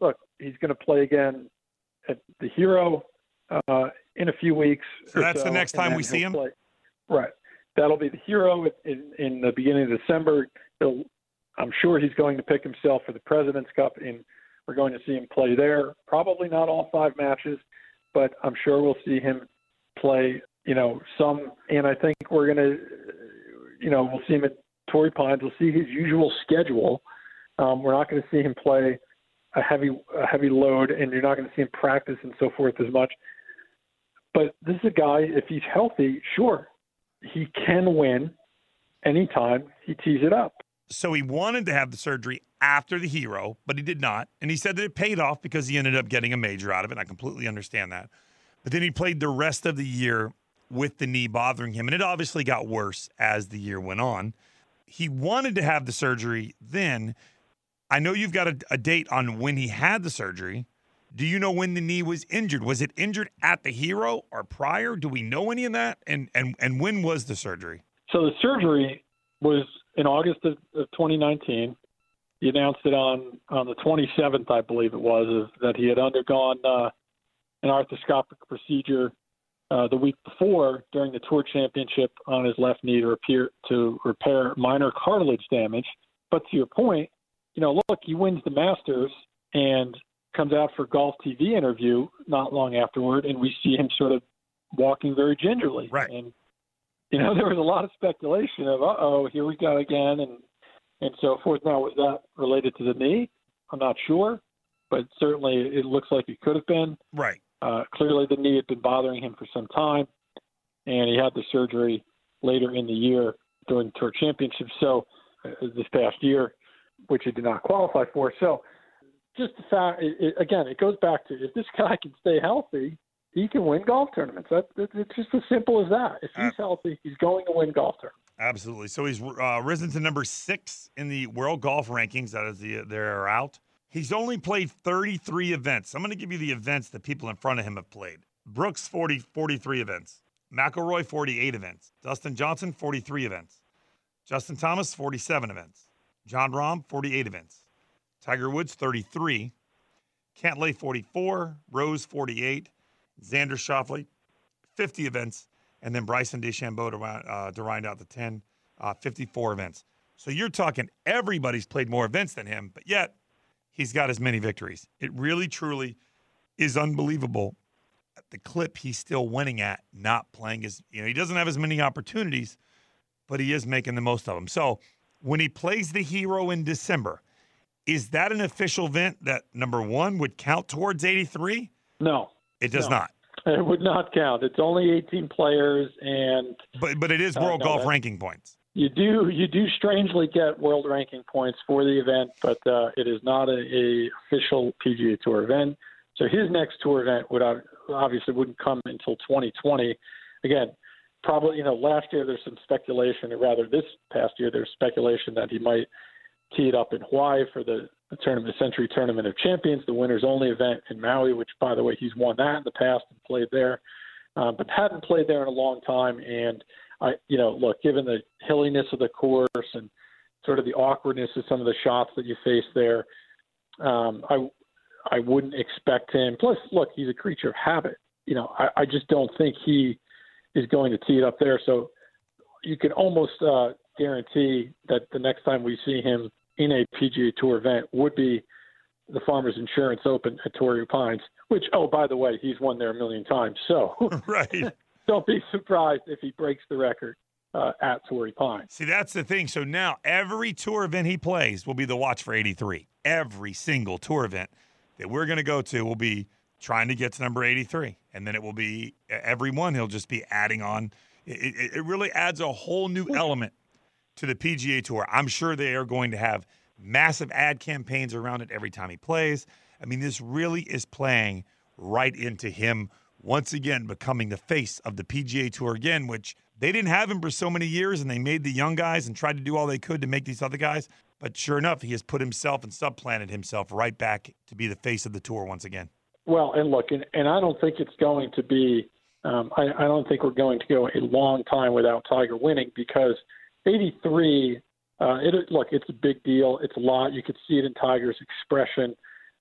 look, 0.00 0.16
he's 0.38 0.56
going 0.60 0.70
to 0.70 0.74
play 0.74 1.02
again 1.02 1.48
at 2.08 2.18
the 2.40 2.48
Hero 2.56 3.04
uh, 3.68 3.84
in 4.16 4.28
a 4.28 4.32
few 4.40 4.54
weeks. 4.54 4.84
So 5.08 5.20
that's 5.20 5.42
the 5.42 5.50
next 5.50 5.72
time 5.72 5.94
we 5.94 6.02
see 6.02 6.22
him? 6.22 6.32
play- 6.32 6.50
Right. 7.08 7.30
That'll 7.76 7.96
be 7.98 8.08
the 8.08 8.18
Hero 8.26 8.66
in, 8.84 9.12
in 9.18 9.40
the 9.40 9.52
beginning 9.54 9.90
of 9.90 9.98
December. 9.98 10.48
He'll, 10.80 11.04
I'm 11.58 11.70
sure 11.80 11.98
he's 11.98 12.12
going 12.14 12.36
to 12.36 12.42
pick 12.42 12.62
himself 12.62 13.02
for 13.06 13.12
the 13.12 13.20
President's 13.20 13.70
Cup, 13.76 13.94
and 14.04 14.24
we're 14.66 14.74
going 14.74 14.92
to 14.92 14.98
see 15.06 15.12
him 15.14 15.26
play 15.32 15.54
there. 15.54 15.94
Probably 16.06 16.48
not 16.48 16.68
all 16.68 16.88
five 16.92 17.12
matches, 17.18 17.58
but 18.14 18.34
I'm 18.42 18.54
sure 18.64 18.82
we'll 18.82 18.96
see 19.04 19.20
him 19.20 19.48
play. 19.98 20.42
You 20.64 20.74
know, 20.74 21.00
some, 21.18 21.52
and 21.70 21.86
I 21.86 21.94
think 21.94 22.16
we're 22.30 22.46
going 22.54 22.56
to, 22.58 22.78
you 23.80 23.90
know, 23.90 24.04
we'll 24.04 24.22
see 24.28 24.34
him 24.34 24.44
at 24.44 24.56
Torrey 24.90 25.10
Pines. 25.10 25.40
We'll 25.42 25.50
see 25.58 25.72
his 25.72 25.88
usual 25.88 26.30
schedule. 26.42 27.02
Um, 27.58 27.82
we're 27.82 27.92
not 27.94 28.08
going 28.08 28.22
to 28.22 28.28
see 28.30 28.42
him 28.42 28.54
play 28.62 28.98
a 29.54 29.62
heavy 29.62 29.90
a 30.16 30.26
heavy 30.26 30.48
load, 30.50 30.90
and 30.90 31.12
you're 31.12 31.22
not 31.22 31.36
going 31.36 31.48
to 31.48 31.54
see 31.54 31.62
him 31.62 31.68
practice 31.72 32.16
and 32.22 32.32
so 32.38 32.50
forth 32.56 32.74
as 32.80 32.92
much. 32.92 33.12
But 34.34 34.54
this 34.62 34.76
is 34.76 34.84
a 34.84 34.90
guy. 34.90 35.20
If 35.20 35.44
he's 35.48 35.62
healthy, 35.72 36.22
sure, 36.36 36.68
he 37.34 37.46
can 37.66 37.94
win 37.94 38.30
anytime 39.04 39.64
he 39.84 39.94
tees 39.94 40.20
it 40.22 40.32
up. 40.32 40.54
So 40.88 41.12
he 41.12 41.22
wanted 41.22 41.66
to 41.66 41.72
have 41.72 41.90
the 41.90 41.96
surgery 41.96 42.42
after 42.60 42.98
the 42.98 43.08
hero, 43.08 43.56
but 43.66 43.76
he 43.76 43.82
did 43.82 44.00
not. 44.00 44.28
And 44.40 44.50
he 44.50 44.56
said 44.56 44.76
that 44.76 44.84
it 44.84 44.94
paid 44.94 45.18
off 45.18 45.42
because 45.42 45.68
he 45.68 45.78
ended 45.78 45.96
up 45.96 46.08
getting 46.08 46.32
a 46.32 46.36
major 46.36 46.72
out 46.72 46.84
of 46.84 46.92
it. 46.92 46.98
I 46.98 47.04
completely 47.04 47.48
understand 47.48 47.92
that. 47.92 48.10
But 48.62 48.72
then 48.72 48.82
he 48.82 48.90
played 48.90 49.20
the 49.20 49.28
rest 49.28 49.66
of 49.66 49.76
the 49.76 49.86
year 49.86 50.32
with 50.70 50.98
the 50.98 51.06
knee 51.06 51.26
bothering 51.26 51.72
him. 51.72 51.88
And 51.88 51.94
it 51.94 52.02
obviously 52.02 52.44
got 52.44 52.66
worse 52.66 53.08
as 53.18 53.48
the 53.48 53.58
year 53.58 53.80
went 53.80 54.00
on. 54.00 54.34
He 54.86 55.08
wanted 55.08 55.54
to 55.56 55.62
have 55.62 55.86
the 55.86 55.92
surgery 55.92 56.54
then. 56.60 57.14
I 57.92 57.98
know 57.98 58.14
you've 58.14 58.32
got 58.32 58.48
a, 58.48 58.56
a 58.70 58.78
date 58.78 59.06
on 59.10 59.38
when 59.38 59.58
he 59.58 59.68
had 59.68 60.02
the 60.02 60.08
surgery. 60.08 60.64
Do 61.14 61.26
you 61.26 61.38
know 61.38 61.50
when 61.50 61.74
the 61.74 61.82
knee 61.82 62.02
was 62.02 62.24
injured? 62.30 62.64
Was 62.64 62.80
it 62.80 62.90
injured 62.96 63.28
at 63.42 63.64
the 63.64 63.70
hero 63.70 64.22
or 64.30 64.44
prior? 64.44 64.96
Do 64.96 65.10
we 65.10 65.20
know 65.20 65.50
any 65.50 65.66
of 65.66 65.74
that? 65.74 65.98
And 66.06 66.30
and 66.34 66.54
and 66.58 66.80
when 66.80 67.02
was 67.02 67.26
the 67.26 67.36
surgery? 67.36 67.82
So 68.10 68.22
the 68.22 68.30
surgery 68.40 69.04
was 69.42 69.66
in 69.96 70.06
August 70.06 70.42
of, 70.44 70.52
of 70.74 70.90
2019. 70.92 71.76
He 72.40 72.48
announced 72.48 72.80
it 72.86 72.94
on 72.94 73.38
on 73.50 73.66
the 73.66 73.74
27th, 73.74 74.50
I 74.50 74.62
believe 74.62 74.94
it 74.94 75.00
was, 75.00 75.50
that 75.60 75.76
he 75.76 75.86
had 75.86 75.98
undergone 75.98 76.56
uh, 76.64 76.88
an 77.62 77.68
arthroscopic 77.68 78.38
procedure 78.48 79.12
uh, 79.70 79.86
the 79.88 79.96
week 79.96 80.16
before 80.24 80.84
during 80.92 81.12
the 81.12 81.20
Tour 81.28 81.44
Championship 81.52 82.10
on 82.26 82.46
his 82.46 82.54
left 82.56 82.82
knee 82.84 83.02
to 83.02 83.06
repair 83.06 83.50
to 83.68 84.00
repair 84.02 84.54
minor 84.56 84.90
cartilage 84.96 85.44
damage. 85.50 85.86
But 86.30 86.42
to 86.50 86.56
your 86.56 86.66
point, 86.66 87.10
you 87.54 87.60
know, 87.60 87.80
look, 87.88 88.00
he 88.02 88.14
wins 88.14 88.40
the 88.44 88.50
Masters 88.50 89.10
and 89.54 89.96
comes 90.36 90.52
out 90.52 90.70
for 90.76 90.86
Golf 90.86 91.14
TV 91.24 91.52
interview 91.56 92.06
not 92.26 92.52
long 92.52 92.76
afterward, 92.76 93.24
and 93.24 93.38
we 93.38 93.54
see 93.62 93.76
him 93.76 93.88
sort 93.98 94.12
of 94.12 94.22
walking 94.76 95.14
very 95.14 95.36
gingerly. 95.36 95.88
Right. 95.90 96.10
And 96.10 96.32
you 97.10 97.18
know, 97.18 97.34
there 97.34 97.46
was 97.46 97.58
a 97.58 97.60
lot 97.60 97.84
of 97.84 97.90
speculation 97.94 98.66
of, 98.66 98.82
uh 98.82 98.96
oh, 98.98 99.28
here 99.32 99.44
we 99.44 99.56
go 99.56 99.78
again, 99.78 100.20
and 100.20 100.38
and 101.00 101.14
so 101.20 101.38
forth. 101.42 101.60
Now, 101.64 101.80
was 101.80 101.92
that 101.96 102.20
related 102.36 102.74
to 102.76 102.84
the 102.84 102.94
knee? 102.94 103.28
I'm 103.72 103.78
not 103.78 103.96
sure, 104.06 104.40
but 104.90 105.04
certainly 105.18 105.54
it 105.54 105.84
looks 105.84 106.08
like 106.10 106.28
it 106.28 106.40
could 106.40 106.56
have 106.56 106.66
been. 106.66 106.96
Right. 107.12 107.40
Uh, 107.60 107.84
clearly, 107.94 108.26
the 108.28 108.36
knee 108.36 108.56
had 108.56 108.66
been 108.66 108.80
bothering 108.80 109.22
him 109.22 109.34
for 109.38 109.46
some 109.52 109.66
time, 109.68 110.06
and 110.86 111.08
he 111.08 111.16
had 111.16 111.34
the 111.34 111.42
surgery 111.52 112.04
later 112.42 112.74
in 112.74 112.86
the 112.86 112.92
year 112.92 113.34
during 113.68 113.88
the 113.88 113.98
Tour 113.98 114.12
Championship. 114.18 114.66
So 114.80 115.06
uh, 115.44 115.50
this 115.76 115.86
past 115.92 116.16
year, 116.20 116.54
which 117.08 117.22
he 117.24 117.32
did 117.32 117.44
not 117.44 117.62
qualify 117.62 118.04
for. 118.12 118.32
So 118.40 118.62
just 119.36 119.52
the 119.56 119.64
fact, 119.70 120.02
it, 120.02 120.16
it, 120.20 120.34
again, 120.38 120.66
it 120.66 120.78
goes 120.78 120.96
back 121.00 121.26
to 121.28 121.34
if 121.34 121.54
this 121.54 121.66
guy 121.76 121.96
can 122.02 122.12
stay 122.20 122.38
healthy, 122.40 122.98
he 123.32 123.48
can 123.48 123.64
win 123.64 123.82
golf 123.82 124.10
tournaments. 124.14 124.48
That, 124.50 124.68
it's 124.76 125.16
just 125.16 125.28
as 125.34 125.42
simple 125.48 125.82
as 125.82 125.90
that. 125.90 126.16
If 126.22 126.30
he's 126.36 126.52
healthy, 126.56 126.98
he's 127.02 127.16
going 127.16 127.46
to 127.46 127.52
win 127.52 127.72
golf 127.72 127.96
tournaments. 128.00 128.18
Absolutely. 128.38 128.88
So 128.88 129.06
he's 129.06 129.22
uh, 129.22 129.60
risen 129.62 129.90
to 129.92 130.00
number 130.00 130.24
six 130.24 130.90
in 130.96 131.08
the 131.08 131.26
world 131.28 131.60
golf 131.60 131.88
rankings. 131.88 132.32
That 132.32 132.44
is 132.46 132.58
the 132.58 132.82
they're 132.86 133.28
out. 133.28 133.58
He's 133.88 134.12
only 134.12 134.38
played 134.38 134.70
33 134.70 135.52
events. 135.52 135.94
I'm 135.94 136.00
going 136.00 136.10
to 136.10 136.16
give 136.16 136.32
you 136.32 136.38
the 136.38 136.50
events 136.50 136.88
that 136.90 137.02
people 137.02 137.28
in 137.28 137.36
front 137.36 137.60
of 137.60 137.66
him 137.66 137.76
have 137.76 137.90
played. 137.90 138.20
Brooks 138.46 138.88
40 138.88 139.18
43 139.18 139.80
events. 139.80 140.22
McIlroy 140.52 141.04
48 141.06 141.54
events. 141.54 141.92
Dustin 142.02 142.34
Johnson 142.34 142.72
43 142.72 143.26
events. 143.26 143.60
Justin 144.26 144.56
Thomas 144.56 144.94
47 144.94 145.50
events. 145.50 145.88
Jon 146.26 146.52
Rahm 146.52 146.84
48 146.88 147.26
events. 147.26 147.64
Tiger 148.22 148.50
Woods 148.50 148.74
33. 148.74 149.52
Cantlay 150.40 150.76
44. 150.76 151.56
Rose 151.70 152.04
48. 152.04 152.70
Xander 153.22 153.52
Schauffele 153.52 154.06
50 154.76 155.06
events 155.06 155.46
and 155.82 155.94
then 155.94 156.04
Bryson 156.04 156.40
DeChambeau 156.40 156.90
to, 156.90 156.98
uh, 156.98 157.50
to 157.50 157.62
round 157.62 157.86
out 157.86 157.98
the 157.98 158.04
10, 158.04 158.42
uh, 158.80 158.94
54 158.94 159.52
events. 159.52 159.84
So 160.16 160.30
you're 160.30 160.48
talking 160.48 160.88
everybody's 161.04 161.66
played 161.66 161.90
more 161.90 162.06
events 162.06 162.34
than 162.34 162.46
him, 162.46 162.70
but 162.72 162.84
yet 162.86 163.14
he's 163.72 163.92
got 163.92 164.08
as 164.08 164.20
many 164.20 164.38
victories. 164.38 164.86
It 165.00 165.12
really, 165.12 165.48
truly 165.48 165.96
is 166.56 166.76
unbelievable 166.76 167.56
the 168.30 168.38
clip 168.38 168.78
he's 168.78 168.98
still 168.98 169.28
winning 169.28 169.60
at, 169.60 169.84
not 169.92 170.32
playing 170.32 170.64
as, 170.64 170.82
you 170.90 171.00
know, 171.00 171.06
he 171.06 171.12
doesn't 171.12 171.36
have 171.36 171.48
as 171.48 171.58
many 171.58 171.80
opportunities, 171.80 172.56
but 173.28 173.40
he 173.40 173.52
is 173.52 173.66
making 173.66 173.94
the 173.94 174.00
most 174.00 174.28
of 174.28 174.34
them. 174.34 174.48
So 174.48 174.80
when 175.22 175.40
he 175.40 175.48
plays 175.48 175.92
the 175.92 176.02
hero 176.02 176.50
in 176.50 176.64
December, 176.64 177.22
is 177.86 178.10
that 178.10 178.32
an 178.32 178.40
official 178.40 178.86
event 178.86 179.18
that 179.24 179.42
number 179.54 179.82
one 179.82 180.18
would 180.18 180.36
count 180.36 180.68
towards 180.68 181.04
83? 181.04 181.70
No. 182.00 182.30
It 182.60 182.72
does 182.72 182.88
no. 182.88 182.98
not. 182.98 183.10
It 183.44 183.64
would 183.64 183.80
not 183.80 184.12
count. 184.12 184.44
It's 184.44 184.58
only 184.58 184.92
18 184.92 185.28
players, 185.28 185.90
and 186.00 186.54
but 186.80 187.00
but 187.00 187.10
it 187.10 187.20
is 187.20 187.36
world 187.36 187.60
uh, 187.62 187.64
no, 187.64 187.76
golf 187.76 187.86
ranking 187.86 188.16
points. 188.18 188.56
You 188.74 188.88
do 188.88 189.30
you 189.30 189.48
do 189.48 189.68
strangely 189.76 190.28
get 190.28 190.60
world 190.60 190.86
ranking 190.88 191.24
points 191.30 191.58
for 191.66 191.82
the 191.82 191.98
event, 191.98 192.30
but 192.40 192.64
uh, 192.66 192.90
it 192.96 193.08
is 193.08 193.20
not 193.24 193.48
a, 193.48 193.58
a, 193.58 194.10
official 194.26 194.72
PGA 194.84 195.20
Tour 195.20 195.42
event. 195.42 195.76
So 196.16 196.26
his 196.26 196.50
next 196.50 196.76
tour 196.82 197.02
event 197.02 197.30
would 197.32 197.42
obviously 197.88 198.32
wouldn't 198.32 198.58
come 198.58 198.80
until 198.84 199.16
2020. 199.16 199.98
Again, 200.44 200.70
probably 201.22 201.56
you 201.56 201.64
know 201.64 201.74
last 201.74 202.06
year 202.12 202.26
there's 202.26 202.40
some 202.44 202.56
speculation, 202.64 203.32
or 203.32 203.38
rather 203.38 203.66
this 203.66 203.84
past 204.12 204.34
year 204.38 204.50
there's 204.50 204.70
speculation 204.72 205.34
that 205.34 205.50
he 205.50 205.58
might 205.58 205.86
tee 206.56 206.68
it 206.68 206.74
up 206.74 206.92
in 206.92 207.00
Hawaii 207.10 207.44
for 207.52 207.64
the 207.64 207.88
the 208.10 208.16
tournament, 208.22 208.54
Sentry 208.58 208.86
Tournament 208.94 209.26
of 209.26 209.36
Champions, 209.38 209.82
the 209.86 209.94
winners 209.94 210.22
only 210.24 210.50
event 210.50 210.82
in 210.90 211.00
Maui, 211.00 211.32
which 211.32 211.48
by 211.58 211.74
the 211.74 211.82
way 211.82 211.96
he's 211.98 212.14
won 212.14 212.36
that 212.36 212.58
in 212.58 212.62
the 212.62 212.70
past 212.72 213.04
and 213.08 213.18
played 213.26 213.48
there, 213.50 213.80
um, 214.36 214.54
but 214.56 214.68
hadn't 214.68 215.02
played 215.04 215.26
there 215.26 215.40
in 215.40 215.48
a 215.48 215.50
long 215.50 215.80
time. 215.80 216.18
And 216.18 216.62
I, 217.00 217.12
you 217.28 217.38
know, 217.38 217.52
look, 217.52 217.80
given 217.80 218.04
the 218.04 218.18
hilliness 218.46 218.84
of 218.92 218.98
the 218.98 219.08
course 219.08 219.48
and 219.72 219.88
sort 220.44 220.58
of 220.58 220.66
the 220.66 220.74
awkwardness 220.74 221.30
of 221.36 221.44
some 221.48 221.60
of 221.60 221.66
the 221.66 221.74
shots 221.82 222.10
that 222.16 222.26
you 222.26 222.36
face 222.44 222.64
there, 222.74 223.06
um, 223.80 224.22
I 224.28 224.46
I 225.10 225.18
wouldn't 225.20 225.54
expect 225.54 226.14
him. 226.14 226.36
Plus, 226.38 226.58
look, 226.70 226.90
he's 226.94 227.08
a 227.08 227.14
creature 227.14 227.48
of 227.48 227.54
habit. 227.54 227.96
You 228.26 228.34
know, 228.34 228.52
I, 228.58 228.68
I 228.76 228.84
just 228.84 229.08
don't 229.08 229.30
think 229.38 229.56
he 229.64 229.98
is 230.54 230.66
going 230.66 230.92
to 230.92 230.98
tee 231.06 231.18
it 231.18 231.24
up 231.24 231.38
there. 231.38 231.60
So 231.64 231.90
you 232.62 232.76
can 232.76 232.92
almost 232.92 233.32
uh, 233.42 233.70
guarantee 233.98 234.70
that 234.88 235.02
the 235.12 235.18
next 235.18 235.44
time 235.44 235.62
we 235.62 235.78
see 235.84 236.00
him 236.00 236.30
in 236.58 236.72
a 236.72 236.86
PGA 236.96 237.32
Tour 237.36 237.58
event 237.58 237.86
would 237.92 238.14
be 238.14 238.42
the 239.08 239.20
Farmers 239.26 239.54
Insurance 239.58 240.02
Open 240.04 240.38
at 240.44 240.54
Torrey 240.54 240.86
Pines, 240.86 241.20
which, 241.48 241.64
oh, 241.72 241.86
by 241.86 242.06
the 242.06 242.16
way, 242.16 242.38
he's 242.40 242.58
won 242.60 242.78
there 242.78 242.90
a 242.90 242.94
million 242.94 243.24
times. 243.24 243.58
So 243.68 243.94
right. 244.26 244.50
don't 245.06 245.26
be 245.26 245.42
surprised 245.50 246.02
if 246.06 246.20
he 246.20 246.32
breaks 246.36 246.62
the 246.70 246.76
record 246.76 247.16
uh, 247.54 247.72
at 247.80 248.00
Torrey 248.08 248.32
Pines. 248.32 248.72
See, 248.72 248.84
that's 248.84 249.12
the 249.12 249.24
thing. 249.24 249.48
So 249.48 249.64
now 249.64 249.96
every 250.04 250.52
tour 250.52 250.84
event 250.84 251.06
he 251.06 251.18
plays 251.18 251.66
will 251.66 251.74
be 251.74 251.84
the 251.84 251.96
watch 251.96 252.22
for 252.22 252.34
83. 252.34 252.88
Every 253.04 253.52
single 253.52 253.98
tour 253.98 254.24
event 254.24 254.50
that 254.98 255.10
we're 255.10 255.26
going 255.26 255.38
to 255.38 255.42
go 255.42 255.60
to 255.62 255.84
will 255.84 255.96
be 255.96 256.28
trying 256.62 256.88
to 256.88 256.94
get 256.94 257.12
to 257.14 257.22
number 257.22 257.44
83. 257.44 257.98
And 258.14 258.26
then 258.26 258.34
it 258.34 258.42
will 258.42 258.52
be 258.52 258.94
every 259.10 259.50
one 259.50 259.74
he'll 259.74 259.88
just 259.88 260.08
be 260.08 260.24
adding 260.30 260.62
on. 260.62 260.92
It, 261.26 261.54
it, 261.54 261.76
it 261.76 261.84
really 261.84 262.10
adds 262.12 262.40
a 262.40 262.52
whole 262.52 262.88
new 262.88 263.06
element 263.14 263.52
to 264.16 264.26
the 264.26 264.34
PGA 264.34 264.82
Tour. 264.82 265.06
I'm 265.10 265.28
sure 265.28 265.56
they 265.56 265.74
are 265.74 265.84
going 265.84 266.10
to 266.12 266.16
have 266.16 266.46
massive 266.78 267.30
ad 267.32 267.60
campaigns 267.60 268.14
around 268.14 268.40
it 268.40 268.50
every 268.50 268.70
time 268.70 268.90
he 268.90 268.96
plays. 268.96 269.46
I 269.80 269.86
mean, 269.86 270.00
this 270.00 270.20
really 270.20 270.62
is 270.62 270.84
playing 270.84 271.44
right 271.76 272.14
into 272.14 272.48
him 272.48 272.90
once 273.20 273.52
again 273.52 273.86
becoming 273.86 274.28
the 274.28 274.36
face 274.36 274.78
of 274.80 274.96
the 274.96 275.04
PGA 275.04 275.52
Tour 275.52 275.74
again, 275.74 276.06
which 276.06 276.36
they 276.58 276.72
didn't 276.72 276.88
have 276.88 277.10
him 277.10 277.20
for 277.20 277.30
so 277.30 277.48
many 277.50 277.66
years 277.66 278.00
and 278.00 278.10
they 278.10 278.18
made 278.18 278.44
the 278.44 278.52
young 278.52 278.74
guys 278.74 279.06
and 279.06 279.16
tried 279.16 279.36
to 279.36 279.42
do 279.42 279.56
all 279.56 279.66
they 279.66 279.78
could 279.78 280.00
to 280.02 280.06
make 280.06 280.24
these 280.24 280.42
other 280.42 280.56
guys. 280.56 280.88
But 281.18 281.36
sure 281.36 281.58
enough, 281.58 281.82
he 281.82 281.92
has 281.92 282.02
put 282.02 282.20
himself 282.20 282.64
and 282.64 282.72
subplanted 282.72 283.30
himself 283.30 283.70
right 283.70 283.96
back 283.96 284.34
to 284.48 284.56
be 284.56 284.66
the 284.66 284.76
face 284.76 285.06
of 285.06 285.12
the 285.12 285.20
tour 285.20 285.44
once 285.44 285.64
again. 285.64 285.88
Well, 286.26 286.52
and 286.54 286.70
look, 286.70 286.86
and, 286.90 287.04
and 287.14 287.28
I 287.28 287.40
don't 287.40 287.60
think 287.60 287.76
it's 287.78 287.94
going 287.98 288.30
to 288.36 288.42
be, 288.42 288.88
um, 289.24 289.50
I, 289.56 289.62
I 289.76 289.82
don't 289.84 290.06
think 290.08 290.22
we're 290.22 290.30
going 290.30 290.60
to 290.60 290.66
go 290.66 290.86
a 290.88 291.00
long 291.00 291.42
time 291.44 291.72
without 291.72 292.04
Tiger 292.08 292.36
winning 292.36 292.70
because– 292.74 293.14
83, 293.66 294.60
uh, 295.00 295.18
it, 295.22 295.50
look, 295.50 295.68
it's 295.70 295.88
a 295.88 295.92
big 295.92 296.22
deal. 296.22 296.58
It's 296.62 296.76
a 296.76 296.80
lot. 296.80 297.12
You 297.12 297.22
could 297.22 297.36
see 297.48 297.54
it 297.54 297.64
in 297.64 297.74
Tiger's 297.74 298.16
expression 298.20 298.94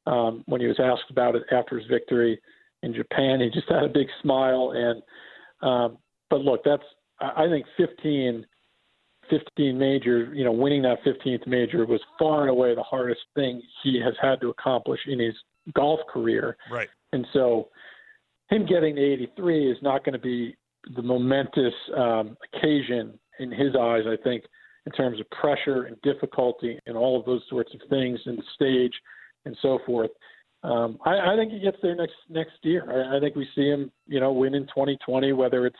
um, 0.07 0.43
when 0.45 0.61
he 0.61 0.67
was 0.67 0.79
asked 0.79 1.09
about 1.09 1.35
it 1.35 1.43
after 1.51 1.77
his 1.77 1.87
victory 1.87 2.39
in 2.83 2.93
Japan. 2.93 3.39
He 3.41 3.49
just 3.49 3.69
had 3.69 3.83
a 3.83 3.89
big 3.89 4.07
smile. 4.21 4.73
And 4.75 5.01
um, 5.67 5.97
but 6.29 6.41
look, 6.41 6.61
that's 6.63 6.83
I 7.19 7.47
think 7.47 7.65
15, 7.77 8.45
15 9.29 9.77
major. 9.77 10.33
You 10.33 10.45
know, 10.45 10.51
winning 10.51 10.81
that 10.83 11.03
15th 11.05 11.45
major 11.47 11.85
was 11.85 12.01
far 12.17 12.41
and 12.41 12.49
away 12.49 12.73
the 12.75 12.83
hardest 12.83 13.21
thing 13.35 13.61
he 13.83 14.01
has 14.03 14.13
had 14.21 14.41
to 14.41 14.49
accomplish 14.49 14.99
in 15.07 15.19
his 15.19 15.35
golf 15.73 15.99
career. 16.11 16.57
Right. 16.71 16.87
And 17.13 17.25
so, 17.33 17.69
him 18.49 18.65
getting 18.65 18.95
to 18.95 19.01
83 19.01 19.71
is 19.71 19.77
not 19.81 20.03
going 20.03 20.13
to 20.13 20.19
be 20.19 20.55
the 20.95 21.01
momentous 21.01 21.73
um, 21.95 22.37
occasion 22.53 23.17
in 23.39 23.51
his 23.51 23.75
eyes, 23.79 24.03
I 24.07 24.17
think, 24.23 24.43
in 24.85 24.91
terms 24.91 25.19
of 25.19 25.29
pressure 25.29 25.83
and 25.83 25.95
difficulty 26.01 26.79
and 26.85 26.97
all 26.97 27.19
of 27.19 27.25
those 27.25 27.41
sorts 27.49 27.73
of 27.73 27.81
things 27.89 28.19
and 28.25 28.37
the 28.37 28.43
stage 28.55 28.93
and 29.45 29.55
so 29.61 29.79
forth. 29.85 30.11
Um, 30.63 30.97
I, 31.05 31.33
I 31.33 31.35
think 31.35 31.51
he 31.51 31.59
gets 31.59 31.77
there 31.81 31.95
next 31.95 32.13
next 32.29 32.53
year. 32.61 32.85
I, 32.87 33.17
I 33.17 33.19
think 33.19 33.35
we 33.35 33.47
see 33.55 33.67
him, 33.67 33.91
you 34.07 34.19
know, 34.19 34.31
win 34.31 34.53
in 34.53 34.63
2020, 34.63 35.33
whether 35.33 35.65
it's 35.65 35.79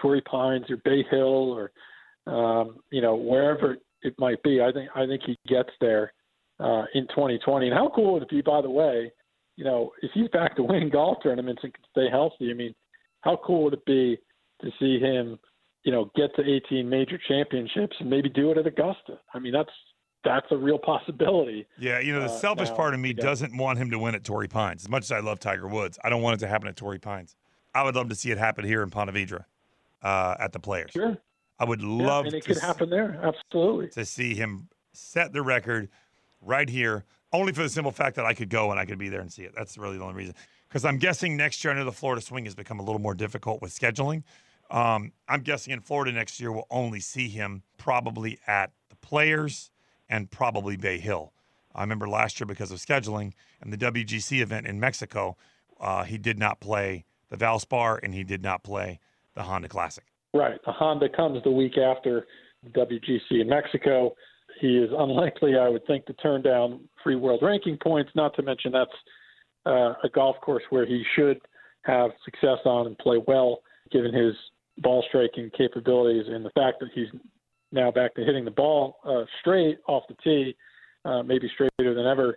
Torrey 0.00 0.20
Pines 0.22 0.70
or 0.70 0.76
Bay 0.84 1.04
Hill 1.10 1.58
or 1.58 1.72
um, 2.26 2.76
you 2.90 3.00
know 3.00 3.16
wherever 3.16 3.76
it 4.02 4.14
might 4.18 4.42
be. 4.42 4.60
I 4.60 4.70
think 4.72 4.90
I 4.94 5.06
think 5.06 5.22
he 5.26 5.36
gets 5.48 5.70
there 5.80 6.12
uh, 6.60 6.84
in 6.94 7.06
2020. 7.08 7.68
And 7.68 7.74
how 7.74 7.90
cool 7.94 8.14
would 8.14 8.22
it 8.22 8.28
be, 8.28 8.42
by 8.42 8.60
the 8.60 8.70
way? 8.70 9.12
You 9.56 9.64
know, 9.64 9.92
if 10.02 10.10
he's 10.14 10.28
back 10.28 10.56
to 10.56 10.62
winning 10.62 10.90
golf 10.90 11.18
tournaments 11.22 11.62
and 11.64 11.72
can 11.74 11.84
stay 11.90 12.08
healthy, 12.10 12.50
I 12.50 12.54
mean, 12.54 12.74
how 13.22 13.38
cool 13.44 13.64
would 13.64 13.74
it 13.74 13.84
be 13.84 14.18
to 14.62 14.70
see 14.78 14.98
him 14.98 15.38
you 15.84 15.92
know, 15.92 16.10
get 16.14 16.34
to 16.36 16.42
18 16.42 16.88
major 16.88 17.18
championships 17.28 17.96
and 18.00 18.10
maybe 18.10 18.28
do 18.28 18.50
it 18.50 18.58
at 18.58 18.66
Augusta. 18.66 19.18
I 19.32 19.38
mean, 19.38 19.52
that's 19.52 19.70
that's 20.22 20.46
a 20.50 20.56
real 20.56 20.78
possibility. 20.78 21.66
Yeah, 21.78 21.98
you 21.98 22.12
know, 22.12 22.20
the 22.20 22.26
uh, 22.26 22.38
selfish 22.38 22.68
now, 22.68 22.76
part 22.76 22.94
of 22.94 23.00
me 23.00 23.14
doesn't 23.14 23.56
want 23.56 23.78
him 23.78 23.90
to 23.90 23.98
win 23.98 24.14
at 24.14 24.22
Torrey 24.22 24.48
Pines. 24.48 24.84
As 24.84 24.88
much 24.88 25.04
as 25.04 25.12
I 25.12 25.20
love 25.20 25.38
Tiger 25.38 25.66
Woods, 25.66 25.98
I 26.04 26.10
don't 26.10 26.20
want 26.20 26.34
it 26.34 26.40
to 26.44 26.48
happen 26.48 26.68
at 26.68 26.76
Torrey 26.76 26.98
Pines. 26.98 27.36
I 27.74 27.82
would 27.82 27.94
love 27.94 28.10
to 28.10 28.14
see 28.14 28.30
it 28.30 28.36
happen 28.36 28.64
here 28.64 28.82
in 28.82 28.90
Ponte 28.90 29.10
Vedra 29.10 29.44
uh, 30.02 30.34
at 30.38 30.52
the 30.52 30.58
Players. 30.58 30.90
Sure. 30.90 31.16
I 31.58 31.64
would 31.64 31.82
love 31.82 32.26
yeah, 32.26 32.32
and 32.32 32.36
it 32.36 32.44
could 32.44 32.58
happen 32.58 32.90
there. 32.90 33.18
Absolutely. 33.22 33.88
To 33.90 34.04
see 34.04 34.34
him 34.34 34.68
set 34.92 35.32
the 35.32 35.42
record 35.42 35.88
right 36.40 36.68
here, 36.68 37.04
only 37.32 37.52
for 37.52 37.62
the 37.62 37.68
simple 37.68 37.92
fact 37.92 38.16
that 38.16 38.24
I 38.24 38.34
could 38.34 38.48
go 38.50 38.70
and 38.70 38.80
I 38.80 38.84
could 38.84 38.98
be 38.98 39.08
there 39.08 39.20
and 39.20 39.32
see 39.32 39.42
it. 39.42 39.54
That's 39.56 39.78
really 39.78 39.98
the 39.98 40.04
only 40.04 40.14
reason. 40.14 40.34
Because 40.68 40.84
I'm 40.84 40.98
guessing 40.98 41.36
next 41.36 41.62
year, 41.64 41.72
I 41.72 41.76
know 41.76 41.84
the 41.84 41.92
Florida 41.92 42.22
swing 42.22 42.44
has 42.44 42.54
become 42.54 42.78
a 42.78 42.82
little 42.82 43.00
more 43.00 43.14
difficult 43.14 43.60
with 43.60 43.72
scheduling. 43.72 44.22
Um, 44.70 45.12
I'm 45.28 45.40
guessing 45.40 45.72
in 45.72 45.80
Florida 45.80 46.12
next 46.12 46.38
year 46.40 46.52
we'll 46.52 46.66
only 46.70 47.00
see 47.00 47.28
him 47.28 47.62
probably 47.76 48.38
at 48.46 48.70
the 48.88 48.96
Players 48.96 49.70
and 50.08 50.30
probably 50.30 50.76
Bay 50.76 50.98
Hill. 50.98 51.32
I 51.74 51.82
remember 51.82 52.08
last 52.08 52.40
year 52.40 52.46
because 52.46 52.70
of 52.70 52.78
scheduling 52.78 53.32
and 53.60 53.72
the 53.72 53.76
WGC 53.76 54.40
event 54.40 54.66
in 54.66 54.78
Mexico, 54.78 55.36
uh, 55.80 56.04
he 56.04 56.18
did 56.18 56.38
not 56.38 56.60
play 56.60 57.04
the 57.30 57.36
Valspar 57.36 58.00
and 58.02 58.14
he 58.14 58.24
did 58.24 58.42
not 58.42 58.62
play 58.62 59.00
the 59.34 59.42
Honda 59.42 59.68
Classic. 59.68 60.04
Right. 60.34 60.60
The 60.64 60.72
Honda 60.72 61.08
comes 61.08 61.42
the 61.42 61.50
week 61.50 61.78
after 61.78 62.26
the 62.62 62.70
WGC 62.70 63.40
in 63.40 63.48
Mexico. 63.48 64.14
He 64.60 64.76
is 64.76 64.90
unlikely, 64.96 65.56
I 65.56 65.68
would 65.68 65.86
think, 65.86 66.06
to 66.06 66.12
turn 66.14 66.42
down 66.42 66.80
free 67.02 67.16
world 67.16 67.40
ranking 67.42 67.78
points. 67.82 68.10
Not 68.14 68.34
to 68.36 68.42
mention 68.42 68.72
that's 68.72 68.90
uh, 69.66 69.94
a 70.04 70.08
golf 70.14 70.36
course 70.42 70.62
where 70.70 70.86
he 70.86 71.02
should 71.16 71.40
have 71.82 72.10
success 72.24 72.58
on 72.64 72.86
and 72.86 72.98
play 72.98 73.18
well, 73.26 73.60
given 73.90 74.12
his 74.12 74.34
ball 74.78 75.04
striking 75.08 75.50
capabilities 75.56 76.26
and 76.28 76.44
the 76.44 76.50
fact 76.50 76.80
that 76.80 76.90
he's 76.94 77.08
now 77.72 77.90
back 77.90 78.14
to 78.14 78.24
hitting 78.24 78.44
the 78.44 78.50
ball 78.50 78.96
uh, 79.04 79.24
straight 79.40 79.78
off 79.86 80.02
the 80.08 80.16
tee, 80.22 80.54
uh, 81.04 81.22
maybe 81.22 81.50
straighter 81.54 81.94
than 81.94 82.06
ever. 82.06 82.36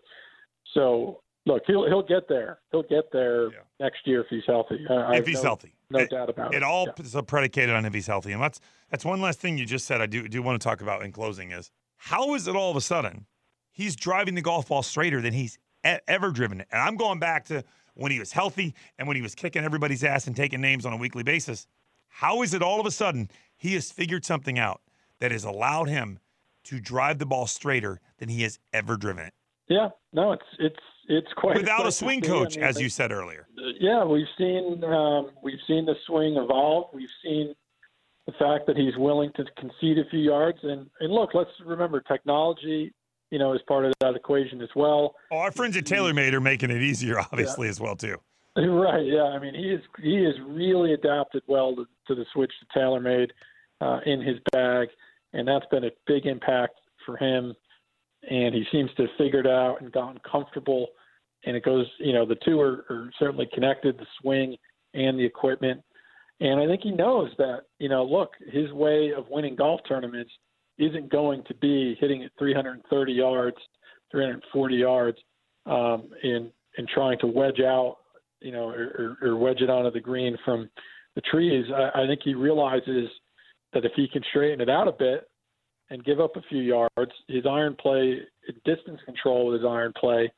So 0.73 1.21
look, 1.45 1.63
he'll 1.67 1.85
he'll 1.87 2.03
get 2.03 2.27
there. 2.29 2.59
He'll 2.71 2.83
get 2.83 3.11
there 3.11 3.47
yeah. 3.47 3.59
next 3.79 4.05
year 4.05 4.21
if 4.21 4.27
he's 4.29 4.43
healthy. 4.47 4.85
Uh, 4.89 5.11
if 5.11 5.25
he's 5.25 5.35
no, 5.37 5.43
healthy, 5.43 5.75
no 5.89 5.99
it, 5.99 6.09
doubt 6.09 6.29
about 6.29 6.53
it. 6.53 6.57
It 6.57 6.63
all 6.63 6.85
yeah. 6.85 7.03
is 7.03 7.15
predicated 7.27 7.75
on 7.75 7.85
if 7.85 7.93
he's 7.93 8.07
healthy, 8.07 8.31
and 8.31 8.41
that's 8.41 8.59
that's 8.89 9.05
one 9.05 9.21
last 9.21 9.39
thing 9.39 9.57
you 9.57 9.65
just 9.65 9.85
said. 9.85 10.01
I 10.01 10.05
do 10.05 10.27
do 10.27 10.41
want 10.41 10.61
to 10.61 10.63
talk 10.63 10.81
about 10.81 11.03
in 11.03 11.11
closing 11.11 11.51
is 11.51 11.71
how 12.03 12.33
is 12.33 12.49
it 12.49 12.55
all 12.55 12.69
of 12.69 12.75
a 12.75 12.81
sudden 12.81 13.25
he's 13.71 13.95
driving 13.95 14.35
the 14.35 14.41
golf 14.41 14.67
ball 14.67 14.83
straighter 14.83 15.21
than 15.21 15.31
he's 15.31 15.57
ever 15.85 16.31
driven 16.31 16.59
it, 16.59 16.67
and 16.69 16.81
I'm 16.81 16.97
going 16.97 17.17
back 17.17 17.45
to 17.45 17.63
when 17.93 18.11
he 18.11 18.19
was 18.19 18.33
healthy 18.33 18.75
and 18.99 19.07
when 19.07 19.15
he 19.15 19.21
was 19.21 19.33
kicking 19.35 19.63
everybody's 19.63 20.03
ass 20.03 20.27
and 20.27 20.35
taking 20.35 20.59
names 20.59 20.85
on 20.85 20.91
a 20.91 20.97
weekly 20.97 21.23
basis. 21.23 21.65
How 22.09 22.41
is 22.41 22.53
it 22.53 22.61
all 22.61 22.81
of 22.81 22.85
a 22.85 22.91
sudden 22.91 23.29
he 23.55 23.73
has 23.75 23.89
figured 23.89 24.25
something 24.25 24.59
out 24.59 24.81
that 25.19 25.31
has 25.31 25.45
allowed 25.45 25.87
him 25.87 26.19
to 26.65 26.81
drive 26.81 27.19
the 27.19 27.25
ball 27.25 27.47
straighter 27.47 28.01
than 28.17 28.27
he 28.27 28.43
has 28.43 28.59
ever 28.73 28.97
driven 28.97 29.25
it? 29.25 29.33
Yeah, 29.69 29.89
no, 30.11 30.33
it's 30.33 30.43
it's 30.59 30.79
it's 31.07 31.33
quite 31.37 31.55
without 31.55 31.87
a 31.87 31.91
swing 31.91 32.19
coach, 32.19 32.57
I 32.57 32.61
mean, 32.61 32.69
as 32.69 32.81
you 32.81 32.89
said 32.89 33.13
earlier. 33.13 33.47
Yeah, 33.79 34.03
we've 34.03 34.27
seen 34.37 34.83
um, 34.83 35.31
we've 35.41 35.61
seen 35.67 35.85
the 35.85 35.95
swing 36.05 36.35
evolve. 36.35 36.89
We've 36.93 37.07
seen 37.23 37.55
the 38.25 38.33
fact 38.33 38.67
that 38.67 38.77
he's 38.77 38.95
willing 38.97 39.31
to 39.35 39.45
concede 39.57 39.99
a 39.99 40.09
few 40.09 40.19
yards. 40.19 40.59
And 40.63 40.89
and 40.99 41.11
look, 41.11 41.31
let's 41.33 41.49
remember 41.65 42.01
technology, 42.01 42.93
you 43.31 43.39
know, 43.39 43.53
is 43.53 43.61
part 43.67 43.85
of 43.85 43.93
that 43.99 44.15
equation 44.15 44.61
as 44.61 44.69
well. 44.75 45.15
Oh, 45.31 45.37
our 45.37 45.51
friends 45.51 45.77
at 45.77 45.85
TaylorMade 45.85 46.33
are 46.33 46.41
making 46.41 46.71
it 46.71 46.81
easier, 46.81 47.19
obviously, 47.31 47.67
yeah. 47.67 47.71
as 47.71 47.79
well 47.79 47.95
too. 47.95 48.17
Right. 48.55 49.03
Yeah. 49.03 49.23
I 49.23 49.39
mean, 49.39 49.55
he 49.55 49.71
is 49.71 49.81
he 49.99 50.17
is 50.17 50.35
really 50.45 50.93
adapted 50.93 51.41
well 51.47 51.75
to, 51.75 51.85
to 52.07 52.13
the 52.13 52.23
switch 52.33 52.51
to 52.59 52.79
TaylorMade 52.79 53.31
uh, 53.81 53.99
in 54.05 54.21
his 54.21 54.37
bag, 54.51 54.89
and 55.33 55.47
that's 55.47 55.65
been 55.71 55.85
a 55.85 55.91
big 56.05 56.27
impact 56.27 56.75
for 57.03 57.17
him 57.17 57.55
and 58.29 58.55
he 58.55 58.63
seems 58.71 58.89
to 58.95 59.03
have 59.03 59.11
figured 59.17 59.47
out 59.47 59.81
and 59.81 59.91
gotten 59.91 60.19
comfortable. 60.29 60.87
And 61.45 61.55
it 61.55 61.63
goes, 61.63 61.85
you 61.99 62.13
know, 62.13 62.25
the 62.25 62.37
two 62.45 62.59
are, 62.59 62.85
are 62.89 63.11
certainly 63.19 63.47
connected, 63.53 63.97
the 63.97 64.05
swing 64.21 64.55
and 64.93 65.19
the 65.19 65.25
equipment. 65.25 65.81
And 66.39 66.59
I 66.59 66.67
think 66.67 66.81
he 66.81 66.91
knows 66.91 67.29
that, 67.37 67.61
you 67.79 67.89
know, 67.89 68.03
look, 68.03 68.31
his 68.51 68.71
way 68.71 69.11
of 69.15 69.25
winning 69.29 69.55
golf 69.55 69.81
tournaments 69.87 70.31
isn't 70.77 71.11
going 71.11 71.43
to 71.47 71.53
be 71.55 71.95
hitting 71.99 72.23
at 72.23 72.31
330 72.37 73.13
yards, 73.13 73.57
340 74.11 74.75
yards, 74.75 75.17
um, 75.65 76.09
in 76.23 76.51
in 76.77 76.87
trying 76.91 77.19
to 77.19 77.27
wedge 77.27 77.59
out, 77.59 77.97
you 78.41 78.51
know, 78.51 78.67
or, 78.69 79.17
or 79.21 79.37
wedge 79.37 79.61
it 79.61 79.69
onto 79.69 79.91
the 79.91 79.99
green 79.99 80.35
from 80.43 80.69
the 81.13 81.21
trees. 81.21 81.65
I, 81.73 82.01
I 82.03 82.07
think 82.07 82.21
he 82.23 82.33
realizes 82.33 83.09
that 83.73 83.85
if 83.85 83.91
he 83.95 84.07
can 84.07 84.23
straighten 84.31 84.59
it 84.59 84.69
out 84.69 84.87
a 84.87 84.91
bit, 84.91 85.29
and 85.93 86.03
give 86.03 86.19
up 86.19 86.35
a 86.35 86.41
few 86.49 86.61
yards. 86.61 87.11
His 87.27 87.45
iron 87.45 87.75
play, 87.79 88.21
distance 88.65 88.99
control 89.05 89.47
with 89.47 89.61
his 89.61 89.65
iron 89.67 89.93
play. 89.99 90.31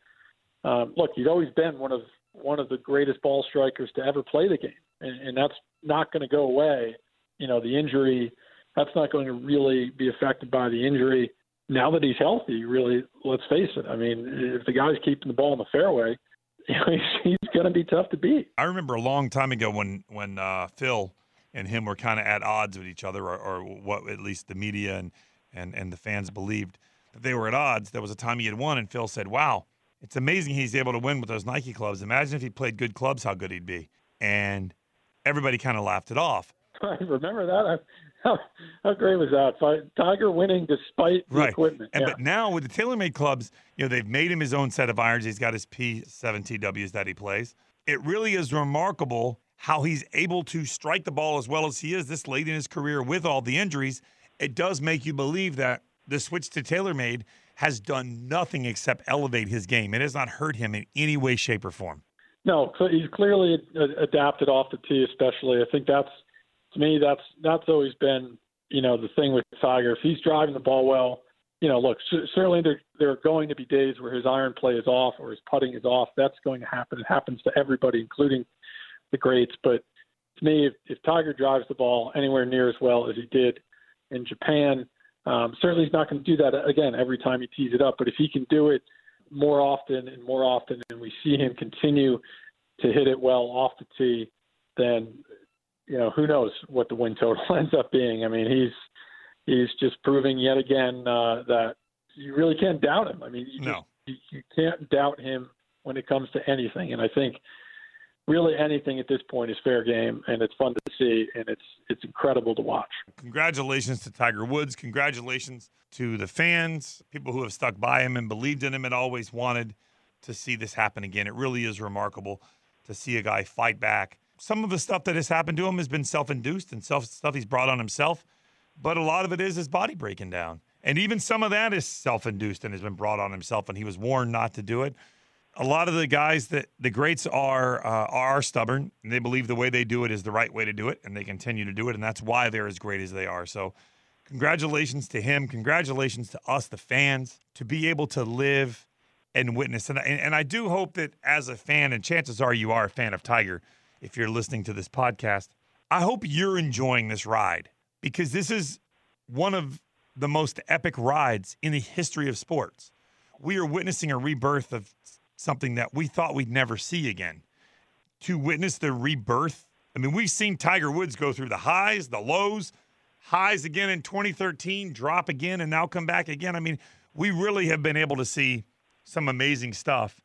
Um, 0.65 0.93
look, 0.97 1.11
he's 1.15 1.27
always 1.27 1.49
been 1.55 1.79
one 1.79 1.91
of 1.91 2.01
one 2.33 2.59
of 2.59 2.67
the 2.67 2.77
greatest 2.77 3.21
ball 3.21 3.45
strikers 3.47 3.89
to 3.95 4.01
ever 4.01 4.21
play 4.21 4.49
the 4.49 4.57
game, 4.57 4.71
and, 5.05 5.27
and 5.27 5.37
that's 5.37 5.53
not 5.83 6.11
going 6.11 6.21
to 6.21 6.27
go 6.27 6.43
away. 6.43 6.95
You 7.37 7.47
know, 7.47 7.61
the 7.61 7.77
injury 7.77 8.31
that's 8.75 8.89
not 8.95 9.11
going 9.11 9.25
to 9.25 9.33
really 9.33 9.91
be 9.97 10.09
affected 10.09 10.51
by 10.51 10.69
the 10.69 10.85
injury. 10.85 11.31
Now 11.69 11.89
that 11.91 12.03
he's 12.03 12.17
healthy, 12.19 12.63
really, 12.63 13.03
let's 13.23 13.43
face 13.49 13.69
it. 13.75 13.85
I 13.87 13.95
mean, 13.95 14.59
if 14.59 14.65
the 14.65 14.73
guy's 14.73 14.97
keeping 15.03 15.27
the 15.27 15.33
ball 15.33 15.53
in 15.53 15.59
the 15.59 15.65
fairway, 15.71 16.17
he's, 16.67 16.99
he's 17.23 17.49
going 17.53 17.65
to 17.65 17.71
be 17.71 17.83
tough 17.83 18.09
to 18.09 18.17
beat. 18.17 18.49
I 18.57 18.63
remember 18.63 18.95
a 18.95 19.01
long 19.01 19.29
time 19.29 19.51
ago 19.51 19.69
when 19.71 20.03
when 20.09 20.37
uh, 20.37 20.67
Phil 20.75 21.13
and 21.53 21.67
him 21.67 21.85
were 21.85 21.95
kind 21.95 22.19
of 22.19 22.25
at 22.25 22.43
odds 22.43 22.77
with 22.77 22.87
each 22.87 23.03
other, 23.03 23.23
or, 23.23 23.37
or 23.37 23.63
what 23.63 24.09
at 24.09 24.19
least 24.19 24.47
the 24.47 24.55
media 24.55 24.97
and 24.97 25.11
and, 25.53 25.73
and 25.73 25.91
the 25.91 25.97
fans 25.97 26.29
believed 26.29 26.77
that 27.13 27.23
they 27.23 27.33
were 27.33 27.47
at 27.47 27.53
odds. 27.53 27.91
There 27.91 28.01
was 28.01 28.11
a 28.11 28.15
time 28.15 28.39
he 28.39 28.45
had 28.45 28.55
won, 28.55 28.77
and 28.77 28.91
Phil 28.91 29.07
said, 29.07 29.27
Wow, 29.27 29.65
it's 30.01 30.15
amazing 30.15 30.53
he's 30.53 30.75
able 30.75 30.91
to 30.91 30.99
win 30.99 31.19
with 31.19 31.29
those 31.29 31.45
Nike 31.45 31.73
clubs. 31.73 32.01
Imagine 32.01 32.35
if 32.35 32.41
he 32.41 32.49
played 32.49 32.77
good 32.77 32.93
clubs, 32.93 33.23
how 33.23 33.33
good 33.33 33.51
he'd 33.51 33.65
be. 33.65 33.89
And 34.19 34.73
everybody 35.25 35.57
kind 35.57 35.77
of 35.77 35.83
laughed 35.83 36.11
it 36.11 36.17
off. 36.17 36.53
I 36.81 36.95
remember 37.01 37.45
that. 37.45 37.79
How, 38.23 38.39
how 38.83 38.93
great 38.93 39.17
was 39.17 39.29
that? 39.31 39.89
Tiger 39.95 40.31
winning 40.31 40.65
despite 40.65 41.29
the 41.29 41.35
right. 41.35 41.49
equipment. 41.49 41.91
And 41.93 42.01
yeah. 42.01 42.13
but 42.13 42.19
now 42.19 42.49
with 42.49 42.63
the 42.63 42.69
TaylorMade 42.69 43.13
clubs, 43.13 43.51
you 43.77 43.85
know, 43.85 43.89
they've 43.89 44.07
made 44.07 44.31
him 44.31 44.39
his 44.39 44.53
own 44.53 44.71
set 44.71 44.89
of 44.89 44.99
irons. 44.99 45.25
He's 45.25 45.39
got 45.39 45.53
his 45.53 45.65
P7TWs 45.67 46.91
that 46.91 47.05
he 47.07 47.13
plays. 47.13 47.55
It 47.85 48.03
really 48.03 48.33
is 48.33 48.51
remarkable 48.51 49.39
how 49.57 49.83
he's 49.83 50.03
able 50.13 50.43
to 50.43 50.65
strike 50.65 51.03
the 51.03 51.11
ball 51.11 51.37
as 51.37 51.47
well 51.47 51.67
as 51.67 51.79
he 51.79 51.93
is 51.93 52.07
this 52.07 52.27
late 52.27 52.47
in 52.47 52.55
his 52.55 52.67
career 52.67 53.01
with 53.03 53.25
all 53.25 53.41
the 53.41 53.57
injuries 53.57 54.01
it 54.39 54.55
does 54.55 54.81
make 54.81 55.05
you 55.05 55.13
believe 55.13 55.55
that 55.55 55.83
the 56.07 56.19
switch 56.19 56.49
to 56.51 56.61
TaylorMade 56.61 57.23
has 57.55 57.79
done 57.79 58.27
nothing 58.27 58.65
except 58.65 59.03
elevate 59.07 59.47
his 59.47 59.65
game. 59.65 59.93
It 59.93 60.01
has 60.01 60.13
not 60.13 60.27
hurt 60.27 60.57
him 60.57 60.75
in 60.75 60.85
any 60.95 61.17
way, 61.17 61.35
shape, 61.35 61.63
or 61.63 61.71
form. 61.71 62.03
No, 62.45 62.71
he's 62.91 63.09
clearly 63.11 63.57
adapted 63.97 64.49
off 64.49 64.67
the 64.71 64.77
tee, 64.87 65.05
especially. 65.09 65.61
I 65.61 65.65
think 65.71 65.87
that's 65.87 66.09
to 66.73 66.79
me 66.79 66.99
that's 67.01 67.21
that's 67.41 67.63
always 67.67 67.93
been 67.95 68.37
you 68.69 68.81
know 68.81 68.97
the 68.97 69.09
thing 69.15 69.33
with 69.33 69.43
Tiger. 69.59 69.93
If 69.93 69.99
he's 70.03 70.21
driving 70.21 70.53
the 70.53 70.59
ball 70.59 70.85
well, 70.85 71.23
you 71.59 71.67
know, 71.67 71.79
look, 71.79 71.97
certainly 72.35 72.61
there 72.61 72.81
there 72.99 73.09
are 73.09 73.19
going 73.23 73.49
to 73.49 73.55
be 73.55 73.65
days 73.65 73.95
where 73.99 74.13
his 74.13 74.25
iron 74.27 74.53
play 74.53 74.73
is 74.73 74.85
off 74.85 75.15
or 75.19 75.31
his 75.31 75.39
putting 75.49 75.73
is 75.73 75.85
off. 75.85 76.09
That's 76.15 76.37
going 76.43 76.61
to 76.61 76.67
happen. 76.67 76.99
It 76.99 77.05
happens 77.09 77.41
to 77.43 77.51
everybody, 77.57 77.99
including 77.99 78.45
the 79.11 79.17
greats. 79.17 79.55
But 79.63 79.83
to 80.37 80.45
me, 80.45 80.67
if, 80.67 80.73
if 80.85 81.01
Tiger 81.03 81.33
drives 81.33 81.65
the 81.67 81.75
ball 81.75 82.11
anywhere 82.15 82.45
near 82.45 82.69
as 82.69 82.75
well 82.79 83.09
as 83.09 83.15
he 83.15 83.27
did 83.31 83.59
in 84.11 84.25
Japan. 84.25 84.87
Um, 85.25 85.55
certainly, 85.59 85.85
he's 85.85 85.93
not 85.93 86.09
going 86.09 86.23
to 86.23 86.37
do 86.37 86.37
that 86.43 86.53
again 86.67 86.93
every 86.93 87.17
time 87.17 87.41
he 87.41 87.47
tees 87.47 87.73
it 87.73 87.81
up. 87.81 87.95
But 87.97 88.07
if 88.07 88.13
he 88.15 88.29
can 88.29 88.45
do 88.49 88.69
it 88.69 88.83
more 89.31 89.61
often 89.61 90.07
and 90.07 90.23
more 90.23 90.43
often, 90.43 90.81
and 90.89 90.99
we 90.99 91.11
see 91.23 91.37
him 91.37 91.53
continue 91.55 92.19
to 92.81 92.91
hit 92.91 93.07
it 93.07 93.19
well 93.19 93.43
off 93.43 93.71
the 93.79 93.85
tee, 93.97 94.29
then 94.77 95.13
you 95.87 95.97
know 95.97 96.11
who 96.11 96.27
knows 96.27 96.51
what 96.67 96.89
the 96.89 96.95
win 96.95 97.15
total 97.15 97.43
ends 97.57 97.73
up 97.77 97.91
being. 97.91 98.25
I 98.25 98.27
mean, 98.27 98.49
he's 98.49 98.73
he's 99.45 99.69
just 99.79 100.01
proving 100.03 100.37
yet 100.37 100.57
again 100.57 101.07
uh, 101.07 101.43
that 101.47 101.75
you 102.15 102.35
really 102.35 102.55
can't 102.55 102.81
doubt 102.81 103.09
him. 103.09 103.23
I 103.23 103.29
mean, 103.29 103.47
you, 103.51 103.61
no. 103.61 103.85
just, 104.07 104.19
you, 104.31 104.37
you 104.37 104.43
can't 104.55 104.89
doubt 104.89 105.19
him 105.19 105.49
when 105.83 105.97
it 105.97 106.07
comes 106.07 106.29
to 106.33 106.49
anything. 106.49 106.93
And 106.93 107.01
I 107.01 107.07
think 107.13 107.35
really 108.27 108.55
anything 108.57 108.99
at 108.99 109.07
this 109.07 109.21
point 109.29 109.51
is 109.51 109.57
fair 109.63 109.83
game, 109.83 110.23
and 110.27 110.41
it's 110.41 110.53
fun 110.55 110.73
to 110.73 110.81
see, 110.97 111.27
and 111.35 111.47
it's 111.47 111.61
it's 111.89 112.03
incredible 112.03 112.55
to 112.55 112.61
watch. 112.61 112.89
Congratulations 113.17 113.99
to 114.01 114.11
Tiger 114.11 114.45
Woods. 114.45 114.75
Congratulations 114.75 115.69
to 115.91 116.17
the 116.17 116.27
fans, 116.27 117.01
people 117.11 117.31
who 117.31 117.43
have 117.43 117.53
stuck 117.53 117.79
by 117.79 118.01
him 118.01 118.17
and 118.17 118.27
believed 118.27 118.63
in 118.63 118.73
him 118.73 118.85
and 118.85 118.93
always 118.93 119.31
wanted 119.31 119.75
to 120.23 120.33
see 120.33 120.55
this 120.55 120.73
happen 120.73 121.03
again. 121.03 121.27
It 121.27 121.33
really 121.33 121.65
is 121.65 121.79
remarkable 121.79 122.41
to 122.85 122.93
see 122.93 123.17
a 123.17 123.21
guy 123.21 123.43
fight 123.43 123.79
back. 123.79 124.17
Some 124.37 124.63
of 124.63 124.69
the 124.69 124.79
stuff 124.79 125.03
that 125.05 125.15
has 125.15 125.29
happened 125.29 125.57
to 125.57 125.67
him 125.67 125.77
has 125.77 125.87
been 125.87 126.03
self-induced 126.03 126.71
and 126.71 126.83
self 126.83 127.05
stuff 127.05 127.35
he's 127.35 127.45
brought 127.45 127.69
on 127.69 127.77
himself, 127.77 128.25
but 128.81 128.97
a 128.97 129.03
lot 129.03 129.25
of 129.25 129.31
it 129.31 129.39
is 129.39 129.55
his 129.55 129.67
body 129.67 129.95
breaking 129.95 130.31
down. 130.31 130.61
And 130.83 130.97
even 130.97 131.19
some 131.19 131.41
of 131.41 131.51
that 131.51 131.73
is 131.73 131.85
self-induced 131.85 132.63
and 132.63 132.73
has 132.73 132.81
been 132.81 132.93
brought 132.93 133.19
on 133.19 133.31
himself, 133.31 133.69
and 133.69 133.77
he 133.77 133.83
was 133.83 133.97
warned 133.97 134.31
not 134.31 134.53
to 134.55 134.61
do 134.61 134.83
it 134.83 134.95
a 135.57 135.63
lot 135.63 135.87
of 135.87 135.93
the 135.93 136.07
guys 136.07 136.47
that 136.47 136.67
the 136.79 136.89
greats 136.89 137.25
are 137.25 137.85
uh, 137.85 138.07
are 138.07 138.41
stubborn 138.41 138.91
and 139.03 139.11
they 139.11 139.19
believe 139.19 139.47
the 139.47 139.55
way 139.55 139.69
they 139.69 139.83
do 139.83 140.03
it 140.03 140.11
is 140.11 140.23
the 140.23 140.31
right 140.31 140.53
way 140.53 140.65
to 140.65 140.73
do 140.73 140.89
it 140.89 140.99
and 141.03 141.15
they 141.15 141.23
continue 141.23 141.65
to 141.65 141.73
do 141.73 141.89
it 141.89 141.95
and 141.95 142.03
that's 142.03 142.21
why 142.21 142.49
they're 142.49 142.67
as 142.67 142.79
great 142.79 143.01
as 143.01 143.11
they 143.11 143.25
are. 143.25 143.45
So 143.45 143.73
congratulations 144.25 145.07
to 145.09 145.21
him. 145.21 145.47
Congratulations 145.47 146.29
to 146.29 146.39
us 146.47 146.67
the 146.67 146.77
fans 146.77 147.39
to 147.55 147.65
be 147.65 147.87
able 147.87 148.07
to 148.07 148.23
live 148.23 148.87
and 149.33 149.55
witness. 149.55 149.89
And, 149.89 149.99
and, 149.99 150.19
and 150.19 150.35
i 150.35 150.43
do 150.43 150.69
hope 150.69 150.93
that 150.93 151.13
as 151.23 151.49
a 151.49 151.55
fan 151.55 151.93
and 151.93 152.03
chances 152.03 152.41
are 152.41 152.53
you 152.53 152.71
are 152.71 152.85
a 152.85 152.89
fan 152.89 153.13
of 153.13 153.23
tiger 153.23 153.61
if 154.01 154.17
you're 154.17 154.29
listening 154.29 154.63
to 154.65 154.73
this 154.73 154.87
podcast 154.87 155.49
i 155.91 156.01
hope 156.01 156.23
you're 156.25 156.57
enjoying 156.57 157.09
this 157.09 157.25
ride 157.25 157.69
because 158.01 158.31
this 158.31 158.51
is 158.51 158.79
one 159.27 159.53
of 159.53 159.81
the 160.15 160.27
most 160.27 160.59
epic 160.67 160.97
rides 160.97 161.57
in 161.61 161.71
the 161.71 161.79
history 161.79 162.29
of 162.29 162.37
sports. 162.37 162.91
We 163.39 163.57
are 163.57 163.65
witnessing 163.65 164.11
a 164.11 164.17
rebirth 164.17 164.71
of 164.71 164.93
something 165.35 165.75
that 165.75 165.93
we 165.93 166.07
thought 166.07 166.35
we'd 166.35 166.51
never 166.51 166.77
see 166.77 167.09
again. 167.09 167.43
To 168.21 168.37
witness 168.37 168.77
the 168.77 168.91
rebirth, 168.91 169.65
I 169.95 169.99
mean, 169.99 170.11
we've 170.11 170.31
seen 170.31 170.57
Tiger 170.57 170.91
Woods 170.91 171.15
go 171.15 171.31
through 171.31 171.49
the 171.49 171.57
highs, 171.57 172.09
the 172.09 172.19
lows, 172.19 172.71
highs 173.19 173.65
again 173.65 173.89
in 173.89 174.01
2013, 174.01 174.93
drop 174.93 175.29
again, 175.29 175.61
and 175.61 175.69
now 175.69 175.87
come 175.87 176.05
back 176.05 176.27
again. 176.27 176.55
I 176.55 176.59
mean, 176.59 176.79
we 177.13 177.31
really 177.31 177.67
have 177.67 177.81
been 177.81 177.97
able 177.97 178.15
to 178.17 178.25
see 178.25 178.65
some 179.03 179.29
amazing 179.29 179.73
stuff. 179.73 180.19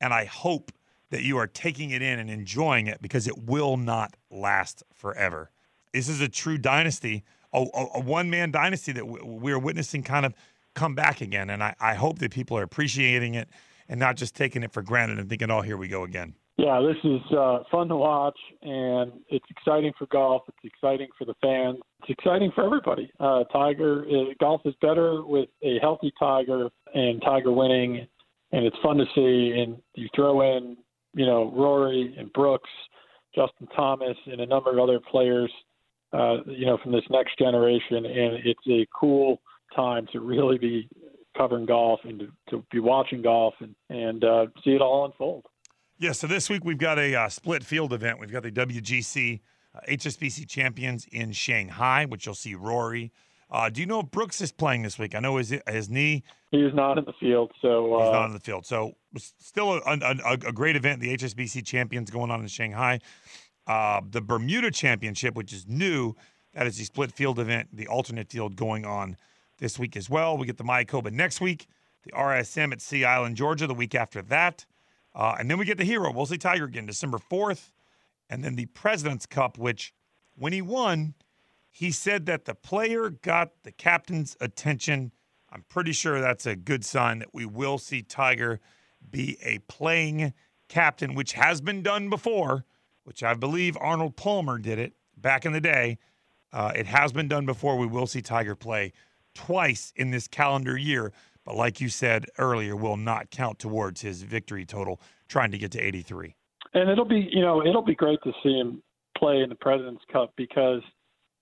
And 0.00 0.12
I 0.12 0.24
hope 0.24 0.72
that 1.10 1.22
you 1.22 1.38
are 1.38 1.46
taking 1.46 1.90
it 1.90 2.02
in 2.02 2.18
and 2.18 2.30
enjoying 2.30 2.86
it 2.86 3.00
because 3.00 3.26
it 3.26 3.38
will 3.38 3.76
not 3.76 4.16
last 4.30 4.82
forever. 4.94 5.50
this 5.92 6.08
is 6.08 6.20
a 6.20 6.28
true 6.28 6.58
dynasty, 6.58 7.24
a, 7.52 7.64
a, 7.74 7.86
a 7.94 8.00
one 8.00 8.28
man 8.28 8.50
dynasty 8.50 8.92
that 8.92 9.06
we're 9.06 9.58
witnessing 9.58 10.02
kind 10.02 10.26
of 10.26 10.34
come 10.74 10.94
back 10.94 11.20
again. 11.20 11.50
And 11.50 11.62
I, 11.62 11.74
I 11.80 11.94
hope 11.94 12.18
that 12.18 12.32
people 12.32 12.58
are 12.58 12.62
appreciating 12.62 13.34
it 13.34 13.48
and 13.88 14.00
not 14.00 14.16
just 14.16 14.34
taking 14.34 14.62
it 14.62 14.72
for 14.72 14.82
granted 14.82 15.18
and 15.18 15.28
thinking, 15.28 15.50
oh, 15.50 15.60
here 15.60 15.76
we 15.76 15.88
go 15.88 16.04
again. 16.04 16.34
Yeah, 16.58 16.80
this 16.80 16.96
is 17.04 17.20
uh, 17.36 17.58
fun 17.70 17.88
to 17.88 17.96
watch, 17.96 18.38
and 18.62 19.12
it's 19.28 19.44
exciting 19.50 19.92
for 19.98 20.06
golf. 20.06 20.42
It's 20.48 20.74
exciting 20.74 21.08
for 21.18 21.26
the 21.26 21.34
fans. 21.42 21.78
It's 22.00 22.18
exciting 22.18 22.50
for 22.54 22.64
everybody. 22.64 23.10
Uh, 23.20 23.44
Tiger 23.52 24.06
uh, 24.06 24.32
golf 24.40 24.62
is 24.64 24.74
better 24.80 25.22
with 25.22 25.50
a 25.62 25.78
healthy 25.82 26.12
Tiger 26.18 26.68
and 26.94 27.20
Tiger 27.20 27.52
winning, 27.52 28.06
and 28.52 28.64
it's 28.64 28.76
fun 28.82 28.96
to 28.96 29.04
see. 29.14 29.60
And 29.60 29.76
you 29.94 30.08
throw 30.16 30.56
in, 30.56 30.78
you 31.12 31.26
know, 31.26 31.52
Rory 31.54 32.14
and 32.18 32.32
Brooks, 32.32 32.70
Justin 33.34 33.68
Thomas, 33.76 34.16
and 34.24 34.40
a 34.40 34.46
number 34.46 34.72
of 34.72 34.78
other 34.78 34.98
players, 35.10 35.52
uh, 36.14 36.36
you 36.46 36.64
know, 36.64 36.78
from 36.82 36.92
this 36.92 37.04
next 37.10 37.38
generation, 37.38 38.06
and 38.06 38.38
it's 38.46 38.66
a 38.70 38.86
cool 38.98 39.42
time 39.74 40.06
to 40.12 40.20
really 40.20 40.56
be 40.56 40.88
covering 41.36 41.66
golf 41.66 42.00
and 42.04 42.20
to, 42.20 42.32
to 42.50 42.64
be 42.70 42.80
watching 42.80 43.22
golf 43.22 43.54
and 43.60 43.74
and 43.88 44.24
uh, 44.24 44.46
see 44.64 44.70
it 44.70 44.80
all 44.80 45.04
unfold. 45.06 45.46
Yeah, 45.98 46.12
so 46.12 46.26
this 46.26 46.50
week 46.50 46.64
we've 46.64 46.78
got 46.78 46.98
a 46.98 47.14
uh, 47.14 47.28
split 47.28 47.64
field 47.64 47.92
event. 47.92 48.20
We've 48.20 48.32
got 48.32 48.42
the 48.42 48.52
WGC 48.52 49.40
uh, 49.74 49.80
HSBC 49.88 50.48
champions 50.48 51.06
in 51.10 51.32
Shanghai, 51.32 52.04
which 52.04 52.26
you'll 52.26 52.34
see 52.34 52.54
Rory. 52.54 53.12
Uh, 53.48 53.70
do 53.70 53.80
you 53.80 53.86
know 53.86 54.00
if 54.00 54.10
Brooks 54.10 54.40
is 54.40 54.50
playing 54.50 54.82
this 54.82 54.98
week? 54.98 55.14
I 55.14 55.20
know 55.20 55.36
his 55.36 55.54
his 55.68 55.88
knee. 55.88 56.24
He 56.50 56.58
is 56.58 56.74
not 56.74 56.98
in 56.98 57.04
the 57.04 57.12
field, 57.18 57.52
so 57.60 57.94
uh, 57.94 58.04
he's 58.04 58.12
not 58.12 58.26
in 58.26 58.32
the 58.32 58.40
field. 58.40 58.66
So 58.66 58.94
still 59.16 59.74
a, 59.74 59.80
a, 59.84 60.32
a, 60.32 60.52
great 60.52 60.76
event. 60.76 61.00
The 61.00 61.16
HSBC 61.16 61.64
champions 61.64 62.10
going 62.10 62.30
on 62.30 62.40
in 62.40 62.48
Shanghai. 62.48 63.00
Uh, 63.66 64.00
the 64.08 64.20
Bermuda 64.20 64.70
Championship, 64.70 65.34
which 65.34 65.52
is 65.52 65.66
new, 65.66 66.14
that 66.54 66.66
is 66.66 66.78
the 66.78 66.84
split 66.84 67.12
field 67.12 67.38
event. 67.38 67.68
The 67.72 67.86
alternate 67.88 68.30
field 68.30 68.56
going 68.56 68.84
on 68.84 69.16
this 69.58 69.78
week 69.78 69.96
as 69.96 70.10
well. 70.10 70.36
We 70.36 70.46
get 70.46 70.56
the 70.56 70.64
Mayakoba 70.64 71.12
next 71.12 71.40
week. 71.40 71.66
The 72.04 72.12
RSM 72.12 72.72
at 72.72 72.80
Sea 72.80 73.04
Island, 73.04 73.36
Georgia, 73.36 73.66
the 73.66 73.74
week 73.74 73.94
after 73.94 74.22
that. 74.22 74.64
Uh, 75.14 75.34
and 75.38 75.50
then 75.50 75.58
we 75.58 75.64
get 75.64 75.78
the 75.78 75.84
hero, 75.84 76.12
We'll 76.12 76.26
see 76.26 76.36
Tiger 76.36 76.64
again, 76.64 76.86
December 76.86 77.18
4th. 77.18 77.70
And 78.28 78.44
then 78.44 78.54
the 78.54 78.66
President's 78.66 79.26
Cup, 79.26 79.56
which 79.56 79.94
when 80.34 80.52
he 80.52 80.60
won, 80.60 81.14
he 81.70 81.90
said 81.90 82.26
that 82.26 82.44
the 82.44 82.54
player 82.54 83.10
got 83.10 83.52
the 83.62 83.72
captain's 83.72 84.36
attention. 84.40 85.12
I'm 85.50 85.64
pretty 85.68 85.92
sure 85.92 86.20
that's 86.20 86.46
a 86.46 86.56
good 86.56 86.84
sign 86.84 87.20
that 87.20 87.32
we 87.32 87.46
will 87.46 87.78
see 87.78 88.02
Tiger 88.02 88.60
be 89.10 89.38
a 89.42 89.58
playing 89.68 90.32
captain, 90.68 91.14
which 91.14 91.32
has 91.32 91.60
been 91.60 91.82
done 91.82 92.10
before, 92.10 92.64
which 93.04 93.22
I 93.22 93.34
believe 93.34 93.76
Arnold 93.80 94.16
Palmer 94.16 94.58
did 94.58 94.78
it 94.78 94.94
back 95.16 95.46
in 95.46 95.52
the 95.52 95.60
day. 95.60 95.98
Uh, 96.52 96.72
it 96.74 96.86
has 96.86 97.12
been 97.12 97.28
done 97.28 97.46
before. 97.46 97.76
We 97.76 97.86
will 97.86 98.06
see 98.06 98.22
Tiger 98.22 98.54
play 98.54 98.92
twice 99.36 99.92
in 99.96 100.10
this 100.10 100.26
calendar 100.26 100.76
year 100.76 101.12
but 101.46 101.54
like 101.56 101.80
you 101.80 101.88
said 101.88 102.26
earlier, 102.38 102.76
will 102.76 102.96
not 102.96 103.30
count 103.30 103.60
towards 103.60 104.02
his 104.02 104.22
victory 104.22 104.66
total 104.66 105.00
trying 105.28 105.52
to 105.52 105.58
get 105.58 105.70
to 105.72 105.80
83. 105.80 106.34
And 106.74 106.90
it'll 106.90 107.06
be, 107.06 107.28
you 107.30 107.40
know, 107.40 107.64
it'll 107.64 107.84
be 107.84 107.94
great 107.94 108.18
to 108.24 108.32
see 108.42 108.58
him 108.58 108.82
play 109.16 109.40
in 109.42 109.48
the 109.48 109.54
President's 109.54 110.02
Cup 110.12 110.32
because 110.36 110.82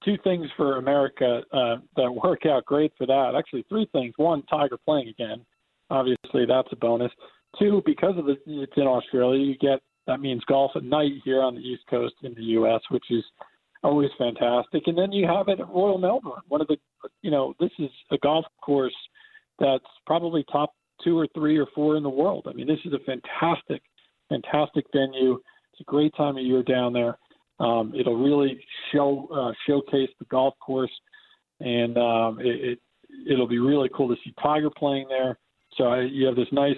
two 0.04 0.16
things 0.22 0.46
for 0.56 0.76
America 0.76 1.40
uh, 1.52 1.76
that 1.96 2.12
work 2.12 2.44
out 2.46 2.66
great 2.66 2.92
for 2.98 3.06
that. 3.06 3.32
Actually, 3.36 3.64
three 3.68 3.88
things. 3.92 4.12
One, 4.18 4.42
Tiger 4.44 4.76
playing 4.84 5.08
again. 5.08 5.44
Obviously, 5.90 6.44
that's 6.46 6.68
a 6.70 6.76
bonus. 6.76 7.10
Two, 7.58 7.82
because 7.86 8.18
of 8.18 8.26
the 8.26 8.36
it's 8.46 8.72
in 8.76 8.86
Australia, 8.86 9.42
you 9.42 9.56
get 9.56 9.80
that 10.06 10.20
means 10.20 10.44
golf 10.44 10.72
at 10.76 10.84
night 10.84 11.12
here 11.24 11.40
on 11.40 11.54
the 11.54 11.62
East 11.62 11.82
Coast 11.88 12.14
in 12.22 12.34
the 12.34 12.42
U.S., 12.42 12.80
which 12.90 13.04
is 13.10 13.24
always 13.84 14.10
fantastic. 14.18 14.84
And 14.86 14.96
then 14.96 15.12
you 15.12 15.26
have 15.26 15.48
it 15.48 15.60
at 15.60 15.68
Royal 15.68 15.98
Melbourne, 15.98 16.42
one 16.48 16.60
of 16.60 16.66
the, 16.66 16.76
you 17.22 17.30
know, 17.30 17.54
this 17.60 17.70
is 17.78 17.90
a 18.10 18.18
golf 18.18 18.44
course 18.62 18.94
that's 19.58 19.84
probably 20.06 20.44
top 20.50 20.72
two 21.02 21.18
or 21.18 21.28
three 21.34 21.58
or 21.58 21.66
four 21.74 21.96
in 21.96 22.02
the 22.02 22.08
world. 22.08 22.46
I 22.48 22.54
mean, 22.54 22.66
this 22.66 22.78
is 22.84 22.92
a 22.92 22.98
fantastic, 23.04 23.82
fantastic 24.28 24.86
venue. 24.92 25.34
It's 25.72 25.80
a 25.80 25.84
great 25.84 26.14
time 26.16 26.36
of 26.36 26.44
year 26.44 26.62
down 26.62 26.92
there. 26.92 27.18
Um, 27.60 27.92
it'll 27.98 28.16
really 28.16 28.58
show 28.92 29.28
uh, 29.32 29.52
showcase 29.66 30.10
the 30.18 30.24
golf 30.28 30.54
course, 30.58 30.90
and 31.60 31.96
um, 31.96 32.38
it, 32.40 32.80
it 33.26 33.38
will 33.38 33.46
be 33.46 33.60
really 33.60 33.88
cool 33.94 34.08
to 34.08 34.16
see 34.24 34.34
Tiger 34.42 34.70
playing 34.70 35.06
there. 35.08 35.38
So 35.76 35.84
I, 35.84 36.00
you 36.00 36.26
have 36.26 36.34
this 36.34 36.48
nice 36.50 36.74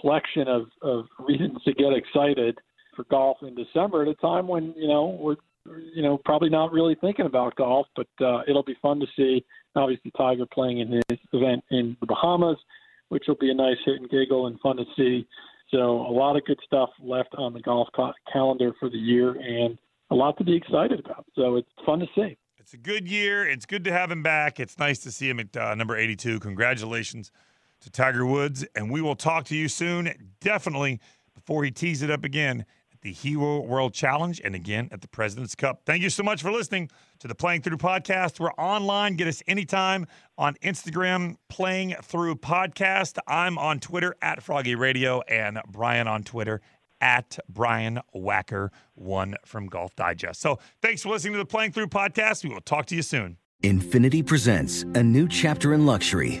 collection 0.00 0.48
of, 0.48 0.66
of 0.82 1.04
reasons 1.20 1.62
to 1.64 1.72
get 1.72 1.92
excited 1.92 2.58
for 2.96 3.04
golf 3.04 3.38
in 3.42 3.54
December 3.54 4.02
at 4.02 4.08
a 4.08 4.14
time 4.14 4.48
when 4.48 4.74
you 4.76 4.88
know 4.88 5.16
we're 5.20 5.36
you 5.94 6.02
know 6.02 6.18
probably 6.24 6.48
not 6.48 6.72
really 6.72 6.96
thinking 7.00 7.26
about 7.26 7.54
golf, 7.56 7.86
but 7.96 8.08
uh, 8.20 8.42
it'll 8.48 8.62
be 8.62 8.76
fun 8.80 9.00
to 9.00 9.06
see 9.16 9.44
obviously 9.76 10.10
Tiger 10.16 10.46
playing 10.46 10.80
in 10.80 11.00
his 11.08 11.18
event 11.32 11.62
in 11.70 11.96
the 12.00 12.06
Bahamas, 12.06 12.56
which 13.08 13.24
will 13.28 13.36
be 13.36 13.50
a 13.50 13.54
nice 13.54 13.76
hit 13.84 14.00
and 14.00 14.10
giggle 14.10 14.46
and 14.46 14.58
fun 14.60 14.76
to 14.76 14.84
see. 14.96 15.26
So 15.70 15.78
a 15.78 16.12
lot 16.12 16.36
of 16.36 16.44
good 16.44 16.58
stuff 16.64 16.90
left 17.02 17.34
on 17.36 17.52
the 17.52 17.60
golf 17.60 17.88
calendar 18.32 18.72
for 18.80 18.88
the 18.88 18.98
year, 18.98 19.32
and 19.32 19.78
a 20.10 20.14
lot 20.14 20.36
to 20.38 20.44
be 20.44 20.56
excited 20.56 21.00
about. 21.00 21.26
So 21.34 21.56
it's 21.56 21.68
fun 21.84 22.00
to 22.00 22.06
see. 22.14 22.36
It's 22.58 22.74
a 22.74 22.78
good 22.78 23.08
year. 23.08 23.48
It's 23.48 23.66
good 23.66 23.84
to 23.84 23.92
have 23.92 24.10
him 24.10 24.22
back. 24.22 24.60
It's 24.60 24.78
nice 24.78 24.98
to 25.00 25.12
see 25.12 25.28
him 25.28 25.40
at 25.40 25.56
uh, 25.56 25.74
number 25.74 25.96
82. 25.96 26.40
Congratulations 26.40 27.30
to 27.80 27.90
Tiger 27.90 28.26
Woods, 28.26 28.66
and 28.74 28.90
we 28.90 29.00
will 29.00 29.16
talk 29.16 29.44
to 29.46 29.56
you 29.56 29.68
soon. 29.68 30.12
Definitely 30.40 31.00
before 31.34 31.64
he 31.64 31.70
tees 31.70 32.02
it 32.02 32.10
up 32.10 32.24
again 32.24 32.64
the 33.02 33.12
Hero 33.12 33.60
World 33.60 33.94
Challenge, 33.94 34.40
and 34.44 34.54
again 34.54 34.88
at 34.92 35.00
the 35.00 35.08
President's 35.08 35.54
Cup. 35.54 35.82
Thank 35.86 36.02
you 36.02 36.10
so 36.10 36.22
much 36.22 36.42
for 36.42 36.50
listening 36.50 36.90
to 37.20 37.28
the 37.28 37.34
Playing 37.34 37.62
Through 37.62 37.78
podcast. 37.78 38.40
We're 38.40 38.52
online. 38.52 39.16
Get 39.16 39.28
us 39.28 39.42
anytime 39.46 40.06
on 40.36 40.54
Instagram, 40.62 41.36
Playing 41.48 41.94
Through 42.02 42.36
Podcast. 42.36 43.18
I'm 43.26 43.58
on 43.58 43.80
Twitter 43.80 44.16
at 44.22 44.42
Froggy 44.42 44.74
Radio, 44.74 45.20
and 45.22 45.60
Brian 45.68 46.08
on 46.08 46.22
Twitter 46.24 46.60
at 47.00 47.38
Brian 47.48 48.00
Wacker, 48.14 48.70
one 48.94 49.36
from 49.44 49.66
Golf 49.66 49.94
Digest. 49.94 50.40
So 50.40 50.58
thanks 50.82 51.02
for 51.02 51.10
listening 51.10 51.34
to 51.34 51.38
the 51.38 51.46
Playing 51.46 51.72
Through 51.72 51.88
podcast. 51.88 52.44
We 52.44 52.50
will 52.50 52.60
talk 52.60 52.86
to 52.86 52.96
you 52.96 53.02
soon. 53.02 53.36
Infiniti 53.62 54.24
presents 54.24 54.82
a 54.94 55.02
new 55.02 55.26
chapter 55.26 55.74
in 55.74 55.84
luxury, 55.84 56.40